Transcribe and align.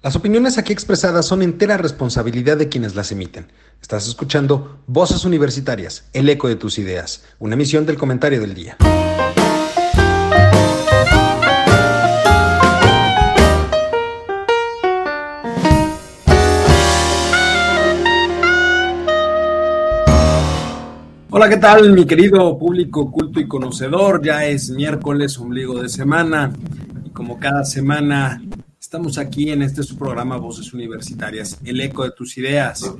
Las 0.00 0.14
opiniones 0.14 0.58
aquí 0.58 0.72
expresadas 0.72 1.26
son 1.26 1.42
entera 1.42 1.76
responsabilidad 1.76 2.56
de 2.56 2.68
quienes 2.68 2.94
las 2.94 3.10
emiten. 3.10 3.48
Estás 3.82 4.06
escuchando 4.06 4.78
Voces 4.86 5.24
Universitarias, 5.24 6.08
el 6.12 6.28
eco 6.28 6.46
de 6.46 6.54
tus 6.54 6.78
ideas, 6.78 7.24
una 7.40 7.54
emisión 7.54 7.84
del 7.84 7.98
comentario 7.98 8.40
del 8.40 8.54
día. 8.54 8.76
Hola, 21.28 21.48
¿qué 21.48 21.56
tal 21.56 21.92
mi 21.92 22.06
querido 22.06 22.56
público 22.56 23.10
culto 23.10 23.40
y 23.40 23.48
conocedor? 23.48 24.24
Ya 24.24 24.44
es 24.44 24.70
miércoles, 24.70 25.36
ombligo 25.38 25.82
de 25.82 25.88
semana, 25.88 26.52
y 27.04 27.10
como 27.10 27.40
cada 27.40 27.64
semana 27.64 28.40
Estamos 28.88 29.18
aquí 29.18 29.50
en 29.50 29.60
este 29.60 29.82
programa 29.98 30.38
Voces 30.38 30.72
Universitarias, 30.72 31.58
el 31.62 31.78
eco 31.78 32.04
de 32.04 32.12
tus 32.12 32.38
ideas, 32.38 32.90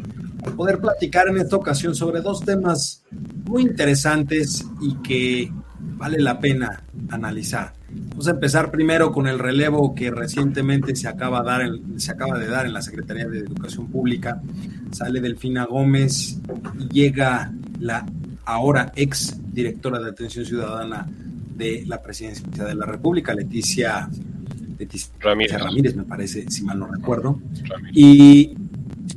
poder 0.55 0.81
platicar 0.81 1.29
en 1.29 1.39
esta 1.39 1.57
ocasión 1.57 1.95
sobre 1.95 2.21
dos 2.21 2.45
temas 2.45 3.03
muy 3.47 3.63
interesantes 3.63 4.67
y 4.83 4.97
que 4.97 5.51
vale 5.97 6.19
la 6.19 6.41
pena 6.41 6.85
analizar. 7.09 7.73
Vamos 8.11 8.29
a 8.29 8.33
empezar 8.33 8.71
primero 8.71 9.13
con 9.13 9.29
el 9.29 9.39
relevo 9.39 9.95
que 9.95 10.11
recientemente 10.11 10.95
se 10.95 11.09
acaba, 11.09 11.43
se 11.97 12.13
acaba 12.13 12.39
de 12.39 12.49
dar 12.49 12.67
en 12.67 12.75
la 12.75 12.83
Secretaría 12.83 13.27
de 13.27 13.39
Educación 13.39 13.87
Pública. 13.87 14.43
Sale 14.93 15.23
Delfina 15.23 15.65
Gómez 15.65 16.39
y 16.81 16.89
llega 16.93 17.51
la 17.81 18.05
ahora 18.45 18.93
ex 18.95 19.41
directora 19.55 19.99
de 20.01 20.11
Atención 20.11 20.45
Ciudadana 20.45 21.09
de 21.57 21.85
la 21.87 22.03
Presidencia 22.03 22.65
de 22.65 22.75
la 22.75 22.85
República, 22.85 23.33
Leticia 23.33 24.07
Ramírez. 25.21 25.61
Ramírez, 25.61 25.97
me 25.97 26.05
parece, 26.05 26.51
si 26.51 26.63
mal 26.63 26.79
no 26.79 26.87
recuerdo. 26.87 27.41
Y 27.93 28.57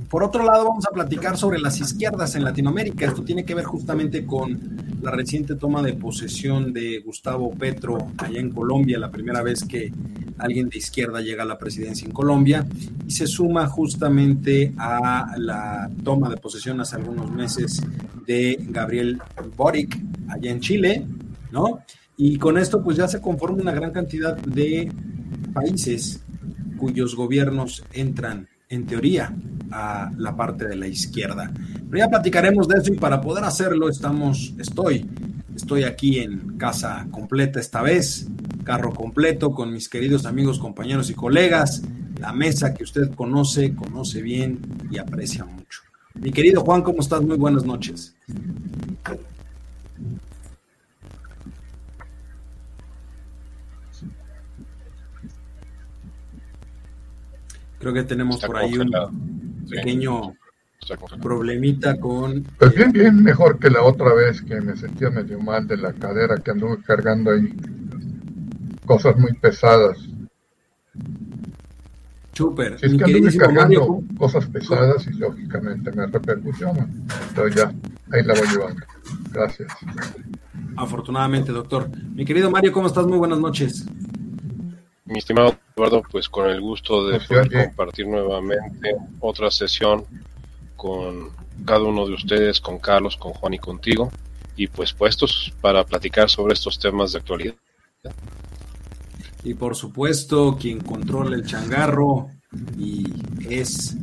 por 0.10 0.24
otro 0.24 0.44
lado, 0.44 0.66
vamos 0.66 0.86
a 0.86 0.94
platicar 0.94 1.38
sobre 1.38 1.60
las 1.60 1.80
izquierdas 1.80 2.36
en 2.36 2.44
Latinoamérica. 2.44 3.06
Esto 3.06 3.24
tiene 3.24 3.46
que 3.46 3.56
ver 3.56 3.66
justamente 3.66 4.26
con 4.26 4.60
la 5.02 5.12
reciente 5.12 5.56
toma 5.56 5.82
de 5.82 5.94
posesión 5.94 6.74
de 6.74 7.00
Gustavo 7.00 7.52
Petro 7.52 7.98
allá 8.18 8.40
en 8.40 8.52
Colombia, 8.52 9.00
la 9.00 9.10
primera 9.10 9.42
vez 9.42 9.64
que 9.64 9.92
alguien 10.38 10.70
de 10.70 10.78
izquierda 10.78 11.22
llega 11.22 11.44
a 11.44 11.46
la 11.46 11.58
presidencia 11.58 12.06
en 12.06 12.12
Colombia, 12.12 12.68
y 13.08 13.12
se 13.12 13.28
suma 13.28 13.68
justamente 13.68 14.74
a 14.78 15.36
la 15.38 15.90
toma 16.04 16.30
de 16.30 16.38
posesión 16.38 16.82
hace 16.82 16.98
algunos 16.98 17.32
meses 17.32 17.82
de 18.26 18.58
Gabriel 18.70 19.20
Boric 19.56 19.98
allá 20.28 20.52
en 20.52 20.60
Chile, 20.60 21.06
¿no? 21.52 21.82
Y 22.18 22.38
con 22.38 22.58
esto 22.58 22.84
pues 22.84 22.98
ya 22.98 23.08
se 23.08 23.22
conforma 23.22 23.62
una 23.62 23.72
gran 23.72 23.92
cantidad 23.92 24.36
de 24.36 24.92
países 25.54 26.22
cuyos 26.78 27.16
gobiernos 27.16 27.84
entran, 27.94 28.48
en 28.70 28.86
teoría, 28.86 29.36
a 29.72 30.12
la 30.18 30.36
parte 30.36 30.68
de 30.68 30.76
la 30.76 30.88
izquierda. 30.88 31.52
Pero 31.90 31.98
ya 31.98 32.10
platicaremos 32.10 32.68
de 32.68 32.80
eso 32.80 32.94
y 32.94 32.98
para 32.98 33.22
poder 33.22 33.44
hacerlo 33.44 33.90
estamos, 33.90 34.54
estoy, 34.58 35.10
estoy 35.56 35.84
aquí 35.84 36.20
en 36.20 36.58
casa 36.58 37.08
completa 37.12 37.60
esta 37.60 37.82
vez, 37.82 38.28
carro 38.64 38.94
completo 38.94 39.52
con 39.52 39.74
mis 39.74 39.90
queridos 39.90 40.26
amigos, 40.26 40.60
compañeros 40.60 41.10
y 41.10 41.14
colegas, 41.14 41.84
la 42.20 42.34
mesa 42.34 42.74
que 42.74 42.84
usted 42.84 43.14
conoce, 43.14 43.76
conoce 43.76 44.22
bien 44.22 44.60
y 44.90 44.98
aprecia 44.98 45.46
mucho. 45.46 45.82
Mi 46.16 46.32
querido 46.32 46.62
Juan, 46.62 46.82
¿cómo 46.82 47.02
estás? 47.02 47.22
Muy 47.22 47.38
buenas 47.38 47.66
noches. 47.66 48.16
Creo 57.82 57.94
que 57.94 58.04
tenemos 58.04 58.40
por 58.46 58.58
ahí 58.58 58.78
un 58.78 59.66
pequeño 59.68 60.36
problemita 61.20 62.00
con... 62.00 62.44
Pues 62.60 62.76
bien, 62.76 62.92
bien 62.92 63.24
mejor 63.24 63.58
que 63.58 63.72
la 63.72 63.82
otra 63.82 64.14
vez 64.14 64.42
que 64.44 64.62
me 64.62 64.76
sentía 64.78 65.10
medio 65.10 65.40
mal 65.40 65.66
de 65.68 65.78
la 65.78 65.92
cadera 65.92 66.38
que 66.38 66.52
anduve 66.52 66.78
cargando 66.84 67.32
ahí 67.32 67.52
cosas 68.86 69.18
muy 69.18 69.34
pesadas. 69.34 69.98
Súper. 72.34 72.80
Si 72.80 72.86
es 72.86 72.94
que 72.94 73.04
anduve 73.04 73.36
cargando 73.36 74.04
cosas 74.16 74.46
pesadas 74.46 75.08
y 75.08 75.14
lógicamente 75.14 75.92
me 75.92 76.06
repercusionan. 76.06 77.08
Entonces 77.30 77.56
ya, 77.56 77.74
ahí 78.12 78.24
la 78.24 78.36
voy 78.36 78.48
llevando. 78.48 78.86
Gracias. 79.32 79.74
Afortunadamente, 80.78 81.52
doctor. 81.52 81.90
Mi 82.14 82.26
querido 82.26 82.52
Mario, 82.52 82.72
¿cómo 82.72 82.88
estás? 82.88 83.08
Muy 83.08 83.18
buenas 83.18 83.40
noches. 83.40 83.86
Mi 85.12 85.20
estimado 85.20 85.58
Eduardo, 85.76 86.04
pues 86.10 86.30
con 86.30 86.50
el 86.50 86.62
gusto 86.62 87.06
de 87.06 87.20
compartir 87.66 88.08
nuevamente 88.08 88.96
otra 89.20 89.52
sesión 89.52 90.06
con 90.78 91.32
cada 91.66 91.82
uno 91.82 92.08
de 92.08 92.14
ustedes, 92.14 92.62
con 92.62 92.80
Carlos, 92.80 93.18
con 93.18 93.34
Juan 93.34 93.54
y 93.54 93.60
contigo, 93.60 94.10
y 94.56 94.68
pues 94.68 94.94
puestos 94.94 95.52
para 95.60 95.84
platicar 95.84 96.30
sobre 96.30 96.54
estos 96.54 96.80
temas 96.80 97.12
de 97.12 97.20
actualidad. 97.20 97.56
Y 99.44 99.54
por 99.54 99.76
supuesto, 99.76 100.58
quien 100.58 100.80
controla 100.80 101.36
el 101.36 101.46
changarro 101.46 102.30
y 102.78 103.06
es 103.50 103.98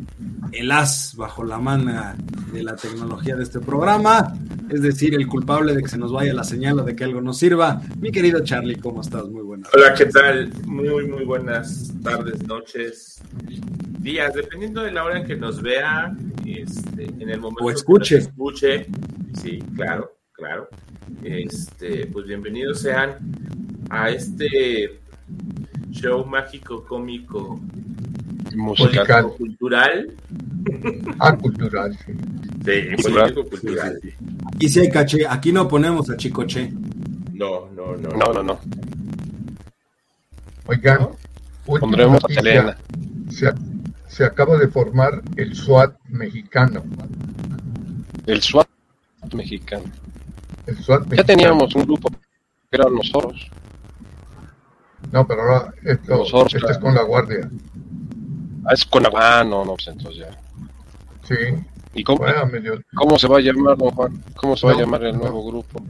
el 0.52 0.72
as 0.72 1.14
bajo 1.16 1.44
la 1.44 1.58
mano 1.58 2.14
de 2.52 2.62
la 2.62 2.76
tecnología 2.76 3.36
de 3.36 3.42
este 3.42 3.60
programa, 3.60 4.34
es 4.70 4.80
decir, 4.80 5.14
el 5.14 5.26
culpable 5.26 5.74
de 5.74 5.82
que 5.82 5.88
se 5.88 5.98
nos 5.98 6.12
vaya 6.12 6.32
la 6.32 6.44
señal 6.44 6.80
o 6.80 6.82
de 6.82 6.96
que 6.96 7.04
algo 7.04 7.20
nos 7.20 7.38
sirva. 7.38 7.82
Mi 8.00 8.10
querido 8.10 8.40
Charlie, 8.42 8.76
¿cómo 8.76 9.02
estás? 9.02 9.28
Muy 9.28 9.42
buenas. 9.42 9.68
Hola, 9.74 9.94
¿qué 9.94 10.06
tal? 10.06 10.50
Muy, 10.66 11.06
muy 11.06 11.24
buenas 11.24 11.92
tardes, 12.02 12.46
noches, 12.46 13.20
días, 13.98 14.32
dependiendo 14.32 14.82
de 14.82 14.92
la 14.92 15.04
hora 15.04 15.18
en 15.18 15.26
que 15.26 15.36
nos 15.36 15.60
vea, 15.60 16.16
este, 16.46 17.04
en 17.04 17.28
el 17.28 17.40
momento 17.40 17.64
o 17.64 17.70
escuche. 17.70 18.16
que 18.16 18.22
escuche. 18.22 18.86
Sí, 19.34 19.58
claro, 19.76 20.16
claro. 20.32 20.68
Este, 21.22 22.06
pues 22.06 22.26
bienvenidos 22.26 22.80
sean 22.80 23.16
a 23.90 24.10
este 24.10 25.00
show 25.90 26.24
mágico 26.24 26.84
cómico 26.84 27.60
musical. 28.58 29.32
Cultural. 29.36 30.12
Ah 31.18 31.36
cultural 31.36 31.96
sí, 32.04 32.12
sí 32.64 33.02
político 33.02 33.44
cultural. 33.48 33.98
aquí 34.54 34.68
sí. 34.68 34.80
Hay 34.80 34.90
caché 34.90 35.26
aquí 35.28 35.52
no 35.52 35.66
ponemos 35.68 36.10
a 36.10 36.16
chicoche 36.16 36.72
no 37.32 37.68
no 37.74 37.96
no. 37.96 38.08
No 38.10 38.32
no 38.32 38.42
no. 38.42 38.60
Oigan 40.66 41.08
pondremos 41.64 42.24
a 42.24 42.28
Selena. 42.28 42.76
Se, 43.30 43.52
se 44.06 44.24
acaba 44.24 44.56
de 44.56 44.68
formar 44.68 45.22
el 45.36 45.54
SWAT 45.54 45.94
mexicano. 46.08 46.82
El 48.26 48.42
SWAT 48.42 48.68
mexicano. 49.34 49.84
El 50.66 50.76
SWAT 50.76 51.00
mexicano. 51.06 51.16
ya 51.16 51.24
teníamos 51.24 51.74
un 51.74 51.84
grupo 51.84 52.10
que 52.10 52.18
eran 52.72 52.94
nosotros. 52.94 53.50
No, 55.12 55.26
pero 55.26 55.42
ahora 55.42 55.74
esto, 55.84 56.24
esto 56.24 56.70
es 56.70 56.78
con 56.78 56.94
la 56.94 57.02
guardia. 57.02 57.50
Ah, 58.68 58.74
es 58.74 58.84
con. 58.84 59.04
Ah, 59.14 59.42
no, 59.44 59.64
no, 59.64 59.74
pues 59.74 59.88
entonces 59.88 60.26
ya. 60.26 60.38
Sí. 61.26 61.34
¿Y 61.94 62.04
cómo, 62.04 62.24
cómo 62.94 63.18
se 63.18 63.26
va 63.26 63.38
a 63.38 63.40
llamar, 63.40 63.76
don 63.78 63.90
Juan? 63.90 64.22
¿Cómo 64.36 64.56
se 64.56 64.66
va 64.66 64.74
a 64.74 64.76
llamar 64.76 65.02
el 65.04 65.16
nuevo 65.16 65.44
grupo? 65.44 65.82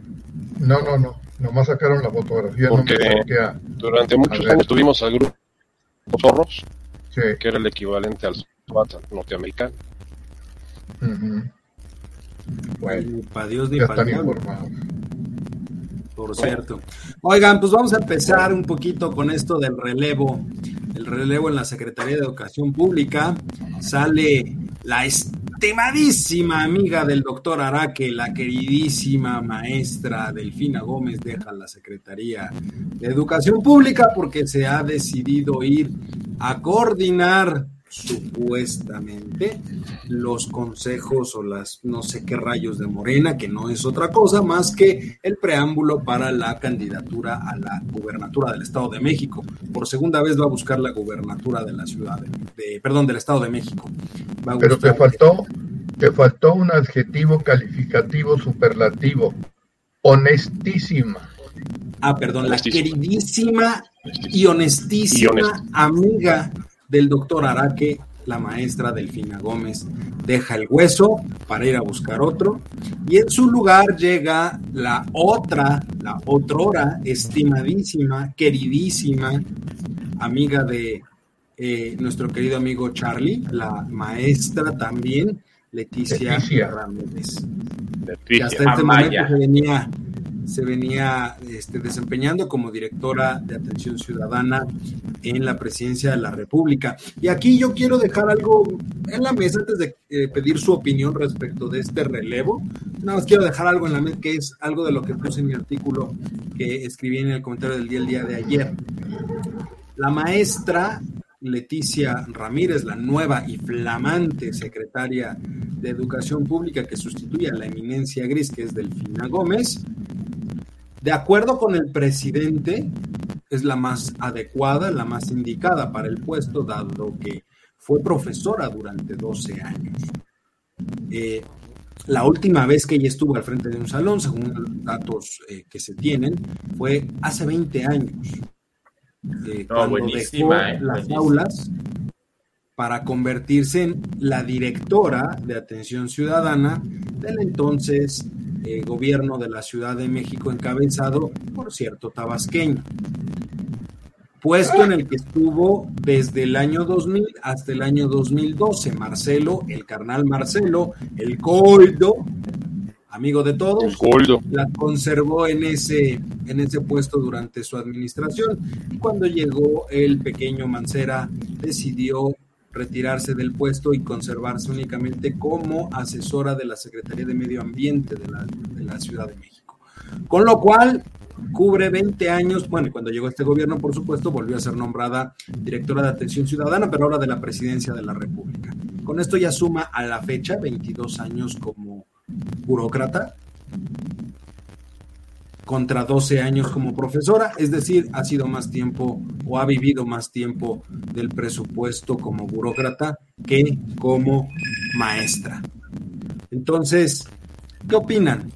No, 0.60 0.80
no, 0.82 0.96
no. 0.96 1.20
Nomás 1.40 1.66
sacaron 1.66 2.02
la 2.02 2.10
fotografía. 2.10 2.68
Porque 2.68 2.94
no 2.94 3.60
durante 3.76 4.16
muchos 4.16 4.46
años 4.46 4.66
tuvimos 4.66 5.02
al 5.02 5.14
grupo 5.14 5.34
Zorros, 6.20 6.64
sí. 7.10 7.20
que 7.38 7.48
era 7.48 7.58
el 7.58 7.66
equivalente 7.66 8.26
al 8.26 8.34
norteamericano. 9.10 9.72
Bueno, 12.78 13.20
para 13.32 13.46
Dios 13.48 13.70
ni 13.70 13.80
para 13.80 14.04
por 16.18 16.34
cierto. 16.34 16.80
Oigan, 17.22 17.60
pues 17.60 17.70
vamos 17.70 17.92
a 17.92 17.98
empezar 17.98 18.52
un 18.52 18.64
poquito 18.64 19.12
con 19.12 19.30
esto 19.30 19.56
del 19.58 19.76
relevo. 19.76 20.44
El 20.98 21.06
relevo 21.06 21.48
en 21.48 21.54
la 21.54 21.64
Secretaría 21.64 22.16
de 22.16 22.22
Educación 22.22 22.72
Pública. 22.72 23.36
Sale 23.80 24.56
la 24.82 25.06
estimadísima 25.06 26.64
amiga 26.64 27.04
del 27.04 27.22
doctor 27.22 27.60
Araque, 27.60 28.10
la 28.10 28.34
queridísima 28.34 29.40
maestra 29.40 30.32
Delfina 30.32 30.80
Gómez, 30.80 31.20
deja 31.20 31.52
la 31.52 31.68
Secretaría 31.68 32.50
de 32.52 33.06
Educación 33.06 33.62
Pública 33.62 34.08
porque 34.12 34.44
se 34.48 34.66
ha 34.66 34.82
decidido 34.82 35.62
ir 35.62 35.88
a 36.40 36.60
coordinar 36.60 37.68
supuestamente 37.88 39.60
los 40.08 40.46
consejos 40.46 41.34
o 41.34 41.42
las 41.42 41.80
no 41.82 42.02
sé 42.02 42.24
qué 42.24 42.36
rayos 42.36 42.78
de 42.78 42.86
Morena, 42.86 43.36
que 43.36 43.48
no 43.48 43.70
es 43.70 43.84
otra 43.84 44.08
cosa 44.08 44.42
más 44.42 44.74
que 44.74 45.18
el 45.22 45.36
preámbulo 45.36 46.02
para 46.04 46.30
la 46.32 46.58
candidatura 46.58 47.40
a 47.48 47.56
la 47.56 47.82
gubernatura 47.90 48.52
del 48.52 48.62
Estado 48.62 48.88
de 48.90 49.00
México. 49.00 49.44
Por 49.72 49.86
segunda 49.86 50.22
vez 50.22 50.38
va 50.38 50.44
a 50.44 50.48
buscar 50.48 50.78
la 50.78 50.90
gubernatura 50.90 51.64
de 51.64 51.72
la 51.72 51.86
ciudad 51.86 52.18
de, 52.18 52.80
perdón, 52.82 53.06
del 53.06 53.16
Estado 53.16 53.40
de 53.40 53.50
México. 53.50 53.90
Pero 54.58 54.78
te 54.78 54.94
faltó, 54.94 55.46
te 55.98 56.12
faltó 56.12 56.54
un 56.54 56.70
adjetivo 56.70 57.40
calificativo 57.40 58.38
superlativo, 58.38 59.34
honestísima. 60.02 61.30
Ah, 62.00 62.14
perdón, 62.14 62.48
la 62.48 62.58
queridísima 62.58 63.82
y 64.30 64.46
honestísima 64.46 65.64
amiga 65.72 66.52
del 66.88 67.08
doctor 67.08 67.44
Araque, 67.44 68.00
la 68.26 68.38
maestra 68.38 68.92
Delfina 68.92 69.38
Gómez. 69.38 69.86
Deja 70.24 70.56
el 70.56 70.66
hueso 70.68 71.16
para 71.46 71.66
ir 71.66 71.76
a 71.76 71.80
buscar 71.80 72.20
otro. 72.20 72.60
Y 73.08 73.18
en 73.18 73.30
su 73.30 73.50
lugar 73.50 73.96
llega 73.96 74.60
la 74.72 75.06
otra, 75.12 75.80
la 76.02 76.20
otrora 76.26 77.00
estimadísima, 77.04 78.32
queridísima 78.34 79.40
amiga 80.18 80.64
de 80.64 81.02
eh, 81.56 81.96
nuestro 81.98 82.28
querido 82.28 82.56
amigo 82.56 82.90
Charlie, 82.90 83.44
la 83.50 83.84
maestra 83.88 84.76
también, 84.76 85.42
Leticia, 85.72 86.38
Ramírez. 86.70 87.44
Que 88.24 88.42
hasta 88.42 88.70
este 88.70 88.82
momento 88.82 89.28
se 89.28 89.34
venía, 89.34 89.90
se 90.48 90.64
venía 90.64 91.36
este, 91.48 91.78
desempeñando 91.78 92.48
como 92.48 92.70
directora 92.70 93.38
de 93.38 93.56
atención 93.56 93.98
ciudadana 93.98 94.66
en 95.22 95.44
la 95.44 95.58
presidencia 95.58 96.12
de 96.12 96.16
la 96.16 96.30
República. 96.30 96.96
Y 97.20 97.28
aquí 97.28 97.58
yo 97.58 97.74
quiero 97.74 97.98
dejar 97.98 98.30
algo 98.30 98.66
en 99.08 99.22
la 99.22 99.32
mesa 99.32 99.60
antes 99.60 99.78
de 99.78 99.96
eh, 100.08 100.28
pedir 100.28 100.58
su 100.58 100.72
opinión 100.72 101.14
respecto 101.14 101.68
de 101.68 101.80
este 101.80 102.02
relevo. 102.02 102.62
Nada 103.02 103.18
más 103.18 103.26
quiero 103.26 103.44
dejar 103.44 103.66
algo 103.66 103.86
en 103.86 103.92
la 103.92 104.00
mesa 104.00 104.18
que 104.20 104.36
es 104.36 104.54
algo 104.60 104.86
de 104.86 104.92
lo 104.92 105.02
que 105.02 105.14
puse 105.14 105.40
en 105.40 105.48
mi 105.48 105.54
artículo 105.54 106.14
que 106.56 106.84
escribí 106.84 107.18
en 107.18 107.30
el 107.30 107.42
comentario 107.42 107.76
del 107.76 107.88
día 107.88 107.98
el 107.98 108.06
día 108.06 108.24
de 108.24 108.36
ayer. 108.36 108.72
La 109.96 110.08
maestra 110.10 111.02
Leticia 111.40 112.26
Ramírez, 112.32 112.84
la 112.84 112.96
nueva 112.96 113.44
y 113.46 113.58
flamante 113.58 114.52
secretaria 114.52 115.36
de 115.38 115.90
Educación 115.90 116.44
Pública 116.44 116.84
que 116.84 116.96
sustituye 116.96 117.48
a 117.48 117.54
la 117.54 117.66
eminencia 117.66 118.26
gris 118.26 118.50
que 118.50 118.62
es 118.62 118.74
Delfina 118.74 119.28
Gómez, 119.28 119.84
de 121.08 121.14
acuerdo 121.14 121.58
con 121.58 121.74
el 121.74 121.90
presidente, 121.90 122.86
es 123.48 123.64
la 123.64 123.76
más 123.76 124.12
adecuada, 124.18 124.90
la 124.90 125.06
más 125.06 125.30
indicada 125.30 125.90
para 125.90 126.06
el 126.06 126.18
puesto, 126.20 126.62
dado 126.62 127.16
que 127.18 127.44
fue 127.78 128.02
profesora 128.02 128.68
durante 128.68 129.14
12 129.14 129.62
años. 129.62 130.02
Eh, 131.10 131.40
la 132.08 132.24
última 132.24 132.66
vez 132.66 132.86
que 132.86 132.96
ella 132.96 133.08
estuvo 133.08 133.36
al 133.36 133.42
frente 133.42 133.70
de 133.70 133.78
un 133.78 133.88
salón, 133.88 134.20
según 134.20 134.52
los 134.54 134.84
datos 134.84 135.40
eh, 135.48 135.64
que 135.66 135.80
se 135.80 135.94
tienen, 135.94 136.34
fue 136.76 137.08
hace 137.22 137.46
20 137.46 137.86
años 137.86 138.12
cuando 139.66 140.08
dejó 140.08 140.54
eh, 140.56 140.78
las 140.82 141.08
aulas 141.08 141.70
para 142.74 143.02
convertirse 143.02 143.84
en 143.84 144.02
la 144.18 144.42
directora 144.42 145.38
de 145.42 145.56
atención 145.56 146.10
ciudadana 146.10 146.82
del 146.84 147.40
entonces 147.40 148.26
eh, 148.64 148.82
gobierno 148.84 149.38
de 149.38 149.48
la 149.48 149.62
Ciudad 149.62 149.96
de 149.96 150.08
México 150.08 150.50
encabezado 150.50 151.30
por 151.54 151.72
cierto 151.72 152.10
tabasqueño. 152.10 152.82
Puesto 154.40 154.84
en 154.84 154.92
el 154.92 155.08
que 155.08 155.16
estuvo 155.16 155.88
desde 156.00 156.44
el 156.44 156.54
año 156.56 156.84
2000 156.84 157.26
hasta 157.42 157.72
el 157.72 157.82
año 157.82 158.06
2012, 158.08 158.92
Marcelo, 158.92 159.62
el 159.68 159.84
carnal 159.84 160.24
Marcelo, 160.24 160.92
el 161.16 161.38
Coldo, 161.38 162.14
amigo 163.08 163.42
de 163.42 163.54
todos, 163.54 163.98
la 164.50 164.66
conservó 164.78 165.48
en 165.48 165.64
ese, 165.64 166.20
en 166.46 166.60
ese 166.60 166.80
puesto 166.80 167.18
durante 167.18 167.64
su 167.64 167.76
administración. 167.76 168.58
Y 168.92 168.98
cuando 168.98 169.26
llegó 169.26 169.88
el 169.90 170.18
pequeño 170.18 170.68
Mancera, 170.68 171.28
decidió 171.60 172.34
retirarse 172.72 173.34
del 173.34 173.52
puesto 173.52 173.94
y 173.94 174.00
conservarse 174.00 174.70
únicamente 174.70 175.38
como 175.38 175.88
asesora 175.92 176.54
de 176.54 176.64
la 176.64 176.76
Secretaría 176.76 177.24
de 177.24 177.34
Medio 177.34 177.60
Ambiente 177.60 178.14
de 178.14 178.28
la, 178.28 178.44
de 178.44 178.84
la 178.84 179.00
Ciudad 179.00 179.28
de 179.28 179.36
México. 179.36 179.78
Con 180.26 180.44
lo 180.44 180.60
cual, 180.60 181.02
cubre 181.52 181.90
20 181.90 182.30
años, 182.30 182.68
bueno, 182.68 182.90
cuando 182.92 183.10
llegó 183.10 183.28
este 183.28 183.44
gobierno, 183.44 183.78
por 183.78 183.94
supuesto, 183.94 184.30
volvió 184.30 184.56
a 184.56 184.60
ser 184.60 184.74
nombrada 184.74 185.34
directora 185.58 186.02
de 186.02 186.08
Atención 186.08 186.46
Ciudadana, 186.46 186.90
pero 186.90 187.04
ahora 187.04 187.18
de 187.18 187.26
la 187.26 187.40
Presidencia 187.40 187.92
de 187.92 188.02
la 188.02 188.14
República. 188.14 188.74
Con 189.04 189.20
esto 189.20 189.36
ya 189.36 189.52
suma 189.52 189.82
a 189.82 190.04
la 190.04 190.22
fecha 190.22 190.56
22 190.56 191.20
años 191.20 191.56
como 191.56 192.06
burócrata 192.66 193.36
contra 195.68 196.04
12 196.04 196.40
años 196.40 196.70
como 196.70 196.94
profesora, 196.94 197.52
es 197.58 197.70
decir, 197.70 198.08
ha 198.14 198.24
sido 198.24 198.46
más 198.46 198.70
tiempo 198.70 199.20
o 199.44 199.58
ha 199.58 199.66
vivido 199.66 200.06
más 200.06 200.32
tiempo 200.32 200.82
del 200.88 201.28
presupuesto 201.28 202.16
como 202.16 202.46
burócrata 202.46 203.18
que 203.46 203.76
como 204.00 204.48
maestra. 204.96 205.60
Entonces, 206.50 207.28
¿qué 207.86 207.96
opinan 207.96 208.50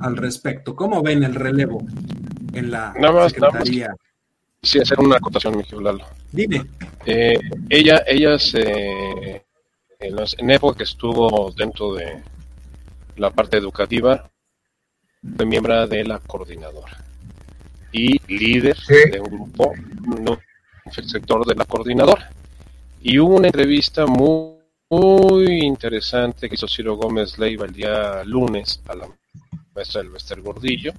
al 0.00 0.16
respecto? 0.16 0.74
¿Cómo 0.74 1.04
ven 1.04 1.22
el 1.22 1.36
relevo 1.36 1.86
en 2.52 2.72
la 2.72 2.92
Secretaría? 3.28 3.94
sí, 4.60 4.80
hacer 4.80 4.98
una 4.98 5.18
acotación, 5.18 5.56
Miguel 5.56 5.84
Lalo. 5.84 6.04
Dime. 6.32 6.66
Eh, 7.04 7.38
ella, 7.68 8.02
ella 8.08 8.40
se, 8.40 9.44
en, 10.00 10.16
en 10.38 10.50
época 10.50 10.78
que 10.78 10.82
estuvo 10.82 11.52
dentro 11.56 11.94
de 11.94 12.24
la 13.18 13.30
parte 13.30 13.56
educativa, 13.56 14.28
fue 15.34 15.46
miembro 15.46 15.86
de 15.86 16.04
la 16.04 16.18
coordinadora 16.20 17.04
y 17.92 18.20
líder 18.28 18.76
de 19.10 19.20
un 19.20 19.30
grupo, 19.30 19.72
no, 20.20 20.38
el 20.96 21.08
sector 21.08 21.46
de 21.46 21.54
la 21.54 21.64
coordinadora. 21.64 22.30
Y 23.00 23.18
hubo 23.18 23.36
una 23.36 23.48
entrevista 23.48 24.06
muy, 24.06 24.56
muy 24.90 25.60
interesante 25.62 26.48
que 26.48 26.56
hizo 26.56 26.68
Ciro 26.68 26.96
Gómez 26.96 27.38
Leiva 27.38 27.64
el 27.64 27.72
día 27.72 28.22
lunes 28.24 28.80
a 28.88 28.94
la 28.94 29.08
maestra 29.74 30.02
del 30.02 30.10
Bester 30.10 30.40
Gordillo, 30.40 30.92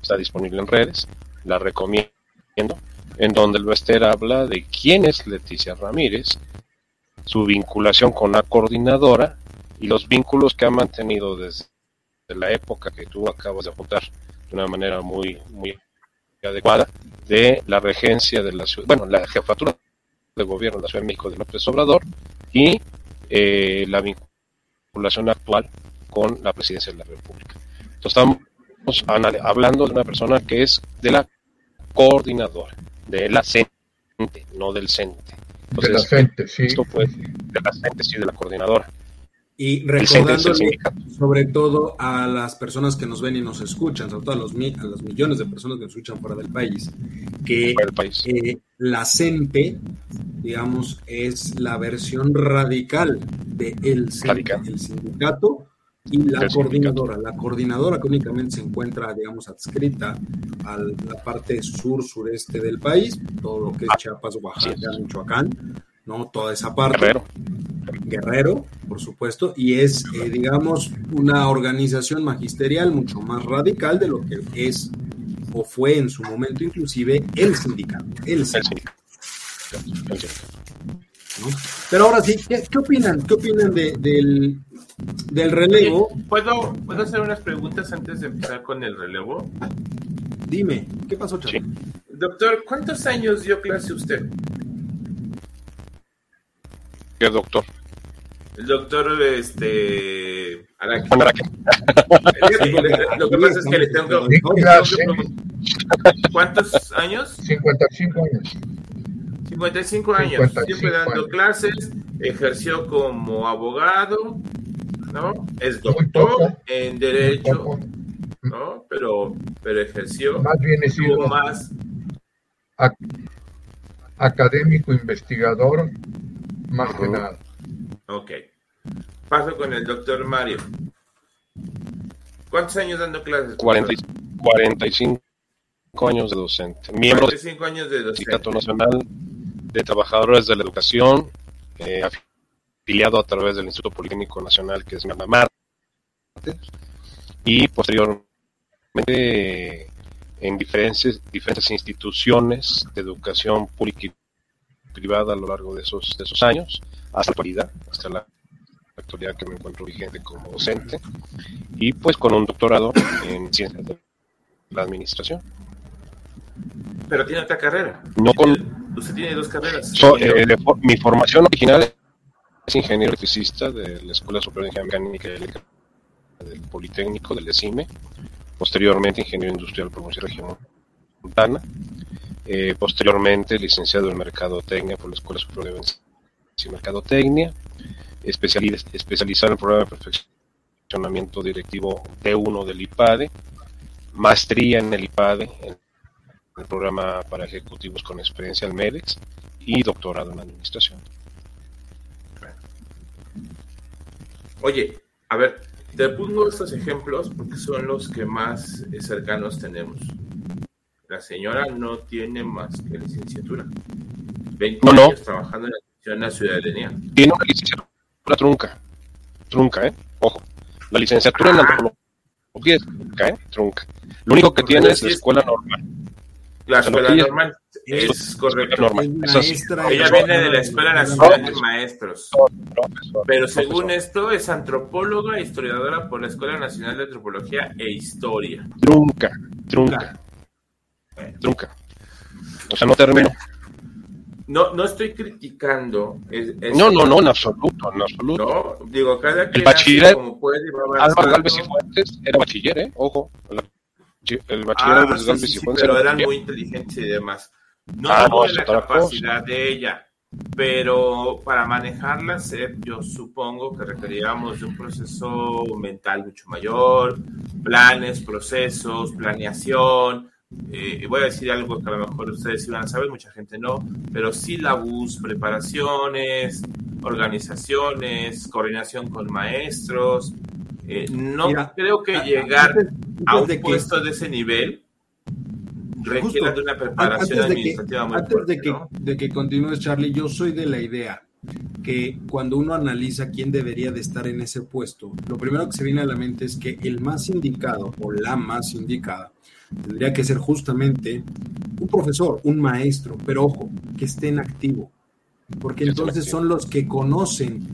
está 0.00 0.16
disponible 0.16 0.60
en 0.60 0.66
redes, 0.66 1.08
la 1.44 1.58
recomiendo, 1.58 2.10
en 2.56 3.32
donde 3.32 3.58
el 3.58 3.64
Bester 3.64 4.04
habla 4.04 4.46
de 4.46 4.64
quién 4.64 5.04
es 5.04 5.26
Leticia 5.26 5.74
Ramírez, 5.74 6.38
su 7.24 7.44
vinculación 7.44 8.12
con 8.12 8.32
la 8.32 8.42
coordinadora 8.42 9.38
y 9.80 9.86
los 9.86 10.08
vínculos 10.08 10.54
que 10.54 10.66
ha 10.66 10.70
mantenido 10.70 11.36
desde 11.36 11.71
la 12.34 12.50
época 12.50 12.90
que 12.90 13.06
tú 13.06 13.28
acabas 13.28 13.64
de 13.64 13.70
apuntar 13.70 14.02
de 14.02 14.54
una 14.54 14.66
manera 14.66 15.00
muy, 15.00 15.38
muy 15.50 15.78
adecuada 16.42 16.88
de 17.26 17.62
la 17.66 17.80
regencia 17.80 18.42
de 18.42 18.52
la 18.52 18.66
ciudad, 18.66 18.86
bueno, 18.88 19.06
la 19.06 19.26
jefatura 19.26 19.76
de 20.34 20.44
gobierno 20.44 20.78
de 20.78 20.82
la 20.82 20.88
Ciudad 20.88 21.02
de 21.02 21.06
México 21.06 21.30
de 21.30 21.36
López 21.36 21.66
Obrador 21.68 22.02
y 22.52 22.80
eh, 23.30 23.84
la 23.88 24.00
vinculación 24.00 25.28
actual 25.28 25.68
con 26.10 26.42
la 26.42 26.52
presidencia 26.52 26.92
de 26.92 26.98
la 26.98 27.04
República. 27.04 27.54
Entonces 27.94 28.24
estamos 28.86 29.04
hablando 29.42 29.86
de 29.86 29.92
una 29.92 30.04
persona 30.04 30.40
que 30.40 30.62
es 30.62 30.82
de 31.00 31.12
la 31.12 31.28
coordinadora, 31.94 32.74
de 33.06 33.28
la 33.28 33.42
CENTE, 33.42 34.46
no 34.54 34.72
del 34.72 34.88
CENTE. 34.88 35.36
de 35.70 35.88
la 35.90 35.98
CENTE, 36.00 36.48
sí. 36.48 36.64
Esto 36.64 36.84
puede, 36.84 37.08
de 37.08 37.60
la 37.60 37.72
CENTE, 37.72 38.04
sí, 38.04 38.18
de 38.18 38.26
la 38.26 38.32
coordinadora. 38.32 38.90
Y 39.64 39.86
recordándole 39.86 40.76
sobre 41.16 41.44
todo 41.44 41.94
a 41.96 42.26
las 42.26 42.56
personas 42.56 42.96
que 42.96 43.06
nos 43.06 43.22
ven 43.22 43.36
y 43.36 43.40
nos 43.40 43.60
escuchan, 43.60 44.10
sobre 44.10 44.24
todo 44.24 44.34
a 44.34 44.38
los, 44.38 44.54
a 44.54 44.84
los 44.84 45.02
millones 45.04 45.38
de 45.38 45.46
personas 45.46 45.78
que 45.78 45.84
nos 45.84 45.92
escuchan 45.92 46.18
fuera 46.18 46.34
del 46.34 46.48
país, 46.48 46.90
que 47.46 47.70
eh, 47.70 48.58
la 48.78 49.04
CENPE, 49.04 49.78
digamos, 50.42 51.00
es 51.06 51.60
la 51.60 51.76
versión 51.78 52.34
radical 52.34 53.20
de 53.46 53.76
el, 53.84 54.08
el 54.66 54.80
sindicato 54.80 55.68
y 56.10 56.18
la 56.24 56.48
coordinadora. 56.48 57.16
La 57.18 57.36
coordinadora 57.36 58.00
que 58.00 58.08
únicamente 58.08 58.56
se 58.56 58.62
encuentra, 58.62 59.14
digamos, 59.14 59.48
adscrita 59.48 60.18
a 60.64 60.76
la 60.76 61.22
parte 61.22 61.62
sur-sureste 61.62 62.58
del 62.58 62.80
país, 62.80 63.16
todo 63.40 63.60
lo 63.60 63.72
que 63.72 63.84
es 63.84 63.90
ah, 63.92 63.96
Chiapas, 63.96 64.38
Oaxaca, 64.42 64.90
Michoacán, 64.98 65.50
¿no? 66.06 66.28
Toda 66.28 66.52
esa 66.52 66.74
parte. 66.74 67.12
Guerrero, 68.04 68.66
por 68.88 69.00
supuesto, 69.00 69.54
y 69.56 69.74
es, 69.74 70.04
eh, 70.14 70.28
digamos, 70.28 70.90
una 71.12 71.48
organización 71.48 72.22
magisterial 72.24 72.92
mucho 72.92 73.20
más 73.20 73.44
radical 73.44 73.98
de 73.98 74.08
lo 74.08 74.20
que 74.20 74.40
es 74.54 74.90
o 75.54 75.64
fue 75.64 75.98
en 75.98 76.08
su 76.10 76.22
momento 76.22 76.64
inclusive 76.64 77.24
el 77.36 77.54
sindicato. 77.56 78.04
El 78.26 78.46
sindicato. 78.46 78.94
Pero 81.90 82.04
ahora 82.06 82.20
sí, 82.20 82.36
¿qué, 82.48 82.78
opinan? 82.78 83.22
¿Qué 83.22 83.34
opinan 83.34 83.74
del, 83.74 84.60
del 85.30 85.50
relevo? 85.50 86.08
¿Puedo, 86.28 86.72
¿Puedo 86.86 87.02
hacer 87.02 87.20
unas 87.20 87.40
preguntas 87.40 87.92
antes 87.92 88.20
de 88.20 88.28
empezar 88.28 88.62
con 88.62 88.84
el 88.84 88.96
relevo? 88.96 89.50
Dime, 90.48 90.86
¿qué 91.08 91.16
pasó, 91.16 91.38
Charlie? 91.38 91.64
Doctor, 92.10 92.64
¿cuántos 92.66 93.06
años 93.06 93.42
dio 93.42 93.60
clase 93.60 93.94
usted? 93.94 94.26
¿Qué 97.22 97.30
doctor? 97.30 97.64
El 98.56 98.66
doctor, 98.66 99.22
este. 99.22 100.66
Araque. 100.80 101.08
Lo 103.16 103.30
que 103.30 103.38
pasa 103.38 103.60
es 103.60 103.64
que 103.64 103.78
le 103.78 103.86
tengo. 103.86 104.26
¿Cuántos 106.32 106.92
años? 106.94 107.36
55 107.36 108.24
años. 108.24 108.56
55 109.50 110.14
años. 110.14 110.50
Siempre 110.66 110.90
dando 110.90 111.28
clases. 111.28 111.92
Ejerció 112.18 112.88
como 112.88 113.46
abogado. 113.46 114.40
¿No? 115.12 115.46
Es 115.60 115.80
doctor 115.80 116.58
en 116.66 116.98
Derecho. 116.98 117.78
¿No? 118.42 118.84
Pero, 118.90 119.36
pero 119.62 119.80
ejerció. 119.80 120.40
Más 120.42 120.58
bien 120.58 120.82
es 120.82 120.98
más. 121.28 121.70
académico 124.18 124.92
investigador 124.92 125.88
más 126.72 126.94
que 126.94 127.08
nada. 127.08 127.38
Ok. 128.08 128.30
Paso 129.28 129.56
con 129.56 129.72
el 129.72 129.84
doctor 129.84 130.24
Mario. 130.24 130.58
¿Cuántos 132.50 132.76
años 132.76 132.98
dando 132.98 133.22
clases? 133.22 133.56
45 133.56 135.22
años 136.08 136.30
de 136.30 136.36
docente. 136.36 136.92
Miembro 136.92 137.28
del 137.28 137.38
años 137.64 137.90
de 137.90 138.02
docente. 138.02 138.16
Sindicato 138.16 138.50
Nacional 138.50 139.02
de 139.06 139.82
Trabajadores 139.82 140.46
de 140.46 140.56
la 140.56 140.62
Educación, 140.62 141.30
eh, 141.78 142.02
afiliado 142.02 143.18
a 143.18 143.24
través 143.24 143.56
del 143.56 143.66
Instituto 143.66 143.94
Politécnico 143.94 144.40
Nacional, 144.42 144.84
que 144.84 144.96
es 144.96 145.06
mi 145.06 145.14
mamá. 145.14 145.46
Y 147.44 147.68
posteriormente 147.68 148.26
en 150.40 150.58
diferentes, 150.58 151.22
diferentes 151.30 151.70
instituciones 151.70 152.84
de 152.94 153.00
educación 153.00 153.68
pública 153.68 154.06
y 154.06 154.12
privada 154.92 155.32
a 155.32 155.36
lo 155.36 155.48
largo 155.48 155.74
de 155.74 155.82
esos, 155.82 156.16
de 156.18 156.24
esos 156.24 156.42
años, 156.42 156.80
hasta 157.12 157.30
la 157.30 157.32
actualidad, 157.32 157.70
hasta 157.90 158.08
la 158.08 158.26
actualidad 158.96 159.36
que 159.36 159.46
me 159.46 159.54
encuentro 159.54 159.84
vigente 159.84 160.22
como 160.22 160.50
docente, 160.50 161.00
y 161.76 161.92
pues 161.92 162.16
con 162.16 162.34
un 162.34 162.44
doctorado 162.44 162.92
en 163.26 163.52
ciencias 163.52 163.84
de 163.84 163.98
la 164.70 164.82
administración. 164.82 165.40
Pero 167.08 167.26
tiene 167.26 167.42
otra 167.42 167.58
carrera. 167.58 168.02
No 168.16 168.32
con, 168.34 168.50
usted 168.96 169.14
tiene 169.14 169.34
dos 169.34 169.48
carreras. 169.48 169.92
Eh, 170.20 170.56
mi 170.82 170.96
formación 170.96 171.46
original 171.46 171.92
es 172.66 172.76
ingeniero 172.76 173.10
electricista 173.10 173.70
de 173.70 174.02
la 174.02 174.12
Escuela 174.12 174.40
Superior 174.40 174.72
de 174.72 174.80
Ingeniería 174.80 175.10
Mecánica 175.10 175.62
del 176.44 176.60
Politécnico, 176.60 177.34
del 177.34 177.48
ECIME, 177.48 177.86
posteriormente 178.58 179.20
ingeniero 179.20 179.54
industrial 179.54 179.90
por 179.90 180.14
la 180.14 180.22
región 180.22 180.56
Montana, 181.22 181.62
eh, 182.44 182.74
posteriormente 182.78 183.58
licenciado 183.58 184.10
en 184.10 184.18
Mercadotecnia 184.18 184.96
por 184.96 185.10
la 185.10 185.14
Escuela 185.14 185.40
Superior 185.40 185.80
de 185.80 186.70
Mercadotecnia, 186.70 187.52
especializado 188.22 189.46
en 189.46 189.52
el 189.52 189.58
programa 189.58 189.84
de 189.84 189.96
perfeccionamiento 189.96 191.42
directivo 191.42 192.02
D1 192.22 192.64
del 192.64 192.80
IPADE, 192.82 193.30
maestría 194.14 194.80
en 194.80 194.92
el 194.92 195.04
IPADE, 195.04 195.50
en 195.62 195.76
el 196.56 196.66
programa 196.66 197.22
para 197.22 197.44
ejecutivos 197.44 198.02
con 198.02 198.18
experiencia 198.20 198.66
al 198.66 198.74
MEDEX 198.74 199.18
y 199.60 199.82
doctorado 199.82 200.32
en 200.32 200.40
administración. 200.40 200.98
Oye, 204.60 205.00
a 205.28 205.36
ver, 205.36 205.60
te 205.96 206.08
pongo 206.10 206.48
estos 206.48 206.72
ejemplos 206.72 207.30
porque 207.36 207.56
son 207.56 207.86
los 207.86 208.08
que 208.08 208.24
más 208.24 208.84
cercanos 209.00 209.58
tenemos. 209.58 209.98
La 211.12 211.20
señora 211.20 211.66
no 211.66 211.98
tiene 211.98 212.42
más 212.42 212.70
que 212.90 212.96
licenciatura. 212.96 213.66
20 214.52 214.88
años 214.88 215.22
trabajando 215.22 215.68
en 216.06 216.20
la 216.20 216.30
ciudadanía. 216.30 216.90
Tiene 217.14 217.34
una 217.34 217.44
licenciatura 217.44 218.36
trunca. 218.38 218.78
Trunca, 219.50 219.86
¿eh? 219.88 219.92
Ojo. 220.20 220.40
La 220.90 220.98
licenciatura 220.98 221.50
en 221.50 221.60
antropología 221.60 222.76
es 222.76 222.82
trunca, 222.86 223.28
¿eh? 223.28 223.34
Trunca. 223.50 223.86
Lo 224.24 224.32
único 224.32 224.54
que 224.54 224.62
tiene 224.62 224.88
es 224.88 225.02
la 225.02 225.10
escuela 225.10 225.42
normal. 225.42 225.82
La 226.66 226.80
escuela 226.80 227.14
normal 227.14 227.56
es 227.84 228.34
correcto. 228.36 228.90
Ella 229.90 230.10
viene 230.10 230.38
de 230.38 230.50
la 230.50 230.60
Escuela 230.60 230.94
Nacional 230.94 231.44
de 231.44 231.52
Maestros. 231.52 232.30
Pero 233.26 233.48
según 233.48 233.90
esto 233.90 234.30
es 234.30 234.48
antropóloga 234.48 235.36
e 235.36 235.42
historiadora 235.42 236.08
por 236.08 236.22
la 236.22 236.28
Escuela 236.28 236.58
Nacional 236.58 236.96
de 236.96 237.02
Antropología 237.02 237.74
e 237.78 237.90
Historia. 237.90 238.66
Trunca, 238.80 239.30
trunca. 239.68 240.21
Trunca. 241.40 241.74
O 242.70 242.76
sea, 242.76 242.86
no 242.86 242.94
termino. 242.94 243.30
No, 244.46 244.74
no 244.74 244.84
estoy 244.84 245.14
criticando. 245.14 246.18
no, 246.74 246.90
no, 246.90 247.06
no, 247.06 247.20
en 247.20 247.28
absoluto, 247.28 247.92
en 247.94 248.02
absoluto. 248.02 248.78
No, 248.80 248.86
digo, 248.86 249.18
cada 249.20 249.44
el 249.44 249.62
bachiller, 249.62 250.14
como 250.14 250.38
puede, 250.38 250.58
va 250.70 251.04
Álvaro 251.04 251.30
Galvez 251.30 251.58
y 251.58 251.62
Fuentes 251.62 252.20
era 252.24 252.38
bachiller, 252.38 252.78
¿eh? 252.78 252.92
Ojo. 252.96 253.30
El 253.48 254.64
bachiller 254.64 254.98
ah, 254.98 255.18
sí, 255.18 255.46
sí, 255.46 255.60
pero 255.74 255.98
eran 255.98 256.18
muy 256.18 256.36
inteligentes 256.36 256.96
y 256.98 257.08
demás. 257.08 257.50
No 257.96 258.10
ah, 258.10 258.28
no, 258.30 258.46
la 258.46 258.64
capacidad 258.64 259.42
de 259.42 259.68
ella, 259.68 260.06
pero 260.56 261.40
para 261.44 261.66
manejarla, 261.66 262.38
yo 262.80 263.02
supongo 263.02 263.76
que 263.76 263.84
requeríamos 263.84 264.60
de 264.60 264.66
un 264.66 264.76
proceso 264.76 265.64
mental 265.78 266.24
mucho 266.24 266.44
mayor, 266.48 267.18
planes, 267.62 268.20
procesos, 268.20 269.12
planeación. 269.12 270.31
Eh, 270.74 271.06
voy 271.06 271.20
a 271.20 271.24
decir 271.24 271.50
algo 271.50 271.82
que 271.82 271.88
a 271.90 271.92
lo 271.92 272.08
mejor 272.08 272.30
ustedes 272.30 272.66
iban 272.66 272.84
a 272.84 272.88
saber, 272.88 273.10
mucha 273.10 273.30
gente 273.30 273.58
no, 273.58 273.86
pero 274.10 274.32
sílabus, 274.32 275.18
preparaciones, 275.18 276.62
organizaciones, 277.02 278.48
coordinación 278.48 279.10
con 279.10 279.30
maestros. 279.30 280.32
Eh, 280.88 281.06
no 281.10 281.48
creo 281.76 282.02
que 282.02 282.18
llegar 282.20 282.74
a 283.26 283.36
un 283.36 283.60
puesto 283.60 284.00
de 284.00 284.10
ese 284.10 284.28
nivel 284.28 284.82
requiere 286.02 286.52
de 286.52 286.60
una 286.62 286.76
preparación 286.76 287.38
antes 287.38 287.50
administrativa 287.50 288.06
muy 288.06 288.16
Antes 288.16 288.46
de, 288.46 288.60
que, 288.60 288.74
de 288.90 289.16
que 289.16 289.28
continúes, 289.28 289.78
Charlie, 289.78 290.12
yo 290.12 290.28
soy 290.28 290.52
de 290.52 290.66
la 290.66 290.80
idea 290.80 291.22
que 291.82 292.18
cuando 292.30 292.56
uno 292.56 292.74
analiza 292.74 293.30
quién 293.30 293.50
debería 293.50 293.90
de 293.90 294.00
estar 294.00 294.26
en 294.26 294.40
ese 294.40 294.62
puesto, 294.62 295.12
lo 295.28 295.36
primero 295.36 295.68
que 295.68 295.76
se 295.76 295.84
viene 295.84 296.00
a 296.00 296.06
la 296.06 296.16
mente 296.16 296.44
es 296.44 296.56
que 296.56 296.78
el 296.82 297.00
más 297.00 297.28
indicado 297.28 297.92
o 298.00 298.12
la 298.12 298.36
más 298.36 298.74
indicada 298.74 299.32
tendría 299.86 300.12
que 300.12 300.24
ser 300.24 300.38
justamente 300.38 301.22
un 301.80 301.88
profesor, 301.88 302.40
un 302.44 302.60
maestro, 302.60 303.16
pero 303.24 303.44
ojo, 303.44 303.70
que 303.98 304.04
esté 304.04 304.28
en 304.28 304.38
activo, 304.40 304.90
porque 305.60 305.84
entonces 305.84 306.24
son 306.24 306.48
los 306.48 306.66
que 306.66 306.86
conocen 306.86 307.66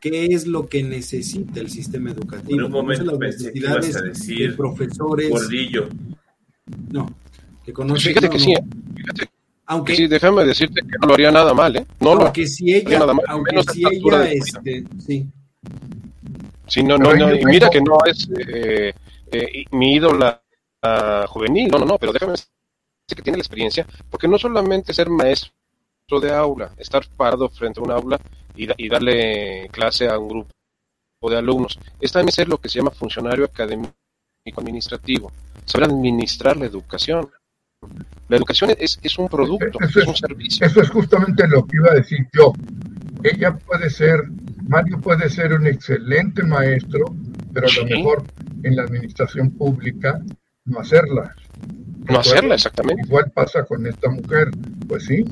qué 0.00 0.26
es 0.26 0.46
lo 0.46 0.66
que 0.66 0.82
necesita 0.82 1.60
el 1.60 1.70
sistema 1.70 2.10
educativo, 2.10 2.58
en 2.58 2.66
un 2.66 2.72
momento 2.72 3.04
las 3.04 3.18
necesidades 3.18 3.96
a 3.96 4.02
decir 4.02 4.50
de 4.50 4.56
profesores. 4.56 5.30
Gordillo. 5.30 5.88
No, 6.92 7.06
que 7.64 7.72
conoce. 7.72 8.10
Fíjate 8.10 8.30
que 8.30 8.38
sí, 8.38 8.52
¿eh? 8.52 8.64
fíjate. 8.94 9.30
Aunque, 9.66 9.96
sí, 9.96 10.06
déjame 10.06 10.44
decirte 10.44 10.80
que 10.80 10.98
no 11.00 11.08
lo 11.08 11.14
haría 11.14 11.30
nada 11.30 11.52
mal, 11.52 11.76
¿eh? 11.76 11.86
No 12.00 12.12
aunque 12.12 12.42
lo 12.42 12.48
si 12.48 12.72
ella, 12.72 13.00
nada 13.00 13.12
mal, 13.12 13.24
aunque 13.28 13.62
si 13.70 13.82
ella, 13.86 14.30
este, 14.30 14.84
sí. 14.98 15.26
Sí, 16.66 16.82
no, 16.82 16.96
no, 16.96 17.14
no, 17.14 17.34
y 17.34 17.44
mira 17.44 17.68
que 17.68 17.80
no 17.80 17.98
es 18.06 18.28
eh, 18.46 18.94
eh, 19.30 19.64
mi 19.72 19.94
ídola 19.94 20.42
juvenil, 21.28 21.68
no, 21.68 21.78
no, 21.78 21.86
no, 21.86 21.98
pero 21.98 22.12
déjame 22.12 22.32
decirte 22.32 22.52
que 23.16 23.22
tiene 23.22 23.38
la 23.38 23.42
experiencia, 23.42 23.86
porque 24.10 24.28
no 24.28 24.38
solamente 24.38 24.92
ser 24.94 25.08
maestro 25.10 25.52
de 26.20 26.32
aula, 26.34 26.72
estar 26.78 27.06
parado 27.16 27.48
frente 27.48 27.80
a 27.80 27.82
un 27.82 27.90
aula 27.90 28.20
y, 28.56 28.68
y 28.82 28.88
darle 28.88 29.68
clase 29.70 30.08
a 30.08 30.18
un 30.18 30.28
grupo 30.28 31.30
de 31.30 31.36
alumnos, 31.36 31.78
es 32.00 32.12
también 32.12 32.32
ser 32.32 32.48
lo 32.48 32.58
que 32.58 32.68
se 32.68 32.78
llama 32.78 32.90
funcionario 32.90 33.44
académico 33.44 33.92
administrativo, 34.56 35.32
saber 35.64 35.88
administrar 35.88 36.56
la 36.56 36.66
educación. 36.66 37.28
La 38.28 38.36
educación 38.36 38.70
es, 38.78 38.98
es 39.02 39.18
un 39.18 39.28
producto, 39.28 39.78
es, 39.80 39.96
un 39.96 40.14
servicio. 40.14 40.66
Eso 40.66 40.80
es 40.82 40.90
justamente 40.90 41.46
lo 41.46 41.64
que 41.66 41.76
iba 41.76 41.90
a 41.90 41.94
decir 41.94 42.28
yo. 42.32 42.52
Ella 43.22 43.56
puede 43.56 43.88
ser, 43.90 44.24
Mario 44.68 45.00
puede 45.00 45.28
ser 45.28 45.52
un 45.52 45.66
excelente 45.66 46.42
maestro, 46.42 47.04
pero 47.52 47.68
a 47.68 47.72
lo 47.72 47.84
mejor 47.84 48.24
en 48.62 48.76
la 48.76 48.82
administración 48.82 49.50
pública 49.50 50.20
no 50.68 50.80
hacerla. 50.80 51.34
No 52.08 52.20
hacerla, 52.20 52.54
exactamente. 52.54 53.02
Igual 53.06 53.30
pasa 53.32 53.64
con 53.64 53.86
esta 53.86 54.08
mujer, 54.10 54.50
pues 54.88 55.06
sí, 55.06 55.24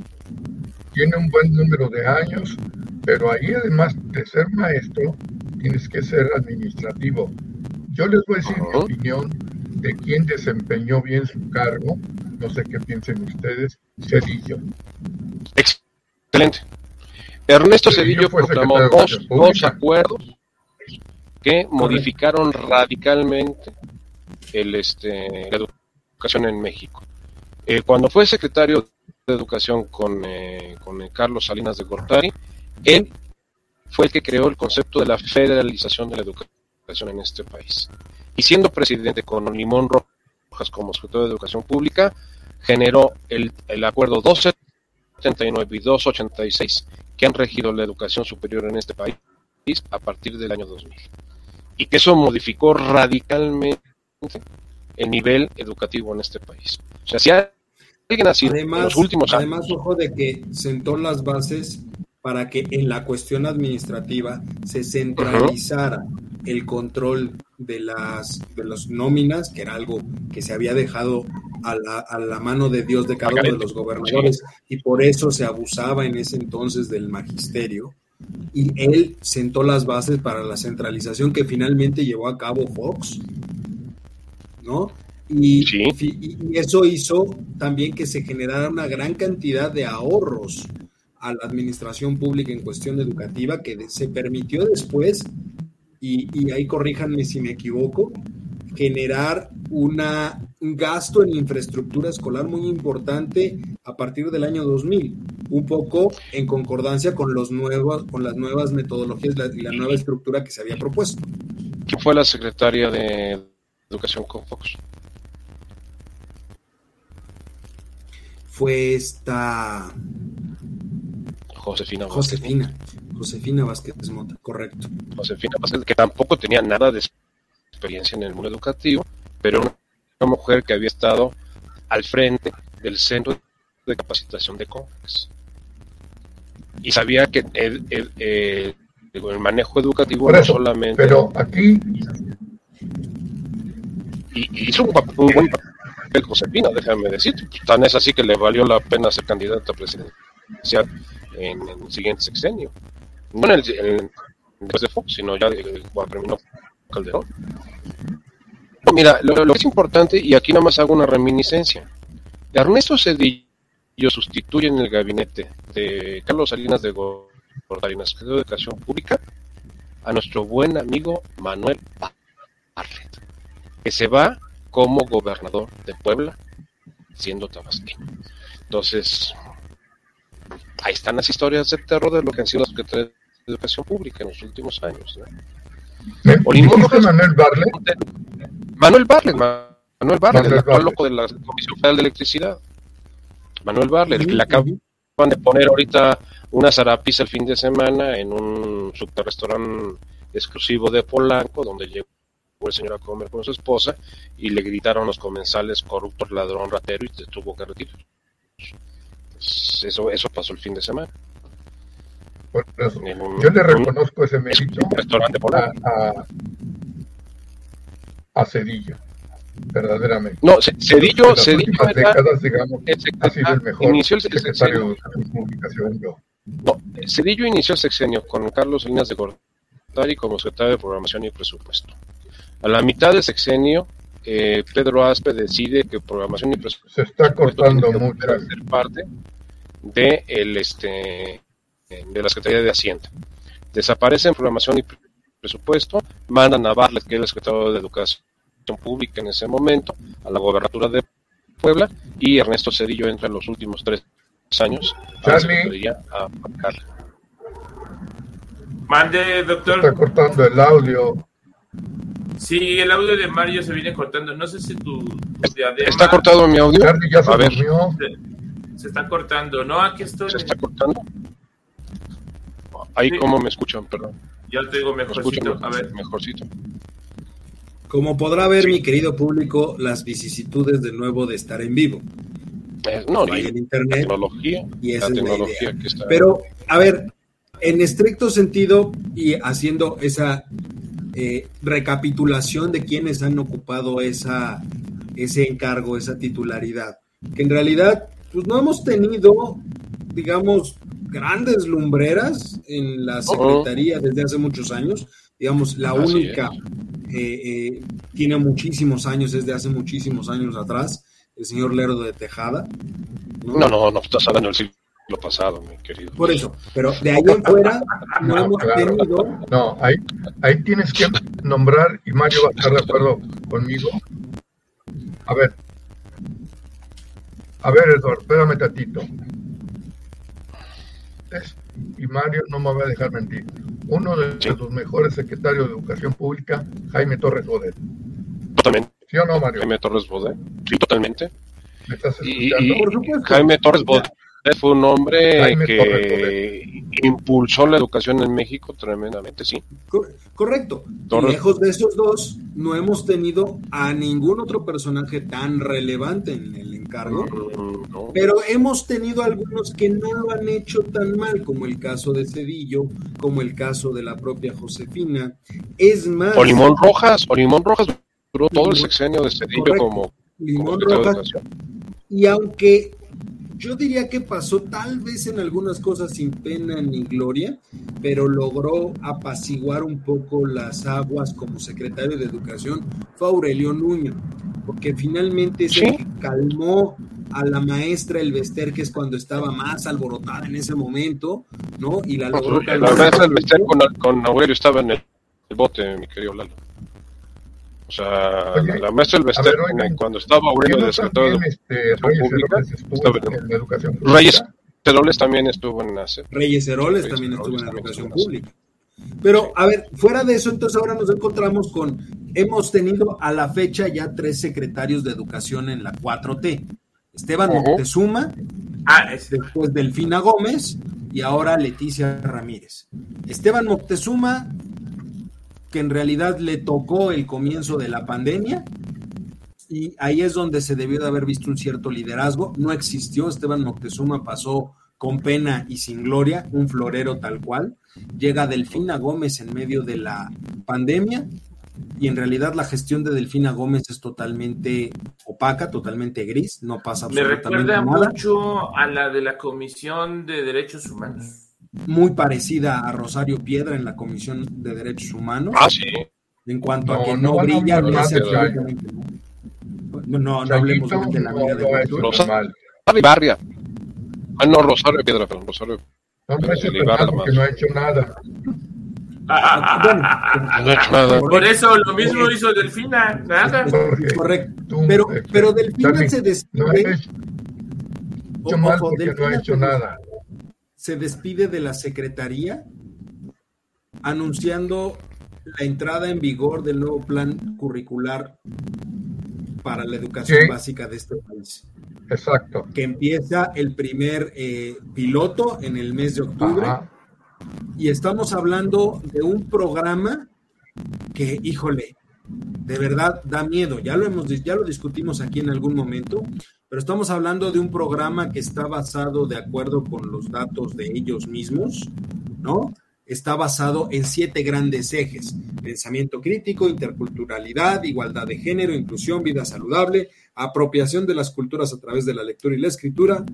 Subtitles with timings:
[0.92, 2.56] tiene un buen número de años,
[3.04, 5.16] pero ahí además de ser maestro,
[5.60, 7.30] tienes que ser administrativo.
[7.92, 9.30] Yo les voy a decir mi opinión
[9.76, 11.98] de quién desempeñó bien su cargo,
[12.38, 14.58] no sé qué piensen ustedes, Cedillo.
[15.54, 16.60] Excelente.
[17.46, 20.36] Ernesto Cedillo, proclamó dos, acuerdos
[21.42, 23.72] que modificaron radicalmente
[24.52, 25.66] el, este, la
[26.12, 27.02] educación en México.
[27.66, 28.88] Eh, cuando fue secretario
[29.26, 32.32] de Educación con, eh, con eh, Carlos Salinas de Gortari,
[32.84, 33.10] él
[33.90, 37.88] fue el que creó el concepto de la federalización de la educación en este país
[38.36, 42.14] y siendo presidente con Limón Rojas como secretario de Educación Pública,
[42.60, 46.86] generó el, el acuerdo 279 y 286
[47.16, 49.16] que han regido la educación superior en este país
[49.90, 50.94] a partir del año 2000.
[51.78, 53.95] Y que eso modificó radicalmente
[54.96, 56.78] el nivel educativo en este país.
[57.04, 61.22] O sea, si alguien así además, en los últimos además, ojo de que sentó las
[61.22, 61.80] bases
[62.22, 66.04] para que en la cuestión administrativa se centralizara
[66.44, 70.00] el control de las, de las nóminas, que era algo
[70.32, 71.24] que se había dejado
[71.62, 75.02] a la, a la mano de Dios de cada uno de los gobernadores, y por
[75.02, 77.92] eso se abusaba en ese entonces del magisterio.
[78.54, 83.20] Y él sentó las bases para la centralización que finalmente llevó a cabo Fox,
[84.66, 84.90] ¿no?
[85.28, 85.64] Y,
[86.00, 87.26] y, eso hizo
[87.58, 90.66] también que se generara una gran cantidad de ahorros
[91.18, 95.24] a la administración pública en cuestión educativa que se permitió después
[96.00, 98.12] y, ahí corríjanme si me equivoco,
[98.76, 105.16] generar una, un gasto en infraestructura escolar muy importante a partir del año 2000,
[105.50, 110.44] un poco en concordancia con, los nuevos, con las nuevas metodologías y la nueva estructura
[110.44, 111.22] que se había propuesto.
[111.86, 113.42] ¿Quién fue la secretaria de
[113.90, 114.72] Educación con Fox?
[118.48, 119.92] Fue esta...
[121.54, 122.06] Josefina.
[122.08, 122.74] Josefina.
[123.16, 124.88] Josefina Vázquez Mota, correcto.
[125.16, 127.00] Josefina Vázquez, que tampoco tenía nada de
[127.70, 129.04] experiencia en el mundo educativo,
[129.40, 131.32] pero una, mujer que había estado
[131.88, 132.52] al frente
[132.82, 133.38] del centro
[133.86, 135.28] de capacitación de CONFES.
[136.82, 137.84] Y sabía que el,
[138.18, 138.74] el,
[139.40, 141.02] manejo educativo no solamente.
[141.02, 141.80] Pero aquí.
[144.36, 147.34] Y, hizo un, buen papel Josefina, déjame decir.
[147.66, 150.88] Tan es así que le valió la pena ser candidata presidencial
[151.34, 152.70] en, en el siguiente sexenio
[153.36, 154.10] no en el,
[154.60, 155.48] después de Fox, sino ya
[155.92, 156.38] cuando terminó
[156.90, 157.24] Calderón.
[158.92, 161.88] mira, lo, que es importante, y aquí nada más hago una reminiscencia.
[162.52, 169.20] Ernesto Cedillo sustituye en el gabinete de Carlos Salinas de Gortari Secretaría de Educación Pública
[170.04, 173.20] a nuestro buen amigo Manuel Barlet,
[173.86, 174.36] que se va
[174.72, 176.36] como gobernador de Puebla,
[177.14, 178.04] siendo tabasqueño.
[178.62, 179.32] Entonces,
[180.82, 183.10] ahí están las historias de terror de lo que han sido las secretarias
[183.46, 185.16] de educación pública en los últimos años.
[186.24, 187.68] Manuel Barlet?
[188.74, 192.58] Manuel Barlet, Manuel Barlet, el actual loco de la Comisión Federal de Electricidad.
[193.62, 194.80] Manuel Barlet, el que le acaban
[195.28, 196.18] de poner ahorita
[196.50, 202.15] una zarapiza el fin de semana en un restaurante exclusivo de Polanco, donde llegó
[202.66, 203.96] el señor a comer con su esposa
[204.36, 207.96] y le gritaron los comensales corruptos, ladrón, ratero y se tuvo que retirar.
[209.36, 211.08] Pues, eso, eso pasó el fin de semana.
[212.52, 214.80] yo le reconozco ese mérito
[215.52, 216.24] a,
[218.34, 218.96] a, Cedillo,
[219.72, 220.38] verdaderamente.
[220.42, 222.82] No, Cedillo, Cedillo décadas, digamos,
[223.20, 224.96] ha sido el mejor inició el secretario de
[225.30, 226.16] Comunicación yo.
[226.46, 231.30] No, Cedillo inició el sexenio con Carlos Salinas de Gortari como secretario de Programación y
[231.30, 231.94] Presupuesto.
[232.62, 233.86] A la mitad del sexenio
[234.24, 239.04] eh, Pedro Aspe decide que programación y presupuesto se está cortando mucho ser parte
[239.82, 241.40] de el este
[241.88, 243.08] de la Secretaría de Hacienda.
[243.72, 244.84] Desaparecen programación y
[245.40, 248.18] presupuesto, mandan a Barlet, que es el secretario de Educación
[248.82, 251.04] Pública en ese momento, a la gobernatura de
[251.60, 251.88] Puebla,
[252.18, 254.02] y Ernesto Cedillo entra en los últimos tres
[254.60, 256.28] años a Secretaría a
[258.88, 259.76] Mande, doctor.
[259.76, 261.28] está cortando el audio.
[262.36, 264.36] Sí, el audio de Mario se viene cortando.
[264.36, 265.04] No sé si tu,
[265.54, 265.88] diadema...
[265.88, 266.80] ¿Está cortado mi audio?
[267.10, 267.52] ya se a ver.
[268.76, 269.64] Se, está cortando.
[269.64, 270.30] No, aquí estoy.
[270.30, 271.00] ¿Se está cortando?
[272.94, 274.12] Ahí cómo me escuchan, perdón.
[274.50, 275.58] Ya te digo mejorcito.
[275.62, 275.92] a ver.
[275.92, 276.46] Mejorcito.
[277.88, 282.02] Como podrá ver mi querido público, las vicisitudes de nuevo de estar en vivo.
[282.88, 284.00] Eh, no, no, hay en internet.
[284.00, 286.06] tecnología, y esa tecnología que está...
[286.08, 287.12] Pero, a ver,
[287.60, 290.44] en estricto sentido y haciendo esa
[291.18, 294.62] eh, recapitulación de quienes han ocupado esa,
[295.16, 296.98] ese encargo, esa titularidad,
[297.34, 299.56] que en realidad pues no hemos tenido,
[300.12, 300.76] digamos,
[301.08, 305.06] grandes lumbreras en la Secretaría desde hace muchos años.
[305.38, 306.50] Digamos, la única
[307.10, 311.02] eh, eh, tiene muchísimos años, desde hace muchísimos años atrás,
[311.34, 312.68] el señor Lerdo de Tejada.
[313.46, 314.75] No, no, no, no estás hablando del siglo
[315.08, 316.12] lo pasado, mi querido.
[316.12, 317.80] Por eso, pero de ahí en fuera
[318.22, 319.40] no, hemos tenido.
[319.50, 319.94] No, ahí,
[320.42, 321.06] ahí tienes que
[321.42, 323.88] nombrar, y Mario va a estar de acuerdo conmigo.
[325.26, 325.54] A ver,
[327.62, 329.00] a ver, Eduardo, espérame tatito.
[331.98, 333.44] Y Mario no me va a dejar mentir.
[333.88, 337.74] Uno de los mejores secretarios de Educación Pública, Jaime Torres Bodet.
[338.54, 338.90] Totalmente.
[339.08, 339.60] ¿Sí o no, Mario?
[339.60, 340.36] Jaime Torres Bodet.
[340.66, 341.30] Sí, totalmente.
[341.88, 342.74] ¿Me estás escuchando?
[342.78, 343.34] Por supuesto.
[343.34, 344.12] Jaime Torres Bodet
[344.54, 349.62] fue un hombre que impulsó la educación en México tremendamente, sí.
[350.34, 350.84] Correcto.
[351.28, 356.76] Lejos de esos dos, no hemos tenido a ningún otro personaje tan relevante en el
[356.88, 357.26] cargo,
[358.14, 362.26] pero hemos tenido algunos que no lo han hecho tan mal, como el caso de
[362.26, 362.84] Cedillo,
[363.20, 365.36] como el caso de la propia Josefina.
[365.76, 366.36] Es más.
[366.36, 367.88] O Limón Rojas, o Limón Rojas
[368.32, 370.12] duró todo el sexenio de Cedillo como.
[370.38, 371.30] Limón Rojas.
[372.08, 372.96] Y aunque
[373.56, 377.58] yo diría que pasó tal vez en algunas cosas sin pena ni gloria,
[378.02, 382.84] pero logró apaciguar un poco las aguas como secretario de Educación,
[383.16, 384.14] fue Aurelio Nuño,
[384.66, 386.96] porque finalmente se calmó
[387.32, 391.44] a la maestra Elvester, que es cuando estaba más alborotada en ese momento,
[391.78, 392.02] ¿no?
[392.04, 395.02] Y la logró La maestra Elvester con, con Aurelio estaba en el
[395.54, 396.65] bote, mi querido Lalo.
[397.88, 399.54] O sea, la maestra del Bester,
[399.96, 401.92] cuando estaba Aurelio de secretario de este,
[403.54, 404.42] Educación Reyes
[404.84, 408.50] Heroles también estuvo en la Reyes Heroles también estuvo en la educación pública.
[409.22, 411.98] Pero, a ver, fuera de eso, entonces ahora nos encontramos con,
[412.34, 416.66] hemos tenido a la fecha ya tres secretarios de educación en la 4T.
[417.14, 418.32] Esteban Moctezuma,
[418.86, 420.76] ah, después Delfina Gómez
[421.12, 422.88] y ahora Leticia Ramírez.
[423.26, 424.48] Esteban Moctezuma
[425.76, 428.64] que en realidad le tocó el comienzo de la pandemia
[429.68, 432.54] y ahí es donde se debió de haber visto un cierto liderazgo.
[432.56, 437.76] No existió, Esteban Moctezuma pasó con pena y sin gloria, un florero tal cual.
[438.18, 440.30] Llega Delfina Gómez en medio de la
[440.64, 441.28] pandemia
[442.00, 444.88] y en realidad la gestión de Delfina Gómez es totalmente
[445.26, 450.42] opaca, totalmente gris, no pasa absolutamente Me recuerda mucho a la de la Comisión de
[450.42, 451.45] Derechos Humanos
[451.86, 455.54] muy parecida a Rosario Piedra en la Comisión de Derechos Humanos.
[455.58, 455.84] Ah, sí.
[456.46, 457.90] En cuanto a que no, brilla, no,
[460.06, 462.52] no, no, hablemos de la amiga de Rosario
[463.02, 463.36] Barria.
[464.38, 465.80] Ah, no, Rosario Piedra, perdón, Rosario.
[466.28, 468.14] No, no, porque no ha hecho nada.
[469.26, 471.20] no ha hecho nada.
[471.20, 473.66] Por eso lo mismo hizo Delfina, nada.
[474.16, 474.84] Correcto.
[474.86, 476.62] Pero, pero Delfina se despide.
[476.62, 479.98] No ha hecho mal porque no ha hecho nada
[480.76, 482.64] se despide de la Secretaría
[484.02, 484.96] anunciando
[485.44, 488.38] la entrada en vigor del nuevo plan curricular
[489.62, 491.66] para la educación básica de este país.
[492.08, 492.66] Exacto.
[492.72, 496.66] Que empieza el primer eh, piloto en el mes de octubre.
[497.76, 500.28] Y estamos hablando de un programa
[501.14, 501.96] que, híjole,
[502.28, 503.78] de verdad da miedo.
[503.80, 506.22] Ya lo hemos, ya lo discutimos aquí en algún momento
[506.68, 510.86] pero estamos hablando de un programa que está basado de acuerdo con los datos de
[510.86, 511.88] ellos mismos,
[512.40, 512.74] ¿no?
[513.04, 520.10] Está basado en siete grandes ejes, pensamiento crítico, interculturalidad, igualdad de género, inclusión, vida saludable,
[520.34, 523.24] apropiación de las culturas a través de la lectura y la escritura,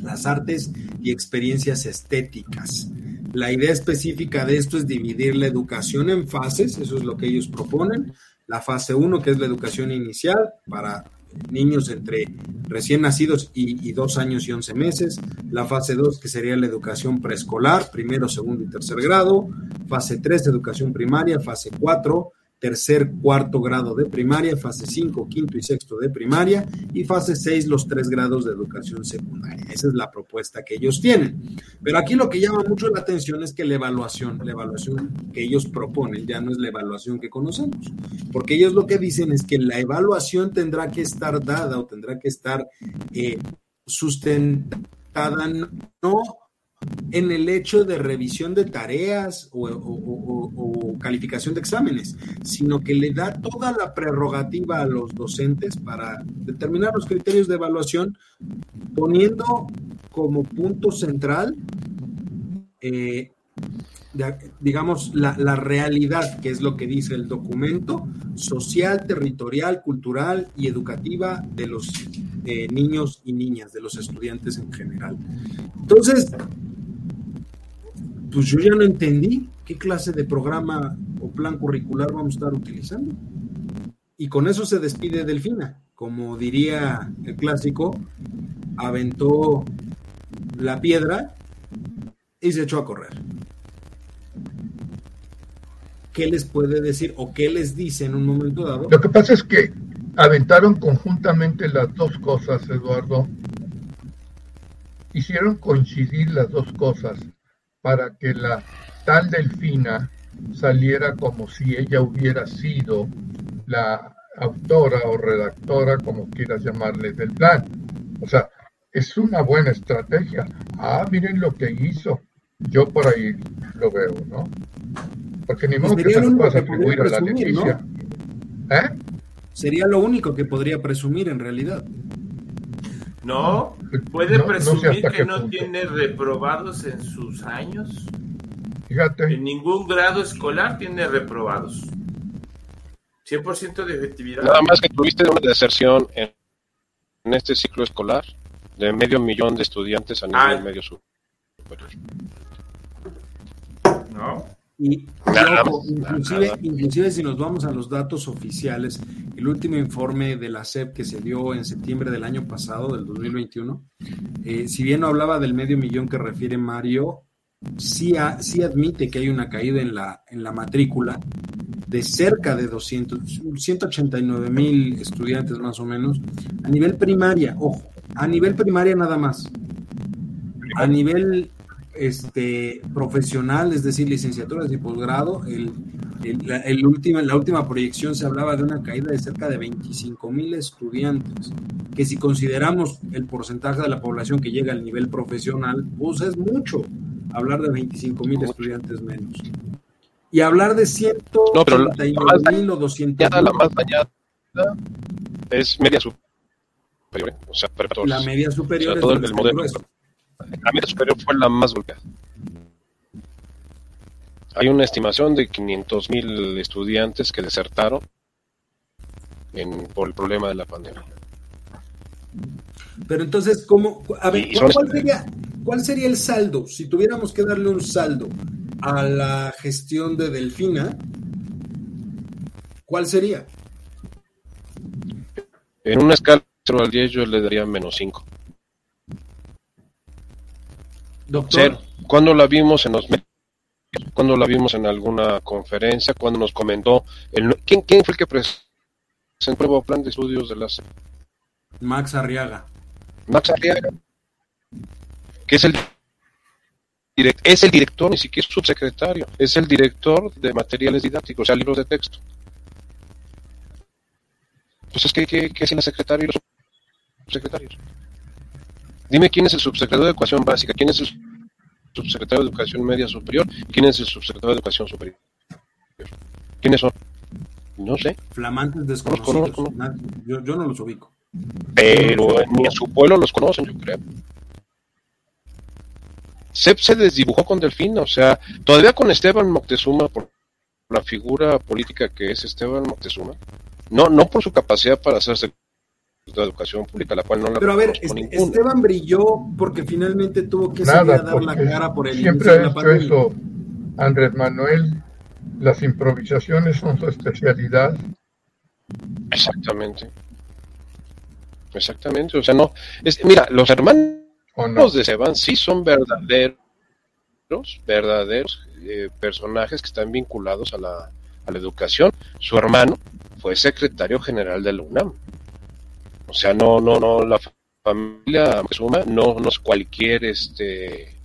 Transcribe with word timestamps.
las 0.00 0.26
artes 0.26 0.70
y 1.02 1.10
experiencias 1.10 1.86
estéticas. 1.86 2.88
La 3.32 3.52
idea 3.52 3.72
específica 3.72 4.44
de 4.44 4.56
esto 4.56 4.78
es 4.78 4.86
dividir 4.86 5.34
la 5.34 5.48
educación 5.48 6.08
en 6.08 6.28
fases, 6.28 6.78
eso 6.78 6.96
es 6.96 7.04
lo 7.04 7.16
que 7.16 7.26
ellos 7.26 7.48
proponen. 7.48 8.14
La 8.46 8.60
fase 8.62 8.94
1, 8.94 9.20
que 9.20 9.30
es 9.30 9.38
la 9.38 9.46
educación 9.46 9.90
inicial, 9.90 10.38
para 10.66 11.04
niños 11.50 11.88
entre 11.88 12.26
recién 12.68 13.02
nacidos 13.02 13.50
y, 13.54 13.92
dos 13.92 14.18
años 14.18 14.46
y 14.46 14.52
once 14.52 14.74
meses, 14.74 15.20
la 15.50 15.64
fase 15.64 15.94
2 15.94 16.18
que 16.20 16.28
sería 16.28 16.56
la 16.56 16.66
educación 16.66 17.20
preescolar, 17.20 17.90
primero, 17.90 18.28
segundo 18.28 18.64
y 18.64 18.68
tercer 18.68 19.00
grado, 19.00 19.48
fase 19.88 20.18
3 20.18 20.46
educación 20.48 20.92
primaria, 20.92 21.40
fase 21.40 21.70
4 21.78 22.32
tercer, 22.58 23.12
cuarto 23.22 23.60
grado 23.60 23.94
de 23.94 24.06
primaria, 24.06 24.56
fase 24.56 24.86
5, 24.86 25.28
quinto 25.28 25.56
y 25.56 25.62
sexto 25.62 25.98
de 25.98 26.10
primaria 26.10 26.66
y 26.92 27.04
fase 27.04 27.36
6 27.36 27.66
los 27.66 27.86
tres 27.86 28.08
grados 28.08 28.44
de 28.44 28.52
educación 28.52 29.04
secundaria. 29.04 29.64
Esa 29.70 29.88
es 29.88 29.94
la 29.94 30.10
propuesta 30.10 30.64
que 30.64 30.74
ellos 30.74 31.00
tienen. 31.00 31.56
Pero 31.82 31.98
aquí 31.98 32.14
lo 32.14 32.28
que 32.28 32.40
llama 32.40 32.64
mucho 32.68 32.88
la 32.88 33.00
atención 33.00 33.42
es 33.42 33.52
que 33.52 33.64
la 33.64 33.74
evaluación, 33.74 34.40
la 34.44 34.52
evaluación 34.52 35.30
que 35.32 35.44
ellos 35.44 35.66
proponen 35.66 36.26
ya 36.26 36.40
no 36.40 36.50
es 36.50 36.58
la 36.58 36.68
evaluación 36.68 37.20
que 37.20 37.30
conocemos, 37.30 37.92
porque 38.32 38.54
ellos 38.54 38.72
lo 38.72 38.86
que 38.86 38.98
dicen 38.98 39.32
es 39.32 39.42
que 39.42 39.58
la 39.58 39.78
evaluación 39.78 40.52
tendrá 40.52 40.90
que 40.90 41.02
estar 41.02 41.44
dada 41.44 41.78
o 41.78 41.86
tendrá 41.86 42.18
que 42.18 42.28
estar 42.28 42.66
eh, 43.12 43.38
sustentada 43.86 45.48
no 46.02 46.22
en 47.10 47.30
el 47.30 47.48
hecho 47.48 47.84
de 47.84 47.98
revisión 47.98 48.54
de 48.54 48.64
tareas 48.64 49.48
o, 49.52 50.96
calificación 51.00 51.54
de 51.54 51.60
exámenes, 51.60 52.16
sino 52.42 52.80
que 52.80 52.92
le 52.92 53.12
da 53.12 53.32
toda 53.32 53.72
la 53.72 53.94
prerrogativa 53.94 54.80
a 54.80 54.86
los 54.86 55.14
docentes 55.14 55.76
para 55.76 56.22
determinar 56.24 56.92
los 56.94 57.06
criterios 57.06 57.46
de 57.46 57.54
evaluación, 57.54 58.18
poniendo 58.94 59.68
como 60.10 60.42
punto 60.42 60.90
central, 60.90 61.56
eh, 62.80 63.30
digamos, 64.60 65.14
la, 65.14 65.56
realidad, 65.56 66.40
que 66.40 66.50
es 66.50 66.60
lo 66.60 66.76
que 66.76 66.86
dice 66.86 67.14
el 67.14 67.28
documento, 67.28 68.08
social, 68.34 69.06
territorial, 69.06 69.82
cultural 69.82 70.48
y 70.56 70.66
educativa 70.66 71.44
de 71.54 71.68
los 71.68 71.88
eh, 72.44 72.66
niños 72.72 73.20
y 73.24 73.32
niñas, 73.32 73.72
de 73.72 73.80
los 73.80 73.96
estudiantes 73.96 74.58
en 74.58 74.72
general. 74.72 75.16
Entonces, 75.80 76.32
pues 78.32 78.46
yo 78.46 78.58
ya 78.58 78.70
no 78.70 78.82
entendí 78.82 79.48
qué 79.64 79.76
clase 79.76 80.12
de 80.12 80.24
programa 80.24 80.96
o 81.20 81.30
plan 81.30 81.58
curricular 81.58 82.12
vamos 82.12 82.34
a 82.34 82.38
estar 82.38 82.54
utilizando. 82.54 83.14
Y 84.16 84.28
con 84.28 84.48
eso 84.48 84.66
se 84.66 84.78
despide 84.78 85.24
Delfina. 85.24 85.80
Como 85.94 86.36
diría 86.36 87.12
el 87.24 87.36
clásico, 87.36 87.98
aventó 88.76 89.64
la 90.58 90.80
piedra 90.80 91.34
y 92.40 92.52
se 92.52 92.62
echó 92.62 92.78
a 92.78 92.84
correr. 92.84 93.14
¿Qué 96.12 96.26
les 96.26 96.44
puede 96.44 96.80
decir 96.80 97.14
o 97.16 97.32
qué 97.32 97.48
les 97.48 97.76
dice 97.76 98.04
en 98.04 98.14
un 98.14 98.26
momento 98.26 98.64
dado? 98.64 98.88
Lo 98.90 99.00
que 99.00 99.08
pasa 99.08 99.34
es 99.34 99.42
que 99.42 99.72
aventaron 100.16 100.74
conjuntamente 100.74 101.68
las 101.68 101.94
dos 101.94 102.18
cosas, 102.18 102.68
Eduardo. 102.68 103.28
Hicieron 105.12 105.56
coincidir 105.56 106.30
las 106.30 106.50
dos 106.50 106.72
cosas 106.72 107.18
para 107.88 108.10
que 108.18 108.34
la 108.34 108.62
tal 109.06 109.30
Delfina 109.30 110.10
saliera 110.52 111.14
como 111.14 111.48
si 111.48 111.74
ella 111.74 112.02
hubiera 112.02 112.46
sido 112.46 113.08
la 113.66 114.14
autora 114.36 114.98
o 115.06 115.16
redactora, 115.16 115.96
como 115.96 116.28
quieras 116.28 116.62
llamarle, 116.62 117.14
del 117.14 117.30
plan. 117.30 117.64
O 118.20 118.28
sea, 118.28 118.50
es 118.92 119.16
una 119.16 119.40
buena 119.40 119.70
estrategia. 119.70 120.44
Ah, 120.76 121.06
miren 121.10 121.40
lo 121.40 121.54
que 121.54 121.70
hizo. 121.70 122.20
Yo 122.58 122.86
por 122.86 123.06
ahí 123.06 123.34
lo 123.76 123.90
veo, 123.90 124.14
¿no? 124.26 124.44
Porque 125.46 125.66
ni 125.66 125.78
modo 125.78 125.96
que 125.96 126.10
se 126.10 126.20
lo 126.20 126.36
puedas 126.36 126.56
atribuir 126.56 127.00
a 127.00 127.04
la 127.04 127.20
Leticia. 127.20 127.80
¿Eh? 128.68 128.90
Sería 129.54 129.86
lo 129.86 130.00
único 130.00 130.34
que 130.34 130.44
podría 130.44 130.82
presumir 130.82 131.30
en 131.30 131.38
realidad. 131.38 131.86
No, 133.28 133.76
puede 134.10 134.42
presumir 134.42 135.02
que 135.10 135.22
no 135.22 135.50
tiene 135.50 135.84
reprobados 135.84 136.82
en 136.84 137.04
sus 137.04 137.42
años. 137.42 138.06
Fíjate. 138.86 139.24
En 139.24 139.44
ningún 139.44 139.86
grado 139.86 140.22
escolar 140.22 140.78
tiene 140.78 141.06
reprobados. 141.06 141.82
100% 143.28 143.84
de 143.84 143.96
efectividad. 143.96 144.42
Nada 144.44 144.62
más 144.62 144.80
que 144.80 144.88
tuviste 144.88 145.28
una 145.28 145.40
deserción 145.42 146.08
en, 146.14 146.32
este 147.24 147.54
ciclo 147.54 147.84
escolar 147.84 148.24
de 148.78 148.94
medio 148.94 149.20
millón 149.20 149.54
de 149.56 149.62
estudiantes 149.62 150.22
a 150.22 150.26
nivel 150.26 150.62
medio 150.62 150.80
superior. 150.80 151.90
¿No? 154.10 154.57
Y, 154.80 155.08
inclusive, 155.88 156.52
inclusive 156.62 157.10
si 157.10 157.22
nos 157.22 157.36
vamos 157.36 157.64
a 157.64 157.72
los 157.72 157.88
datos 157.88 158.28
oficiales, 158.28 159.00
el 159.36 159.48
último 159.48 159.76
informe 159.76 160.36
de 160.36 160.48
la 160.48 160.64
SEP 160.64 160.94
que 160.94 161.04
se 161.04 161.20
dio 161.20 161.52
en 161.52 161.64
septiembre 161.64 162.12
del 162.12 162.22
año 162.22 162.46
pasado, 162.46 162.96
del 162.96 163.04
2021, 163.04 163.82
eh, 164.44 164.68
si 164.68 164.84
bien 164.84 165.00
no 165.00 165.08
hablaba 165.08 165.40
del 165.40 165.52
medio 165.52 165.76
millón 165.76 166.08
que 166.08 166.16
refiere 166.16 166.56
Mario, 166.56 167.24
sí, 167.76 168.14
sí 168.38 168.62
admite 168.62 169.10
que 169.10 169.18
hay 169.18 169.28
una 169.28 169.48
caída 169.48 169.80
en 169.80 169.94
la, 169.96 170.22
en 170.28 170.44
la 170.44 170.52
matrícula 170.52 171.18
de 171.88 172.02
cerca 172.02 172.54
de 172.54 172.68
200, 172.68 173.18
189 173.56 174.50
mil 174.50 175.00
estudiantes 175.00 175.58
más 175.58 175.80
o 175.80 175.86
menos, 175.86 176.20
a 176.62 176.68
nivel 176.68 176.94
primaria, 176.96 177.56
ojo, 177.58 177.82
a 178.14 178.28
nivel 178.28 178.54
primaria 178.54 178.94
nada 178.94 179.16
más. 179.16 179.50
A 180.76 180.86
nivel 180.86 181.50
este, 181.98 182.80
profesional, 182.94 183.72
es 183.72 183.82
decir, 183.82 184.08
licenciaturas 184.08 184.70
y 184.72 184.76
posgrado, 184.76 185.44
el, 185.46 185.72
el, 186.24 186.86
última, 186.86 187.22
la 187.22 187.36
última 187.36 187.66
proyección 187.68 188.14
se 188.14 188.26
hablaba 188.26 188.56
de 188.56 188.62
una 188.62 188.82
caída 188.82 189.10
de 189.10 189.18
cerca 189.18 189.48
de 189.48 189.56
25 189.56 190.30
mil 190.30 190.54
estudiantes, 190.54 191.50
que 191.94 192.04
si 192.04 192.16
consideramos 192.16 192.98
el 193.12 193.26
porcentaje 193.26 193.82
de 193.82 193.88
la 193.88 194.00
población 194.00 194.40
que 194.40 194.50
llega 194.50 194.72
al 194.72 194.84
nivel 194.84 195.08
profesional, 195.08 195.84
pues 195.98 196.20
es 196.20 196.36
mucho 196.36 196.82
hablar 197.32 197.60
de 197.60 197.70
25 197.70 198.24
mil 198.24 198.42
estudiantes 198.42 199.00
menos. 199.00 199.34
Y 200.30 200.40
hablar 200.40 200.74
de 200.74 200.86
189 200.86 202.52
mil 202.52 202.70
o 202.70 202.76
200 202.76 203.30
La 203.30 203.52
más 203.52 203.74
dañada 203.74 204.10
es 205.50 205.80
media 205.80 206.00
superior, 206.00 207.34
o 207.46 207.54
sea, 207.54 207.70
La 208.04 208.20
media 208.20 208.50
superior 208.50 208.98
es 208.98 209.04
el 209.30 209.34
modelo. 209.34 209.62
La 210.38 210.72
media 210.72 210.86
superior 210.86 211.20
fue 211.22 211.34
la 211.36 211.48
más 211.48 211.74
golpeada. 211.74 212.00
Hay 214.54 214.68
una 214.68 214.84
estimación 214.84 215.34
de 215.34 215.48
500.000 215.48 216.58
estudiantes 216.58 217.32
que 217.32 217.42
desertaron 217.42 218.00
en, 219.52 219.86
por 219.88 220.08
el 220.08 220.14
problema 220.14 220.48
de 220.48 220.54
la 220.54 220.64
pandemia. 220.64 221.04
Pero 223.06 223.24
entonces, 223.24 223.64
¿cómo? 223.66 224.02
A 224.20 224.30
ver, 224.30 224.48
¿cuál, 224.72 224.90
sería, 224.90 225.26
¿cuál 225.64 225.84
sería 225.84 226.08
el 226.08 226.16
saldo? 226.16 226.66
Si 226.66 226.88
tuviéramos 226.88 227.32
que 227.32 227.44
darle 227.44 227.68
un 227.68 227.80
saldo 227.80 228.28
a 228.80 229.02
la 229.02 229.54
gestión 229.58 230.16
de 230.16 230.30
Delfina, 230.30 230.96
¿cuál 232.84 233.06
sería? 233.06 233.46
En 235.84 236.02
una 236.02 236.14
escala 236.14 236.38
de 236.38 236.46
0 236.66 236.80
al 236.84 236.90
10 236.90 237.10
yo 237.10 237.26
le 237.26 237.40
daría 237.40 237.64
menos 237.64 237.96
5. 237.96 238.24
Doctor. 241.28 241.78
¿Cuándo 242.06 242.34
la 242.34 242.46
vimos 242.46 242.86
en 242.86 242.92
los 242.92 243.08
medios? 243.08 243.26
¿Cuándo 244.14 244.36
la 244.36 244.46
vimos 244.46 244.74
en 244.74 244.86
alguna 244.86 245.40
conferencia? 245.40 246.14
¿Cuándo 246.14 246.38
nos 246.38 246.52
comentó? 246.52 247.04
El, 247.30 247.54
¿quién, 247.64 247.82
¿Quién 247.82 248.02
fue 248.04 248.12
el 248.12 248.18
que 248.18 248.26
presentó 248.26 248.56
el 249.46 249.68
nuevo 249.68 249.82
plan 249.82 250.02
de 250.02 250.10
estudios 250.10 250.48
de 250.48 250.56
la 250.56 250.66
Max 251.80 252.14
Arriaga. 252.14 252.66
Max 253.26 253.50
Arriaga. 253.50 253.90
Que 255.46 255.56
es 255.56 255.64
el 255.64 255.74
es 257.42 257.64
el 257.64 257.70
director, 257.70 258.10
ni 258.10 258.16
siquiera 258.16 258.46
es 258.46 258.54
subsecretario, 258.54 259.26
es 259.36 259.56
el 259.56 259.66
director 259.66 260.32
de 260.34 260.52
materiales 260.52 261.02
didácticos, 261.02 261.42
o 261.42 261.46
sea, 261.46 261.56
libros 261.56 261.76
de 261.76 261.84
texto. 261.84 262.20
Entonces, 264.84 265.12
¿qué, 265.12 265.26
qué, 265.26 265.50
qué 265.50 265.64
hacen 265.64 265.76
la 265.76 265.82
secretaria 265.82 266.24
y 266.24 266.26
los 266.28 266.36
subsecretarios? 267.24 267.76
Dime 269.10 269.30
quién 269.30 269.46
es 269.46 269.54
el 269.54 269.60
subsecretario 269.60 270.04
de 270.04 270.10
Educación 270.10 270.44
Básica, 270.44 270.72
quién 270.74 270.90
es 270.90 271.00
el 271.00 271.08
subsecretario 271.94 272.44
de 272.44 272.50
Educación 272.50 272.84
Media 272.84 273.08
Superior 273.08 273.46
quién 273.72 273.86
es 273.86 273.98
el 274.00 274.06
subsecretario 274.06 274.54
de 274.54 274.58
Educación 274.58 274.88
Superior. 274.88 275.16
¿Quiénes 276.60 276.80
son? 276.80 276.92
No 277.76 277.96
sé. 277.96 278.16
Flamantes 278.32 278.86
desconocidos. 278.86 279.52
Yo, 280.26 280.42
yo 280.42 280.56
no 280.56 280.66
los 280.66 280.80
ubico. 280.80 281.12
Pero 281.74 282.44
ni 282.50 282.66
a 282.66 282.70
su 282.70 282.86
pueblo 282.88 283.16
los 283.16 283.32
conocen, 283.32 283.66
yo 283.66 283.74
creo. 283.78 283.98
Sep 286.52 286.78
se 286.78 286.96
desdibujó 286.96 287.44
con 287.44 287.60
Delfín, 287.60 287.98
o 287.98 288.06
sea, 288.06 288.38
todavía 288.64 288.92
con 288.92 289.10
Esteban 289.10 289.50
Moctezuma, 289.50 290.08
por 290.08 290.30
la 290.88 291.02
figura 291.02 291.58
política 291.58 292.08
que 292.08 292.32
es 292.32 292.44
Esteban 292.44 292.82
Moctezuma, 292.82 293.34
no, 293.90 294.08
no 294.08 294.28
por 294.28 294.42
su 294.42 294.52
capacidad 294.52 295.00
para 295.00 295.18
hacerse 295.18 295.52
de 296.34 296.42
educación 296.42 296.84
pública, 296.86 297.14
la 297.14 297.22
cual 297.22 297.40
no 297.40 297.50
la 297.50 297.60
Pero 297.60 297.72
a 297.72 297.76
ver, 297.76 297.92
este, 298.00 298.28
Esteban 298.30 298.80
brilló 298.80 299.46
porque 299.56 299.84
finalmente 299.84 300.42
tuvo 300.42 300.72
que 300.72 300.84
salir 300.84 301.12
a 301.12 301.18
dar 301.18 301.42
la 301.42 301.56
cara 301.56 301.92
por 301.94 302.08
el 302.08 302.16
Siempre 302.16 302.50
ha 302.50 302.66
hecho 302.66 302.90
eso, 302.90 303.34
Andrés 303.96 304.34
Manuel. 304.34 305.02
Las 305.60 305.82
improvisaciones 305.82 306.76
son 306.76 306.98
su 306.98 307.08
especialidad. 307.08 307.96
Exactamente. 309.30 310.10
Exactamente. 311.74 312.38
O 312.38 312.42
sea, 312.42 312.54
no. 312.54 312.72
Es, 313.02 313.24
mira, 313.24 313.46
los 313.50 313.70
hermanos 313.70 314.92
de 314.92 315.00
Esteban 315.00 315.34
sí 315.34 315.56
son 315.56 315.84
verdaderos, 315.84 316.56
verdaderos 317.86 318.66
eh, 318.82 319.08
personajes 319.20 319.82
que 319.82 319.86
están 319.86 320.12
vinculados 320.12 320.74
a 320.74 320.78
la, 320.78 321.10
a 321.46 321.50
la 321.50 321.58
educación. 321.58 322.12
Su 322.38 322.56
hermano 322.56 322.98
fue 323.40 323.56
secretario 323.56 324.20
general 324.20 324.62
de 324.62 324.72
la 324.72 324.82
UNAM. 324.82 325.12
O 326.28 326.34
sea, 326.34 326.52
no, 326.52 326.80
no, 326.80 327.00
no, 327.00 327.24
la 327.24 327.40
familia 327.82 328.62
Suma 328.70 329.02
no, 329.06 329.34
no 329.34 329.48
es 329.48 329.58
cualquier 329.58 330.24
este 330.26 331.16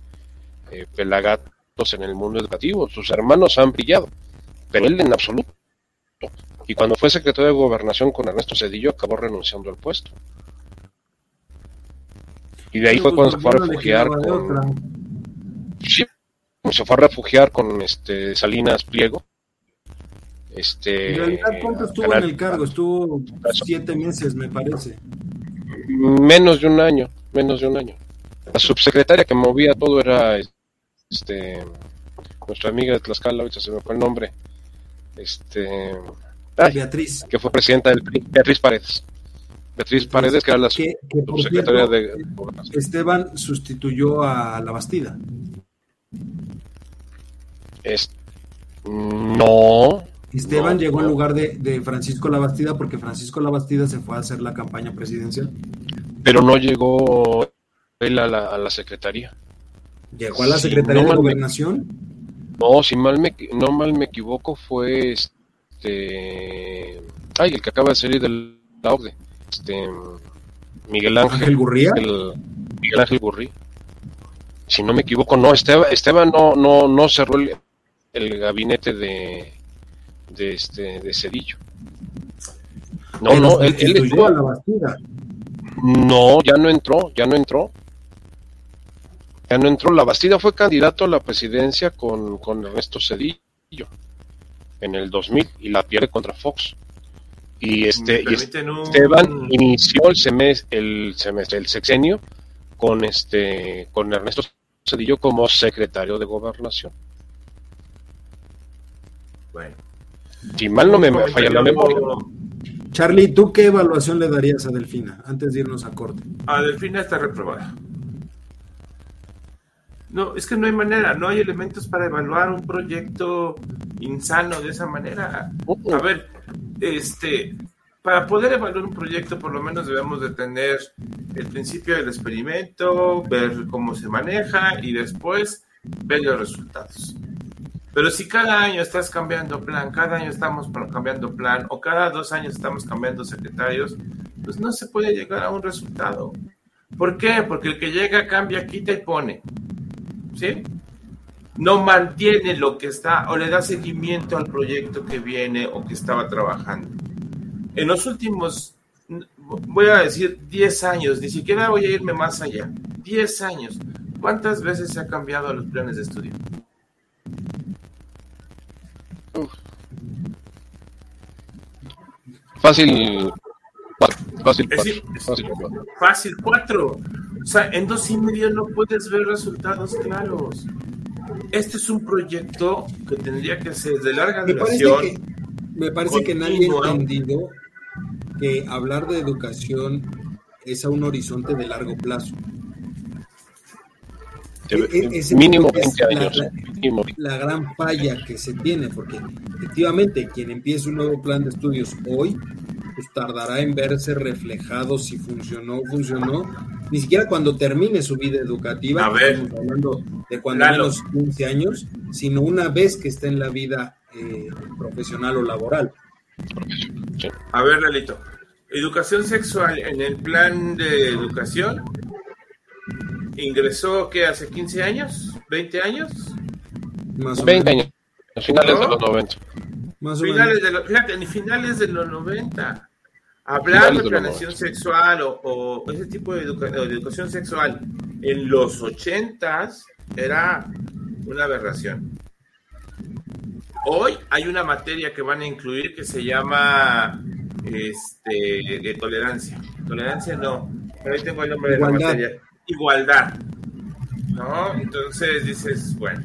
eh, 0.70 0.86
pelagatos 0.96 1.92
en 1.92 2.02
el 2.02 2.14
mundo 2.14 2.40
educativo. 2.40 2.88
Sus 2.88 3.10
hermanos 3.10 3.58
han 3.58 3.72
brillado, 3.72 4.08
pero 4.70 4.86
él 4.86 5.00
en 5.00 5.12
absoluto. 5.12 5.52
Y 6.66 6.74
cuando 6.74 6.94
fue 6.94 7.10
secretario 7.10 7.48
de 7.48 7.54
gobernación 7.54 8.10
con 8.10 8.26
Ernesto 8.28 8.54
Cedillo, 8.54 8.90
acabó 8.90 9.16
renunciando 9.16 9.68
al 9.68 9.76
puesto. 9.76 10.10
Y 12.72 12.80
de 12.80 12.88
ahí 12.88 12.98
fue 12.98 13.14
cuando 13.14 13.32
se 13.32 13.42
fue 13.42 13.50
a 13.50 13.58
refugiar 13.58 14.08
con. 14.08 15.78
Sí, 15.86 16.06
se 16.70 16.84
fue 16.86 16.94
a 16.94 17.00
refugiar 17.00 17.52
con 17.52 17.82
este 17.82 18.34
Salinas 18.34 18.84
Pliego 18.84 19.22
este, 20.56 21.12
¿En 21.12 21.18
realidad 21.18 21.50
cuánto 21.60 21.84
estuvo 21.84 22.14
en 22.14 22.22
el 22.22 22.36
cargo? 22.36 22.64
Estuvo 22.64 23.22
siete 23.52 23.96
meses, 23.96 24.34
me 24.34 24.48
parece. 24.48 24.96
Menos 25.88 26.60
de 26.60 26.68
un 26.68 26.80
año, 26.80 27.08
menos 27.32 27.60
de 27.60 27.68
un 27.68 27.76
año. 27.76 27.94
La 28.52 28.60
subsecretaria 28.60 29.24
que 29.24 29.34
movía 29.34 29.74
todo 29.74 30.00
era 30.00 30.38
este 31.10 31.64
nuestra 32.46 32.70
amiga 32.70 32.92
de 32.92 33.00
Tlaxcala, 33.00 33.42
ahorita 33.42 33.60
se 33.60 33.70
me 33.70 33.80
fue 33.80 33.94
el 33.94 34.00
nombre. 34.00 34.32
Este 35.16 35.92
Beatriz. 36.56 37.24
Que 37.28 37.38
fue 37.38 37.50
presidenta 37.50 37.90
del 37.90 38.02
Beatriz 38.02 38.60
Paredes. 38.60 39.04
Beatriz 39.76 40.06
Paredes, 40.06 40.44
que 40.44 40.50
era 40.52 40.58
la 40.58 40.70
subsecretaria 40.70 41.86
de 41.88 42.12
Esteban 42.72 43.36
sustituyó 43.36 44.22
a 44.22 44.60
la 44.60 44.70
Bastida. 44.70 45.18
Es, 47.82 48.08
no, 48.84 50.04
Esteban 50.34 50.78
llegó 50.80 51.00
en 51.00 51.06
lugar 51.06 51.32
de, 51.32 51.80
Francisco 51.82 52.28
Labastida 52.28 52.76
porque 52.76 52.98
Francisco 52.98 53.40
Labastida 53.40 53.86
se 53.86 54.00
fue 54.00 54.16
a 54.16 54.20
hacer 54.20 54.42
la 54.42 54.52
campaña 54.52 54.92
presidencial. 54.92 55.50
Pero 56.24 56.42
no 56.42 56.56
llegó 56.56 57.48
él 58.00 58.18
a 58.18 58.26
la, 58.26 58.70
secretaría. 58.70 59.32
¿Llegó 60.16 60.42
a 60.42 60.46
la 60.46 60.58
Secretaría 60.58 61.04
de 61.04 61.14
Gobernación? 61.14 61.86
no, 62.58 62.82
si 62.82 62.96
mal 62.96 63.18
me, 63.18 63.34
no 63.52 63.72
mal 63.72 63.92
me 63.92 64.06
equivoco, 64.06 64.56
fue 64.56 65.12
este. 65.12 67.00
Ay, 67.38 67.54
el 67.54 67.62
que 67.62 67.70
acaba 67.70 67.90
de 67.90 67.94
salir 67.94 68.20
del 68.20 68.58
la 68.82 68.96
Este. 69.50 69.86
Miguel 70.88 71.18
Ángel. 71.18 71.40
Ángel 71.40 71.56
Gurría. 71.56 71.92
Miguel 71.94 73.00
Ángel 73.00 73.18
Gurría. 73.18 73.50
Si 74.66 74.82
no 74.82 74.92
me 74.92 75.02
equivoco, 75.02 75.36
no, 75.36 75.52
Esteban, 75.52 75.86
Esteban 75.90 76.30
no, 76.30 76.54
no, 76.54 76.88
no 76.88 77.08
cerró 77.08 77.38
el 78.12 78.38
gabinete 78.38 78.92
de, 78.92 79.52
de 80.30 80.54
este 80.54 81.00
de 81.00 81.14
Cedillo. 81.14 81.56
No, 83.20 83.38
no, 83.40 83.60
él, 83.60 84.12
a 84.12 84.30
la 84.30 84.42
Bastida. 84.42 84.96
No, 85.82 86.42
ya 86.42 86.54
no 86.54 86.68
entró, 86.68 87.12
ya 87.14 87.26
no 87.26 87.36
entró. 87.36 87.70
Ya 89.48 89.58
no 89.58 89.68
entró. 89.68 89.92
La 89.92 90.04
Bastida 90.04 90.38
fue 90.38 90.54
candidato 90.54 91.04
a 91.04 91.08
la 91.08 91.20
presidencia 91.20 91.90
con, 91.90 92.38
con 92.38 92.64
Ernesto 92.64 92.98
Cedillo 93.00 93.86
en 94.80 94.94
el 94.94 95.10
2000 95.10 95.48
y 95.60 95.68
la 95.70 95.82
pierde 95.82 96.08
contra 96.08 96.34
Fox. 96.34 96.74
Y 97.60 97.86
este 97.86 98.22
y 98.28 98.34
Esteban 98.34 99.48
inició 99.50 100.08
el 100.08 100.16
semestre, 100.16 100.78
el 100.78 101.14
semestre, 101.16 101.58
el 101.58 101.66
sexenio 101.66 102.20
con 102.76 103.04
este 103.04 103.88
con 103.92 104.12
Ernesto 104.12 104.42
Cedillo 104.84 105.16
como 105.16 105.48
secretario 105.48 106.18
de 106.18 106.24
gobernación. 106.26 106.92
Bueno. 109.52 109.76
Si 110.56 110.68
mal 110.68 110.90
no 110.90 110.98
me 110.98 111.10
falla 111.10 111.50
la 111.50 111.62
memoria. 111.62 111.96
Charlie, 112.90 113.34
¿tú 113.34 113.52
qué 113.52 113.66
evaluación 113.66 114.20
le 114.20 114.28
darías 114.28 114.66
a 114.66 114.70
Delfina 114.70 115.20
antes 115.26 115.52
de 115.52 115.60
irnos 115.60 115.84
a 115.84 115.90
corte? 115.90 116.22
A 116.46 116.62
Delfina 116.62 117.00
está 117.00 117.18
reprobada. 117.18 117.74
No, 120.10 120.36
es 120.36 120.46
que 120.46 120.56
no 120.56 120.66
hay 120.66 120.72
manera, 120.72 121.14
no 121.14 121.26
hay 121.26 121.40
elementos 121.40 121.88
para 121.88 122.06
evaluar 122.06 122.50
un 122.50 122.64
proyecto 122.64 123.56
insano 123.98 124.60
de 124.60 124.70
esa 124.70 124.86
manera. 124.86 125.50
A 125.92 125.98
ver, 125.98 126.28
este, 126.80 127.56
para 128.00 128.24
poder 128.26 128.52
evaluar 128.52 128.84
un 128.84 128.94
proyecto 128.94 129.40
por 129.40 129.52
lo 129.52 129.60
menos 129.60 129.88
debemos 129.88 130.20
de 130.20 130.30
tener 130.30 130.78
el 131.34 131.46
principio 131.46 131.96
del 131.96 132.06
experimento, 132.06 133.24
ver 133.24 133.66
cómo 133.68 133.96
se 133.96 134.08
maneja 134.08 134.78
y 134.80 134.92
después 134.92 135.64
ver 136.04 136.22
los 136.22 136.38
resultados. 136.38 137.16
Pero 137.94 138.10
si 138.10 138.26
cada 138.26 138.60
año 138.60 138.82
estás 138.82 139.08
cambiando 139.08 139.60
plan, 139.60 139.92
cada 139.92 140.16
año 140.16 140.28
estamos 140.28 140.68
cambiando 140.92 141.34
plan 141.34 141.66
o 141.68 141.80
cada 141.80 142.10
dos 142.10 142.32
años 142.32 142.56
estamos 142.56 142.84
cambiando 142.84 143.24
secretarios, 143.24 143.96
pues 144.42 144.58
no 144.58 144.72
se 144.72 144.88
puede 144.88 145.14
llegar 145.14 145.44
a 145.44 145.50
un 145.50 145.62
resultado. 145.62 146.32
¿Por 146.98 147.16
qué? 147.16 147.44
Porque 147.46 147.68
el 147.68 147.78
que 147.78 147.92
llega 147.92 148.26
cambia, 148.26 148.66
quita 148.66 148.90
y 148.90 148.96
pone. 148.96 149.42
¿Sí? 150.34 150.64
No 151.56 151.84
mantiene 151.84 152.56
lo 152.56 152.76
que 152.78 152.88
está 152.88 153.30
o 153.30 153.36
le 153.36 153.48
da 153.48 153.62
seguimiento 153.62 154.36
al 154.36 154.46
proyecto 154.46 155.04
que 155.04 155.20
viene 155.20 155.68
o 155.68 155.84
que 155.84 155.94
estaba 155.94 156.28
trabajando. 156.28 156.88
En 157.76 157.86
los 157.86 158.06
últimos, 158.06 158.74
voy 159.38 159.86
a 159.86 159.98
decir 159.98 160.40
10 160.48 160.84
años, 160.84 161.20
ni 161.20 161.28
siquiera 161.28 161.70
voy 161.70 161.84
a 161.84 161.90
irme 161.90 162.12
más 162.12 162.42
allá. 162.42 162.68
10 163.04 163.42
años. 163.42 163.78
¿Cuántas 164.20 164.62
veces 164.62 164.90
se 164.90 164.98
han 164.98 165.06
cambiado 165.06 165.54
los 165.54 165.66
planes 165.66 165.94
de 165.94 166.02
estudio? 166.02 166.32
Fácil. 172.64 173.30
Fácil, 174.42 174.70
fácil, 176.00 176.36
cuatro. 176.42 176.96
O 177.42 177.46
sea, 177.46 177.68
en 177.68 177.86
dos 177.86 178.10
y 178.10 178.16
medio 178.16 178.48
no 178.48 178.64
puedes 178.68 179.10
ver 179.10 179.20
resultados 179.26 179.94
claros. 179.96 180.64
Este 181.50 181.76
es 181.76 181.90
un 181.90 182.02
proyecto 182.02 182.86
que 183.06 183.16
tendría 183.16 183.58
que 183.58 183.74
ser 183.74 184.00
de 184.00 184.14
larga 184.14 184.46
duración. 184.46 185.04
me 185.74 185.92
parece 185.92 186.24
que 186.24 186.34
nadie 186.34 186.70
ha 186.82 186.90
entendido 186.90 187.50
que 188.40 188.64
hablar 188.66 189.08
de 189.08 189.18
educación 189.18 190.02
es 190.64 190.86
a 190.86 190.88
un 190.88 191.04
horizonte 191.04 191.54
de 191.54 191.66
largo 191.66 191.94
plazo. 191.98 192.34
E, 194.70 195.20
e, 195.20 195.34
mínimo 195.34 195.70
20 195.70 196.04
años. 196.04 196.40
La, 197.16 197.36
gran 197.36 197.74
falla 197.74 198.24
que 198.24 198.38
se 198.38 198.54
tiene, 198.54 198.88
porque 198.88 199.20
efectivamente 199.56 200.28
quien 200.32 200.50
empiece 200.50 200.88
un 200.88 200.96
nuevo 200.96 201.20
plan 201.20 201.44
de 201.44 201.50
estudios 201.50 201.94
hoy, 202.08 202.36
pues 202.94 203.12
tardará 203.12 203.60
en 203.60 203.74
verse 203.74 204.14
reflejado 204.14 204.98
si 204.98 205.18
funcionó 205.18 205.78
o 205.78 205.86
funcionó, 205.86 206.50
ni 206.90 207.00
siquiera 207.00 207.26
cuando 207.26 207.56
termine 207.56 208.02
su 208.02 208.16
vida 208.16 208.38
educativa, 208.38 209.12
estamos 209.20 209.58
hablando 209.58 210.02
de 210.30 210.40
cuando 210.40 210.66
menos 210.66 211.02
15 211.12 211.44
años, 211.46 211.86
sino 212.12 212.40
una 212.40 212.68
vez 212.68 212.96
que 212.96 213.08
está 213.08 213.26
en 213.26 213.38
la 213.38 213.48
vida 213.48 213.98
eh, 214.14 214.48
profesional 214.78 215.36
o 215.38 215.42
laboral. 215.42 215.92
A 217.52 217.62
ver, 217.62 217.82
Lalito, 217.82 218.18
educación 218.70 219.24
sexual 219.24 219.78
en 219.78 220.00
el 220.00 220.16
plan 220.16 220.76
de 220.76 221.08
educación 221.08 221.82
ingresó, 223.36 224.08
¿qué? 224.10 224.26
¿Hace 224.26 224.48
15 224.48 224.82
años? 224.82 225.34
¿20 225.50 225.82
años? 225.82 226.12
Más 227.16 227.44
20 227.44 227.70
años, 227.70 227.88
finales 228.40 228.78
de 228.78 228.86
los 228.86 229.00
90. 229.00 229.36
Más 230.00 230.20
finales, 230.20 230.62
de 230.62 230.70
los, 230.70 230.86
fíjate, 230.86 231.26
finales 231.26 231.78
de 231.78 231.88
los 231.88 232.10
90. 232.10 232.88
Hablar 233.46 233.96
de 233.96 234.08
planeación 234.08 234.52
sexual 234.52 235.20
o, 235.22 235.84
ese 235.92 236.06
tipo 236.06 236.34
de, 236.34 236.42
educación 236.42 237.30
sexual 237.30 237.80
en 238.22 238.48
los 238.48 238.82
80 238.82 239.70
era 240.16 240.66
una 241.26 241.44
aberración. 241.44 242.18
Hoy 243.86 244.16
hay 244.30 244.46
una 244.48 244.64
materia 244.64 245.12
que 245.12 245.20
van 245.20 245.42
a 245.42 245.46
incluir 245.46 245.94
que 245.94 246.04
se 246.04 246.24
llama 246.24 247.22
este, 247.64 248.80
de 248.82 248.96
tolerancia. 248.98 249.60
Tolerancia 249.86 250.36
no, 250.36 250.70
pero 251.02 251.14
ahí 251.14 251.22
tengo 251.22 251.44
el 251.44 251.50
nombre 251.50 251.72
de 251.72 251.78
la 251.78 251.90
materia 251.90 252.40
igualdad. 252.66 253.34
¿No? 254.28 254.74
Entonces 254.74 255.44
dices, 255.44 255.96
bueno, 255.96 256.22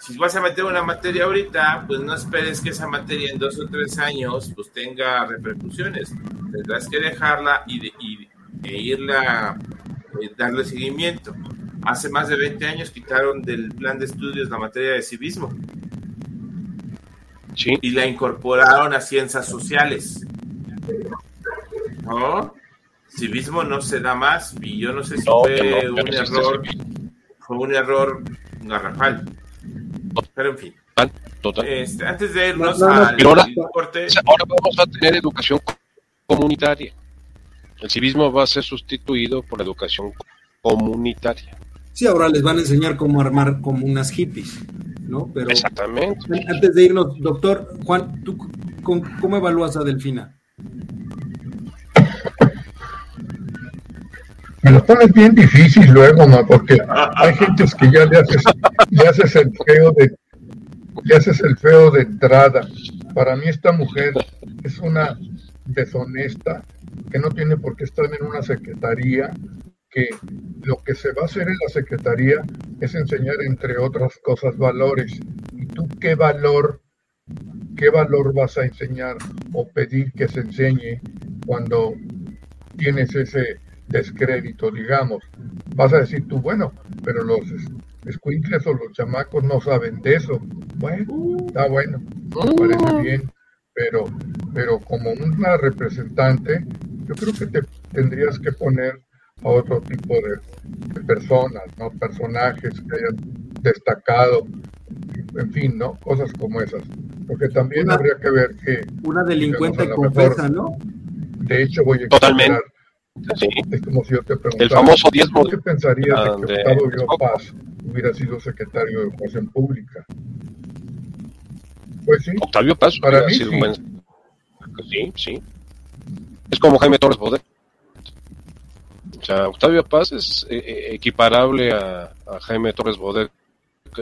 si 0.00 0.16
vas 0.18 0.34
a 0.34 0.40
meter 0.40 0.64
una 0.64 0.82
materia 0.82 1.24
ahorita, 1.24 1.84
pues 1.86 2.00
no 2.00 2.14
esperes 2.14 2.60
que 2.60 2.70
esa 2.70 2.88
materia 2.88 3.30
en 3.30 3.38
dos 3.38 3.58
o 3.60 3.66
tres 3.66 3.98
años 3.98 4.52
pues 4.54 4.72
tenga 4.72 5.26
repercusiones. 5.26 6.12
Tendrás 6.50 6.88
que 6.88 6.98
dejarla 6.98 7.62
y, 7.66 7.86
y 7.86 8.28
e 8.64 8.80
irla, 8.80 9.58
eh, 10.20 10.30
darle 10.36 10.64
seguimiento. 10.64 11.34
Hace 11.84 12.08
más 12.08 12.28
de 12.28 12.36
20 12.36 12.66
años 12.66 12.90
quitaron 12.90 13.42
del 13.42 13.68
plan 13.74 13.98
de 13.98 14.06
estudios 14.06 14.48
la 14.48 14.58
materia 14.58 14.92
de 14.92 15.02
civismo. 15.02 15.50
Sí. 17.54 17.78
Y 17.80 17.90
la 17.90 18.06
incorporaron 18.06 18.94
a 18.94 19.00
ciencias 19.00 19.46
sociales. 19.46 20.26
¿No? 22.02 22.54
Civismo 23.16 23.62
no 23.64 23.80
se 23.80 24.00
da 24.00 24.14
más 24.14 24.54
y 24.60 24.78
yo 24.78 24.92
no 24.92 25.02
sé 25.02 25.18
si 25.18 25.24
fue 25.24 25.90
un 25.90 26.08
error, 26.14 26.62
fue 27.38 27.56
un 27.56 27.74
error 27.74 28.22
garrafal. 28.62 29.24
Pero 30.34 30.50
en 30.50 30.58
fin. 30.58 30.74
Este, 31.64 32.06
antes 32.06 32.34
de 32.34 32.50
irnos 32.50 32.82
al 32.82 33.16
ahora, 33.24 33.46
corte, 33.72 34.06
ahora 34.26 34.44
vamos 34.46 34.78
a 34.78 34.86
tener 34.86 35.16
educación 35.16 35.60
comunitaria. 36.26 36.92
El 37.80 37.90
civismo 37.90 38.30
va 38.30 38.44
a 38.44 38.46
ser 38.46 38.62
sustituido 38.62 39.42
por 39.42 39.58
la 39.58 39.64
educación 39.64 40.12
comunitaria. 40.60 41.56
Sí, 41.92 42.06
ahora 42.06 42.28
les 42.28 42.42
van 42.42 42.58
a 42.58 42.60
enseñar 42.60 42.96
cómo 42.96 43.20
armar 43.20 43.60
como 43.60 43.84
unas 43.84 44.10
hippies, 44.10 44.60
¿no? 45.00 45.30
Pero 45.34 45.50
Exactamente. 45.50 46.44
Antes 46.48 46.74
de 46.74 46.84
irnos, 46.84 47.18
doctor 47.18 47.76
Juan, 47.84 48.22
¿tú 48.22 48.38
cómo 48.82 49.36
evalúas 49.36 49.76
a 49.76 49.82
Delfina? 49.82 50.38
Me 54.62 54.70
lo 54.70 54.84
pones 54.84 55.12
bien 55.12 55.34
difícil 55.34 55.90
luego, 55.90 56.26
ma, 56.26 56.46
porque 56.46 56.78
hay 56.88 57.34
gente 57.34 57.64
que 57.78 57.90
ya 57.90 58.04
le 58.06 58.18
haces, 58.18 58.42
le 58.90 59.08
haces 59.08 59.36
el 59.36 59.52
feo 59.66 59.92
de 59.92 60.14
le 61.04 61.16
haces 61.16 61.40
el 61.40 61.56
feo 61.56 61.90
de 61.90 62.02
entrada. 62.02 62.68
Para 63.14 63.34
mí 63.34 63.44
esta 63.46 63.72
mujer 63.72 64.12
es 64.62 64.78
una 64.78 65.18
deshonesta 65.64 66.62
que 67.10 67.18
no 67.18 67.30
tiene 67.30 67.56
por 67.56 67.76
qué 67.76 67.84
estar 67.84 68.06
en 68.06 68.26
una 68.26 68.42
secretaría, 68.42 69.30
que 69.90 70.10
lo 70.62 70.76
que 70.84 70.94
se 70.94 71.12
va 71.12 71.22
a 71.22 71.24
hacer 71.24 71.48
en 71.48 71.56
la 71.66 71.72
secretaría 71.72 72.42
es 72.80 72.94
enseñar 72.94 73.36
entre 73.44 73.78
otras 73.78 74.18
cosas 74.22 74.56
valores. 74.56 75.18
¿Y 75.56 75.66
tú 75.66 75.88
qué 76.00 76.14
valor 76.14 76.80
qué 77.76 77.90
valor 77.90 78.32
vas 78.34 78.58
a 78.58 78.64
enseñar 78.64 79.16
o 79.52 79.66
pedir 79.68 80.12
que 80.12 80.28
se 80.28 80.40
enseñe 80.40 81.00
cuando 81.46 81.94
tienes 82.76 83.14
ese 83.14 83.58
descrédito, 83.92 84.70
digamos. 84.70 85.22
Vas 85.76 85.92
a 85.92 85.98
decir 85.98 86.26
tú, 86.26 86.40
bueno, 86.40 86.72
pero 87.04 87.22
los 87.22 87.40
escuincles 88.06 88.66
o 88.66 88.72
los 88.72 88.92
chamacos 88.92 89.44
no 89.44 89.60
saben 89.60 90.00
de 90.02 90.16
eso. 90.16 90.40
Bueno, 90.76 91.36
está 91.46 91.68
bueno, 91.68 91.98
me 92.00 92.54
parece 92.56 93.02
bien, 93.02 93.30
pero, 93.74 94.04
pero 94.52 94.80
como 94.80 95.12
una 95.12 95.56
representante, 95.56 96.64
yo 97.06 97.14
creo 97.14 97.32
que 97.32 97.46
te 97.46 97.60
tendrías 97.92 98.38
que 98.38 98.52
poner 98.52 99.00
a 99.44 99.48
otro 99.48 99.80
tipo 99.82 100.14
de, 100.14 101.00
personas, 101.06 101.64
¿no? 101.78 101.90
Personajes 101.90 102.74
que 102.74 102.96
hayan 102.96 103.16
destacado, 103.60 104.46
en 105.36 105.52
fin, 105.52 105.78
¿no? 105.78 105.94
Cosas 106.00 106.32
como 106.32 106.60
esas. 106.60 106.82
Porque 107.26 107.48
también 107.48 107.90
habría 107.90 108.14
que 108.20 108.30
ver 108.30 108.54
que... 108.56 108.86
Una 109.04 109.24
delincuente 109.24 109.88
confesa, 109.90 110.48
¿no? 110.48 110.76
De 111.38 111.62
hecho, 111.62 111.82
voy 111.84 112.04
a 112.04 112.08
Totalmente. 112.08 112.71
Es 113.14 113.82
como 113.82 114.02
si 114.04 114.14
yo 114.14 114.22
te 114.22 114.36
preguntara, 114.36 114.64
el 114.64 114.70
famoso 114.70 115.08
diezmo 115.12 115.44
¿qué 115.44 115.58
pensarías 115.58 116.40
de 116.40 116.46
que 116.46 116.62
Octavio 116.72 117.06
Paz 117.18 117.54
hubiera 117.84 118.14
sido 118.14 118.40
secretario 118.40 119.00
de 119.00 119.08
Educación 119.08 119.46
Pública? 119.48 120.04
Pues 122.06 122.24
sí. 122.24 122.32
Octavio 122.40 122.74
Paz 122.74 122.98
para 123.00 123.26
mí 123.26 123.34
sí. 123.34 123.44
Sí, 124.88 125.12
sí. 125.14 125.42
Es 126.50 126.58
como 126.58 126.78
Jaime 126.78 126.98
Torres 126.98 127.18
Bodet. 127.18 127.42
O 129.20 129.24
sea, 129.24 129.48
Octavio 129.48 129.84
Paz 129.84 130.12
es 130.12 130.46
eh, 130.50 130.56
eh, 130.56 130.94
equiparable 130.94 131.70
a, 131.72 132.12
Jaime 132.40 132.72
Torres 132.72 132.96
Bodet 132.96 133.30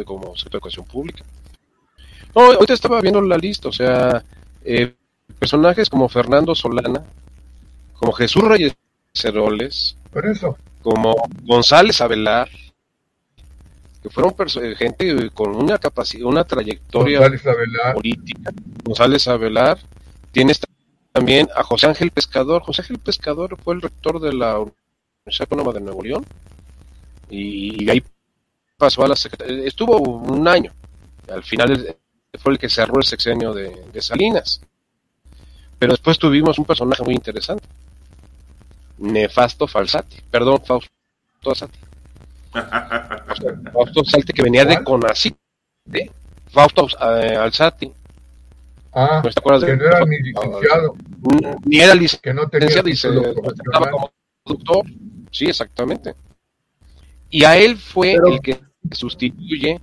como 0.04 0.36
secretario 0.36 0.50
de 0.50 0.56
Educación 0.56 0.86
Pública. 0.86 1.24
No, 2.34 2.42
ahorita 2.42 2.74
estaba 2.74 3.00
viendo 3.00 3.20
la 3.20 3.36
lista, 3.36 3.68
o 3.68 3.72
sea, 3.72 4.22
eh, 4.62 4.94
personajes 5.38 5.90
como 5.90 6.08
Fernando 6.08 6.54
Solana, 6.54 7.04
como 7.94 8.12
Jesús 8.12 8.44
Reyes 8.44 8.72
Ceroles, 9.12 9.96
por 10.12 10.26
eso. 10.26 10.56
como 10.82 11.14
González 11.42 12.00
Avelar, 12.00 12.48
que 14.02 14.10
fueron 14.10 14.34
gente 14.76 15.30
con 15.30 15.54
una 15.54 15.78
capacidad, 15.78 16.26
una 16.26 16.44
trayectoria 16.44 17.20
política. 17.94 18.52
González 18.84 19.28
Avelar, 19.28 19.78
tienes 20.32 20.60
también 21.12 21.48
a 21.54 21.62
José 21.62 21.88
Ángel 21.88 22.10
Pescador. 22.10 22.62
José 22.62 22.82
Ángel 22.82 22.98
Pescador 22.98 23.58
fue 23.62 23.74
el 23.74 23.82
rector 23.82 24.20
de 24.20 24.32
la 24.32 24.58
Universidad 24.58 25.48
Autónoma 25.50 25.72
de 25.72 25.80
Nuevo 25.80 26.02
León 26.02 26.24
y, 27.28 27.88
ahí 27.90 28.02
pasó 28.76 29.04
a 29.04 29.08
la 29.08 29.16
secretaría. 29.16 29.64
Estuvo 29.64 29.98
un 29.98 30.46
año. 30.48 30.72
Al 31.28 31.42
final 31.42 31.96
fue 32.38 32.52
el 32.52 32.58
que 32.58 32.68
cerró 32.68 32.98
el 32.98 33.04
sexenio 33.04 33.52
de, 33.52 34.00
Salinas. 34.00 34.60
Pero 35.78 35.92
después 35.92 36.18
tuvimos 36.18 36.58
un 36.58 36.64
personaje 36.64 37.02
muy 37.02 37.14
interesante. 37.14 37.64
Nefasto 39.00 39.66
Falsati. 39.66 40.16
Perdón, 40.30 40.62
Fausto 40.64 40.90
Falsati. 41.42 41.78
Fausto 43.72 44.04
Falsati 44.04 44.32
que 44.32 44.42
venía 44.42 44.64
de 44.64 44.82
Conacyt. 44.82 45.36
Fausto 46.52 46.86
eh, 47.00 47.36
Alzati 47.36 47.92
Ah, 48.92 49.20
¿No 49.24 49.30
te 49.30 49.38
acuerdas 49.38 49.64
que 49.64 49.76
no 49.76 49.84
era 49.84 50.04
ni 50.04 50.18
licenciado. 50.18 50.96
Ni 51.64 51.80
era 51.80 51.94
licenciado, 51.94 52.22
que 52.22 52.34
no 52.34 52.48
tenía 52.48 52.92
y 52.92 52.96
se 52.96 53.08
estaba 53.08 53.90
como 53.90 54.12
doctor. 54.44 54.84
Sí, 55.30 55.46
exactamente. 55.46 56.14
Y 57.30 57.44
a 57.44 57.56
él 57.56 57.76
fue 57.76 58.14
el 58.14 58.40
que 58.40 58.60
sustituye 58.90 59.80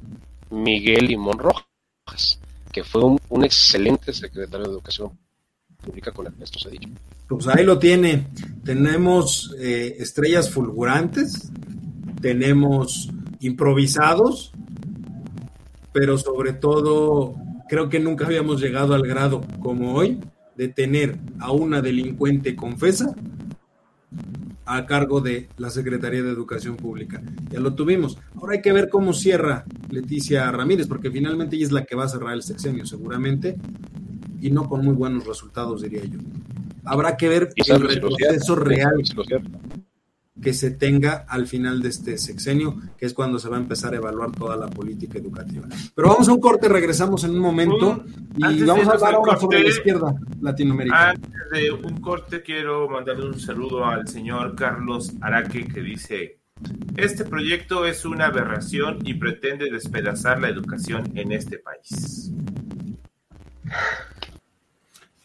Miguel 0.49 1.07
Limón 1.07 1.39
Rojas, 1.39 2.39
que 2.73 2.83
fue 2.83 3.01
un, 3.29 3.45
excelente 3.45 4.11
secretario 4.11 4.65
de 4.65 4.71
Educación 4.73 5.17
Pública 5.77 6.11
con 6.11 6.27
Ernesto 6.27 6.59
Cedillo. 6.59 6.89
Pues 7.27 7.47
ahí 7.47 7.65
lo 7.65 7.79
tiene. 7.79 8.27
Tenemos 8.63 9.55
eh, 9.59 9.95
estrellas 9.99 10.49
fulgurantes, 10.49 11.51
tenemos 12.21 13.09
improvisados, 13.39 14.51
pero 15.91 16.17
sobre 16.17 16.53
todo 16.53 17.35
Creo 17.67 17.89
que 17.89 17.99
nunca 17.99 18.25
habíamos 18.25 18.61
llegado 18.61 18.93
al 18.93 19.05
grado 19.05 19.41
como 19.59 19.93
hoy 19.93 20.19
de 20.55 20.69
tener 20.69 21.17
a 21.39 21.51
una 21.51 21.81
delincuente 21.81 22.55
confesa 22.55 23.13
a 24.65 24.85
cargo 24.85 25.19
de 25.21 25.49
la 25.57 25.69
Secretaría 25.69 26.23
de 26.23 26.31
Educación 26.31 26.77
Pública. 26.77 27.21
Ya 27.49 27.59
lo 27.59 27.73
tuvimos. 27.75 28.17
Ahora 28.35 28.53
hay 28.53 28.61
que 28.61 28.71
ver 28.71 28.89
cómo 28.89 29.13
cierra 29.13 29.65
Leticia 29.89 30.49
Ramírez, 30.51 30.87
porque 30.87 31.11
finalmente 31.11 31.57
ella 31.57 31.65
es 31.65 31.71
la 31.71 31.83
que 31.83 31.95
va 31.95 32.05
a 32.05 32.09
cerrar 32.09 32.33
el 32.33 32.43
sexenio, 32.43 32.85
seguramente, 32.85 33.57
y 34.41 34.49
no 34.49 34.67
con 34.67 34.83
muy 34.83 34.95
buenos 34.95 35.25
resultados, 35.25 35.81
diría 35.81 36.05
yo. 36.05 36.19
Habrá 36.87 37.17
que 37.17 37.27
ver 37.27 37.49
el 37.55 37.81
retroceso 37.81 38.55
real 38.55 39.03
que 40.41 40.53
se 40.53 40.71
tenga 40.71 41.25
al 41.27 41.47
final 41.47 41.81
de 41.81 41.89
este 41.89 42.17
sexenio, 42.17 42.79
que 42.97 43.05
es 43.05 43.13
cuando 43.13 43.39
se 43.39 43.49
va 43.49 43.57
a 43.57 43.59
empezar 43.59 43.93
a 43.93 43.97
evaluar 43.97 44.31
toda 44.31 44.55
la 44.55 44.67
política 44.67 45.17
educativa. 45.17 45.67
Pero 45.95 46.09
vamos 46.09 46.27
a 46.27 46.33
un 46.33 46.39
corte, 46.39 46.69
regresamos 46.69 47.23
en 47.23 47.31
un 47.31 47.39
momento 47.39 48.03
y 48.37 48.63
vamos 48.63 48.87
a 48.87 48.91
hablar 48.91 49.15
ahora 49.15 49.37
sobre 49.37 49.61
la 49.61 49.69
izquierda 49.69 50.13
latinoamericana. 50.41 51.09
Antes 51.09 51.31
de 51.51 51.71
un 51.71 52.01
corte, 52.01 52.41
quiero 52.43 52.87
mandarle 52.87 53.25
un 53.25 53.39
saludo 53.39 53.85
al 53.85 54.07
señor 54.07 54.55
Carlos 54.55 55.13
Araque 55.21 55.67
que 55.67 55.81
dice: 55.81 56.39
Este 56.95 57.25
proyecto 57.25 57.85
es 57.85 58.05
una 58.05 58.27
aberración 58.27 58.99
y 59.05 59.15
pretende 59.15 59.71
despedazar 59.71 60.39
la 60.39 60.49
educación 60.49 61.11
en 61.15 61.31
este 61.31 61.57
país. 61.57 62.31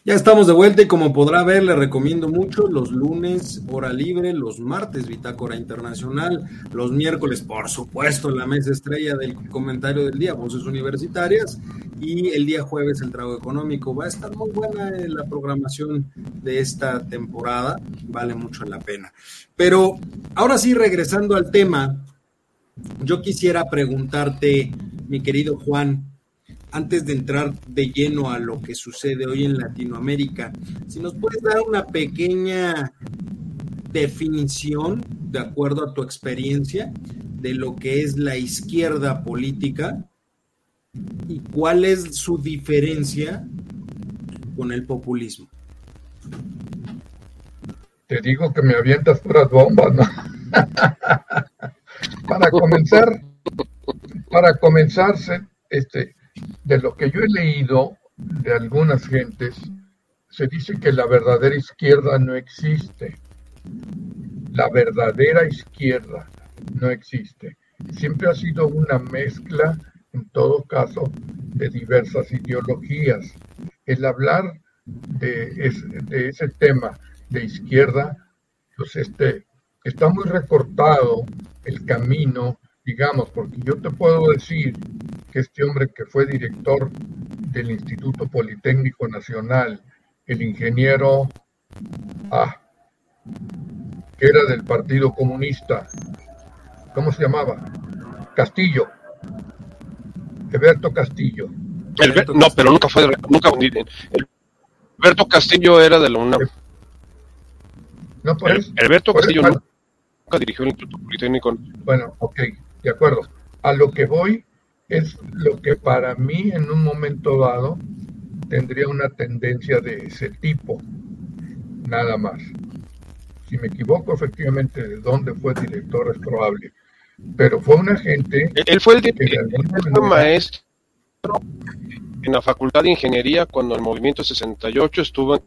Ya 0.05 0.15
estamos 0.15 0.47
de 0.47 0.53
vuelta 0.53 0.81
y 0.81 0.87
como 0.87 1.13
podrá 1.13 1.45
ver, 1.45 1.63
le 1.63 1.77
recomiendo 1.77 2.27
mucho 2.27 2.67
los 2.67 2.91
lunes, 2.91 3.61
hora 3.71 3.93
libre, 3.93 4.33
los 4.33 4.59
martes, 4.59 5.07
Bitácora 5.07 5.55
Internacional, 5.55 6.43
los 6.73 6.91
miércoles, 6.91 7.39
por 7.41 7.69
supuesto, 7.69 8.29
la 8.29 8.45
mesa 8.45 8.73
estrella 8.73 9.15
del 9.15 9.33
comentario 9.49 10.03
del 10.03 10.19
día, 10.19 10.33
Voces 10.33 10.63
Universitarias, 10.63 11.57
y 12.01 12.31
el 12.31 12.45
día 12.45 12.63
jueves, 12.63 12.99
el 12.99 13.13
trago 13.13 13.37
económico. 13.37 13.95
Va 13.95 14.03
a 14.03 14.09
estar 14.09 14.35
muy 14.35 14.51
buena 14.51 14.91
la 14.91 15.23
programación 15.23 16.11
de 16.15 16.59
esta 16.59 17.07
temporada, 17.07 17.79
vale 18.09 18.35
mucho 18.35 18.65
la 18.65 18.79
pena. 18.79 19.13
Pero 19.55 19.99
ahora 20.35 20.57
sí, 20.57 20.73
regresando 20.73 21.33
al 21.33 21.49
tema, 21.49 22.05
yo 23.01 23.21
quisiera 23.21 23.69
preguntarte, 23.69 24.69
mi 25.07 25.21
querido 25.21 25.57
Juan, 25.57 26.12
antes 26.73 27.05
de 27.05 27.13
entrar 27.13 27.53
de 27.67 27.91
lleno 27.91 28.31
a 28.31 28.39
lo 28.39 28.59
que 28.59 28.73
sucede 28.73 29.27
hoy 29.27 29.45
en 29.45 29.57
Latinoamérica, 29.57 30.51
si 30.87 30.99
nos 30.99 31.13
puedes 31.13 31.41
dar 31.43 31.61
una 31.61 31.85
pequeña 31.85 32.91
definición, 33.91 35.05
de 35.29 35.39
acuerdo 35.39 35.87
a 35.87 35.93
tu 35.93 36.01
experiencia, 36.01 36.91
de 37.39 37.53
lo 37.53 37.75
que 37.75 38.01
es 38.01 38.17
la 38.17 38.37
izquierda 38.37 39.23
política 39.23 40.03
y 41.27 41.39
cuál 41.39 41.85
es 41.85 42.15
su 42.15 42.39
diferencia 42.39 43.47
con 44.57 44.71
el 44.71 44.83
populismo. 44.85 45.47
Te 48.07 48.19
digo 48.21 48.51
que 48.51 48.63
me 48.63 48.73
avientas 48.73 49.19
puras 49.19 49.47
bombas, 49.49 49.93
¿no? 49.93 50.03
para 52.27 52.49
comenzar, 52.49 53.21
para 54.31 54.57
comenzarse, 54.57 55.41
este, 55.69 56.15
de 56.63 56.77
lo 56.79 56.95
que 56.95 57.11
yo 57.11 57.21
he 57.21 57.27
leído 57.27 57.97
de 58.17 58.53
algunas 58.53 59.07
gentes, 59.07 59.55
se 60.29 60.47
dice 60.47 60.79
que 60.79 60.91
la 60.91 61.05
verdadera 61.05 61.55
izquierda 61.55 62.17
no 62.17 62.35
existe. 62.35 63.15
La 64.51 64.69
verdadera 64.69 65.47
izquierda 65.47 66.29
no 66.79 66.89
existe. 66.89 67.57
Siempre 67.97 68.29
ha 68.29 68.33
sido 68.33 68.67
una 68.67 68.99
mezcla, 68.99 69.77
en 70.11 70.29
todo 70.29 70.63
caso, 70.63 71.11
de 71.53 71.69
diversas 71.69 72.31
ideologías. 72.31 73.33
El 73.85 74.05
hablar 74.05 74.59
de, 74.85 75.71
de 76.05 76.29
ese 76.29 76.47
tema 76.49 76.97
de 77.29 77.45
izquierda, 77.45 78.17
pues 78.77 78.95
este, 78.95 79.45
está 79.83 80.09
muy 80.09 80.23
recortado 80.23 81.25
el 81.65 81.85
camino, 81.85 82.59
digamos, 82.85 83.29
porque 83.29 83.57
yo 83.63 83.75
te 83.75 83.89
puedo 83.89 84.31
decir 84.31 84.75
este 85.39 85.63
hombre 85.63 85.87
que 85.87 86.05
fue 86.05 86.25
director 86.25 86.89
del 86.91 87.71
Instituto 87.71 88.27
Politécnico 88.27 89.07
Nacional, 89.07 89.81
el 90.25 90.41
ingeniero 90.41 91.27
ah, 92.31 92.59
que 94.17 94.25
era 94.25 94.43
del 94.45 94.63
Partido 94.63 95.13
Comunista, 95.13 95.87
¿cómo 96.93 97.11
se 97.11 97.23
llamaba? 97.23 97.63
Castillo, 98.35 98.87
Alberto 100.53 100.93
Castillo. 100.93 101.49
no, 102.33 102.47
pero 102.55 102.71
nunca 102.71 102.89
fue, 102.89 103.07
nunca 103.29 103.49
Alberto 104.99 105.27
Castillo 105.27 105.81
era 105.81 105.99
de 105.99 106.09
la 106.09 106.19
UNAM. 106.19 106.41
No, 108.23 108.37
pues, 108.37 108.71
Alberto 108.81 109.13
Castillo 109.13 109.41
nunca 109.41 110.39
dirigió 110.39 110.63
el 110.63 110.69
Instituto 110.69 110.97
Politécnico. 111.03 111.55
Bueno, 111.83 112.15
ok, 112.19 112.39
de 112.81 112.89
acuerdo. 112.89 113.21
A 113.61 113.73
lo 113.73 113.91
que 113.91 114.05
voy 114.05 114.45
es 114.89 115.17
lo 115.31 115.61
que 115.61 115.75
para 115.75 116.15
mí 116.15 116.51
en 116.53 116.69
un 116.69 116.83
momento 116.83 117.37
dado 117.39 117.77
tendría 118.49 118.87
una 118.87 119.09
tendencia 119.09 119.79
de 119.79 120.05
ese 120.05 120.29
tipo, 120.29 120.81
nada 121.87 122.17
más. 122.17 122.41
Si 123.49 123.57
me 123.57 123.67
equivoco 123.67 124.13
efectivamente 124.13 124.87
de 124.87 124.97
dónde 124.97 125.33
fue 125.33 125.53
director 125.53 126.11
es 126.13 126.19
probable, 126.19 126.73
pero 127.35 127.61
fue 127.61 127.75
un 127.75 127.89
agente... 127.89 128.51
Él 128.65 128.81
fue 128.81 128.95
el, 128.95 129.01
director 129.01 130.03
maestro 130.03 130.61
en 132.23 132.31
la 132.31 132.41
Facultad 132.41 132.83
de 132.83 132.91
Ingeniería 132.91 133.45
cuando 133.45 133.75
el 133.75 133.81
movimiento 133.81 134.23
68 134.23 135.01
estuvo 135.01 135.41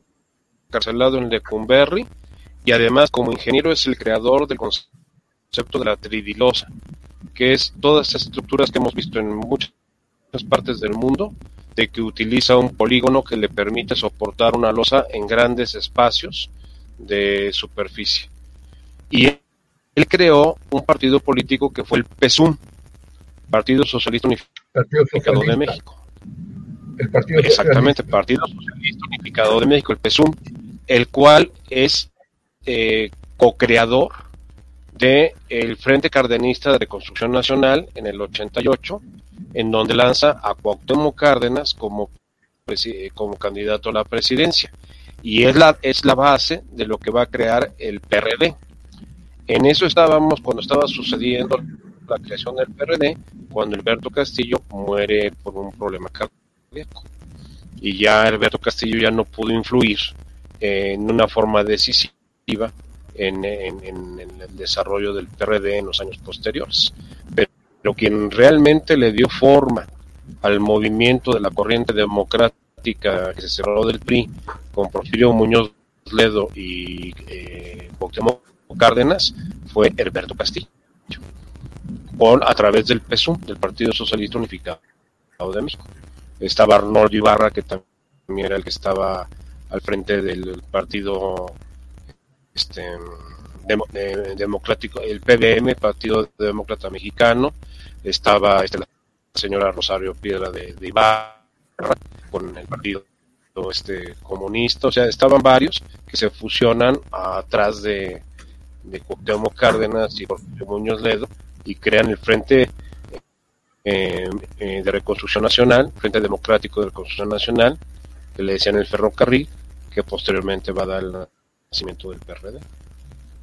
encarcelado 0.69 1.19
en 1.19 1.29
Lecumberri 1.29 2.07
y 2.65 2.73
además 2.73 3.11
como 3.11 3.33
ingeniero 3.33 3.71
es 3.71 3.87
el 3.87 3.97
creador 3.97 4.49
del 4.49 4.59
concepto 4.59 4.96
de 5.65 5.85
la 5.85 5.97
tridilosa, 5.97 6.69
que 7.35 7.53
es 7.53 7.75
todas 7.81 8.09
esas 8.09 8.23
estructuras 8.23 8.71
que 8.71 8.79
hemos 8.79 8.95
visto 8.95 9.19
en 9.19 9.35
muchas 9.35 9.73
partes 10.49 10.81
del 10.81 10.93
mundo, 10.93 11.33
de 11.75 11.89
que 11.89 12.01
utiliza 12.01 12.57
un 12.57 12.75
polígono 12.75 13.23
que 13.23 13.37
le 13.37 13.49
permite 13.49 13.95
soportar 13.95 14.57
una 14.57 14.73
losa 14.73 15.05
en 15.13 15.27
grandes 15.27 15.75
espacios 15.75 16.51
de 16.99 17.51
superficie. 17.53 18.29
Y 19.11 19.27
él 19.27 20.07
creó 20.09 20.57
un 20.71 20.85
partido 20.85 21.21
político 21.21 21.73
que 21.73 21.85
fue 21.85 21.99
el 21.99 22.05
PSUM, 22.05 22.57
Partido 23.51 23.85
Socialista 23.85 24.29
Unificado 24.29 25.41
de 25.41 25.57
México. 25.57 26.03
El 26.99 27.11
Partido 27.11 27.41
Exactamente, 27.41 28.03
Partido 28.03 28.47
Socialista 28.47 29.07
Unificado 29.07 29.61
de 29.61 29.67
México, 29.67 29.93
el 29.93 29.99
PSUM, 29.99 30.35
el 30.87 31.09
cual 31.09 31.53
es 31.69 32.11
eh, 32.65 33.11
co-creador 33.37 34.13
de 34.99 35.35
el 35.49 35.77
Frente 35.77 36.11
Cardenista 36.11 36.73
de 36.73 36.79
Reconstrucción 36.79 37.33
Nacional 37.33 37.89
en 37.95 38.07
el 38.07 38.21
88, 38.21 39.01
en 39.55 39.71
donde 39.71 39.95
lanza 39.95 40.41
a 40.43 40.55
Cuauhtémoc 40.55 41.17
Cárdenas 41.17 41.75
como 41.75 42.11
como 43.15 43.37
candidato 43.37 43.91
a 43.91 43.93
la 43.93 44.05
presidencia. 44.05 44.73
Y 45.23 45.45
es 45.45 45.55
la, 45.55 45.79
es 45.83 46.05
la 46.05 46.15
base 46.15 46.65
de 46.73 46.85
lo 46.85 46.99
que 46.99 47.13
va 47.13 47.23
a 47.23 47.27
crear 47.27 47.73
el 47.79 48.01
PRD. 48.01 48.57
En 49.47 49.67
eso 49.67 49.87
estábamos 49.87 50.41
cuando 50.41 50.63
estaba 50.63 50.89
sucediendo 50.89 51.61
la 52.09 52.19
creación 52.19 52.57
del 52.57 52.67
PRD, 52.69 53.17
cuando 53.51 53.77
Alberto 53.77 54.11
Castillo 54.11 54.61
muere 54.71 55.33
por 55.43 55.57
un 55.57 55.71
problema 55.73 56.09
cardíaco. 56.09 57.05
Y 57.81 57.97
ya 57.97 58.23
Alberto 58.23 58.59
Castillo 58.59 58.99
ya 58.99 59.13
no 59.13 59.25
pudo 59.25 59.53
influir 59.53 59.99
en 60.59 61.09
una 61.09 61.29
forma 61.29 61.63
decisiva 61.63 62.73
en, 63.19 63.45
el 63.45 64.57
desarrollo 64.57 65.13
del 65.13 65.29
PRD 65.29 65.79
en 65.79 65.87
los 65.87 66.01
años 66.01 66.19
posteriores. 66.19 66.93
Pero 67.35 67.95
quien 67.95 68.31
realmente 68.31 68.97
le 68.97 69.13
dio 69.13 69.29
forma 69.29 69.87
al 70.43 70.61
movimiento 70.61 71.33
de 71.33 71.41
la 71.41 71.51
corriente 71.51 71.93
democrática 71.93 73.33
que 73.35 73.41
se 73.41 73.49
cerró 73.49 73.85
del 73.85 74.01
PRI 74.01 74.29
con 74.73 74.91
Porfirio 74.91 75.33
Muñoz 75.33 75.73
Ledo 76.13 76.49
y 76.55 77.13
eh, 77.29 77.91
Cárdenas 78.79 79.35
fue 79.73 79.93
Herberto 79.97 80.35
Castillo 80.35 80.69
a 82.43 82.55
través 82.55 82.87
del 82.87 83.01
PSUM, 83.01 83.41
del 83.41 83.57
Partido 83.57 83.93
Socialista 83.93 84.39
Unificado 84.39 84.81
de 85.55 85.63
México. 85.63 85.85
Estaba 86.41 86.77
Arnold 86.77 87.13
Ibarra, 87.13 87.51
que 87.51 87.63
también 87.63 88.47
era 88.47 88.57
el 88.57 88.63
que 88.63 88.71
estaba 88.71 89.29
al 89.71 89.81
frente 89.81 90.23
del 90.23 90.63
partido 90.71 91.53
este, 92.57 92.83
democrático, 94.37 95.01
el 95.01 95.21
PBM, 95.21 95.75
Partido 95.75 96.29
Demócrata 96.39 96.89
Mexicano, 96.91 97.53
estaba 98.03 98.65
este, 98.65 98.79
la 98.79 98.89
señora 99.35 99.73
Rosario 99.73 100.15
Piedra 100.15 100.51
de, 100.51 100.75
Ibarra 100.81 101.37
con 102.31 102.57
el 102.57 102.67
partido 102.67 103.05
este 103.71 104.15
comunista, 104.23 104.89
o 104.89 104.93
sea, 104.93 105.07
estaban 105.07 105.41
varios 105.43 105.83
que 106.07 106.17
se 106.19 106.29
fusionan 106.29 106.99
atrás 107.11 107.81
de, 107.81 108.23
de 108.83 109.01
Cuauhtémoc 109.01 109.55
Cárdenas 109.55 110.15
y 110.21 110.27
Muñoz 110.63 111.01
Ledo 111.01 111.27
y 111.65 111.75
crean 111.75 112.11
el 112.11 112.19
Frente 112.19 112.69
eh, 113.83 114.29
eh, 114.59 114.83
de 114.85 114.91
Reconstrucción 114.91 115.43
Nacional, 115.45 115.91
Frente 115.97 116.21
Democrático 116.21 116.81
de 116.81 116.89
Reconstrucción 116.89 117.31
Nacional, 117.31 117.79
que 118.37 118.43
le 118.43 118.53
decían 118.53 118.77
el 118.77 118.87
ferrocarril, 118.87 119.49
que 119.91 120.03
posteriormente 120.03 120.73
va 120.73 120.83
a 120.83 120.87
dar 120.87 121.03
el 121.03 121.27
nacimiento 121.77 122.11
del 122.11 122.21
PRD. 122.21 122.61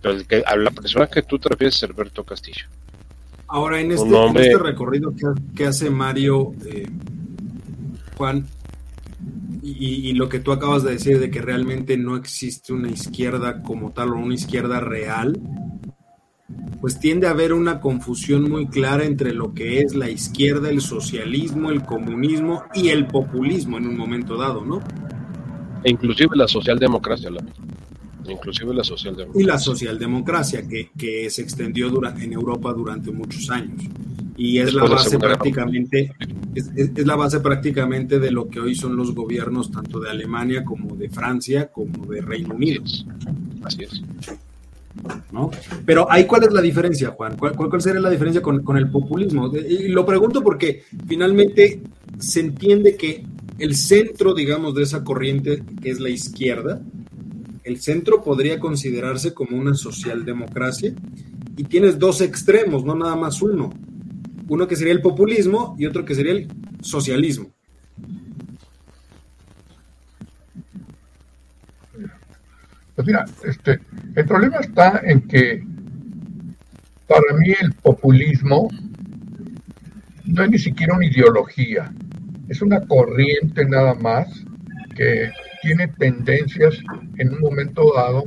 Pero 0.01 0.15
el 0.15 0.27
que, 0.27 0.43
a 0.45 0.55
la 0.55 0.71
persona 0.71 1.07
que 1.07 1.21
tú 1.21 1.37
te 1.39 1.49
refieres 1.49 1.75
es 1.75 1.83
Alberto 1.83 2.23
Castillo. 2.23 2.65
Ahora, 3.47 3.79
en 3.79 3.91
este, 3.91 4.09
este 4.35 4.57
recorrido 4.57 5.13
que, 5.55 5.65
hace 5.65 5.89
Mario, 5.89 6.53
eh, 6.65 6.87
Juan, 8.17 8.47
y, 9.61 10.09
y, 10.09 10.13
lo 10.13 10.27
que 10.27 10.39
tú 10.39 10.51
acabas 10.51 10.83
de 10.83 10.91
decir 10.91 11.19
de 11.19 11.29
que 11.29 11.41
realmente 11.41 11.95
no 11.97 12.17
existe 12.17 12.73
una 12.73 12.89
izquierda 12.89 13.61
como 13.61 13.91
tal 13.91 14.09
o 14.09 14.15
una 14.15 14.33
izquierda 14.33 14.79
real, 14.79 15.39
pues 16.81 16.99
tiende 16.99 17.27
a 17.27 17.31
haber 17.31 17.53
una 17.53 17.79
confusión 17.79 18.49
muy 18.49 18.67
clara 18.67 19.05
entre 19.05 19.33
lo 19.33 19.53
que 19.53 19.79
es 19.79 19.95
la 19.95 20.09
izquierda, 20.09 20.69
el 20.69 20.81
socialismo, 20.81 21.69
el 21.69 21.83
comunismo 21.83 22.63
y 22.73 22.89
el 22.89 23.07
populismo 23.07 23.77
en 23.77 23.87
un 23.87 23.95
momento 23.95 24.35
dado, 24.35 24.65
¿no? 24.65 24.81
E 25.83 25.91
inclusive 25.91 26.35
la 26.35 26.47
socialdemocracia, 26.47 27.29
la, 27.29 27.43
inclusive 28.31 28.73
la 28.73 28.83
socialdemocracia. 28.83 29.41
Y 29.41 29.45
la 29.45 29.57
socialdemocracia, 29.57 30.67
que, 30.67 30.91
que 30.97 31.29
se 31.29 31.41
extendió 31.41 31.89
en 32.19 32.33
Europa 32.33 32.73
durante 32.73 33.11
muchos 33.11 33.49
años. 33.49 33.83
Y 34.35 34.59
es 34.59 34.73
la 34.73 34.85
base 34.85 35.19
prácticamente, 35.19 36.13
es, 36.55 36.71
es, 36.75 37.05
la 37.05 37.15
base 37.15 37.39
prácticamente 37.39 38.19
de 38.19 38.31
lo 38.31 38.49
que 38.49 38.59
hoy 38.59 38.75
son 38.75 38.95
los 38.95 39.13
gobiernos 39.13 39.71
tanto 39.71 39.99
de 39.99 40.09
Alemania 40.09 40.63
como 40.63 40.95
de 40.95 41.09
Francia 41.09 41.71
como 41.71 42.05
de 42.05 42.21
Reino 42.21 42.55
Unido. 42.55 42.83
Así 43.63 43.83
es. 43.83 44.01
¿no? 45.31 45.51
Pero 45.85 46.09
ahí, 46.11 46.25
¿cuál 46.25 46.43
es 46.43 46.53
la 46.53 46.61
diferencia, 46.61 47.11
Juan? 47.11 47.35
¿Cuál, 47.37 47.55
cuál 47.55 47.81
sería 47.81 47.99
la 47.99 48.09
diferencia 48.09 48.41
con, 48.41 48.77
el 48.77 48.89
populismo? 48.89 49.51
Y 49.55 49.87
lo 49.89 50.05
pregunto 50.05 50.43
porque 50.43 50.83
finalmente 51.07 51.81
se 52.19 52.39
entiende 52.41 52.95
que 52.95 53.25
el 53.59 53.75
centro, 53.75 54.33
digamos, 54.33 54.75
de 54.75 54.83
esa 54.83 55.03
corriente, 55.03 55.63
que 55.81 55.89
es 55.89 55.99
la 55.99 56.09
izquierda, 56.09 56.81
el 57.63 57.79
centro 57.79 58.21
podría 58.21 58.59
considerarse 58.59 59.33
como 59.33 59.57
una 59.57 59.73
socialdemocracia 59.73 60.93
y 61.55 61.63
tienes 61.63 61.97
dos 61.97 62.21
extremos, 62.21 62.83
no 62.83 62.95
nada 62.95 63.15
más 63.15 63.41
uno. 63.41 63.71
Uno 64.47 64.67
que 64.67 64.75
sería 64.75 64.93
el 64.93 65.01
populismo 65.01 65.75
y 65.79 65.85
otro 65.85 66.03
que 66.03 66.15
sería 66.15 66.33
el 66.33 66.47
socialismo. 66.81 67.51
Pues 72.95 73.07
mira, 73.07 73.25
este, 73.43 73.79
el 74.15 74.25
problema 74.25 74.57
está 74.57 75.01
en 75.03 75.21
que 75.21 75.63
para 77.07 77.37
mí 77.37 77.53
el 77.59 77.73
populismo 77.73 78.67
no 80.25 80.43
es 80.43 80.49
ni 80.49 80.59
siquiera 80.59 80.95
una 80.95 81.05
ideología, 81.05 81.91
es 82.49 82.61
una 82.61 82.81
corriente 82.81 83.65
nada 83.65 83.95
más 83.95 84.27
que 84.95 85.31
tiene 85.63 85.87
tendencias 85.87 86.77
en 87.17 87.33
un 87.33 87.39
momento 87.39 87.91
dado 87.95 88.25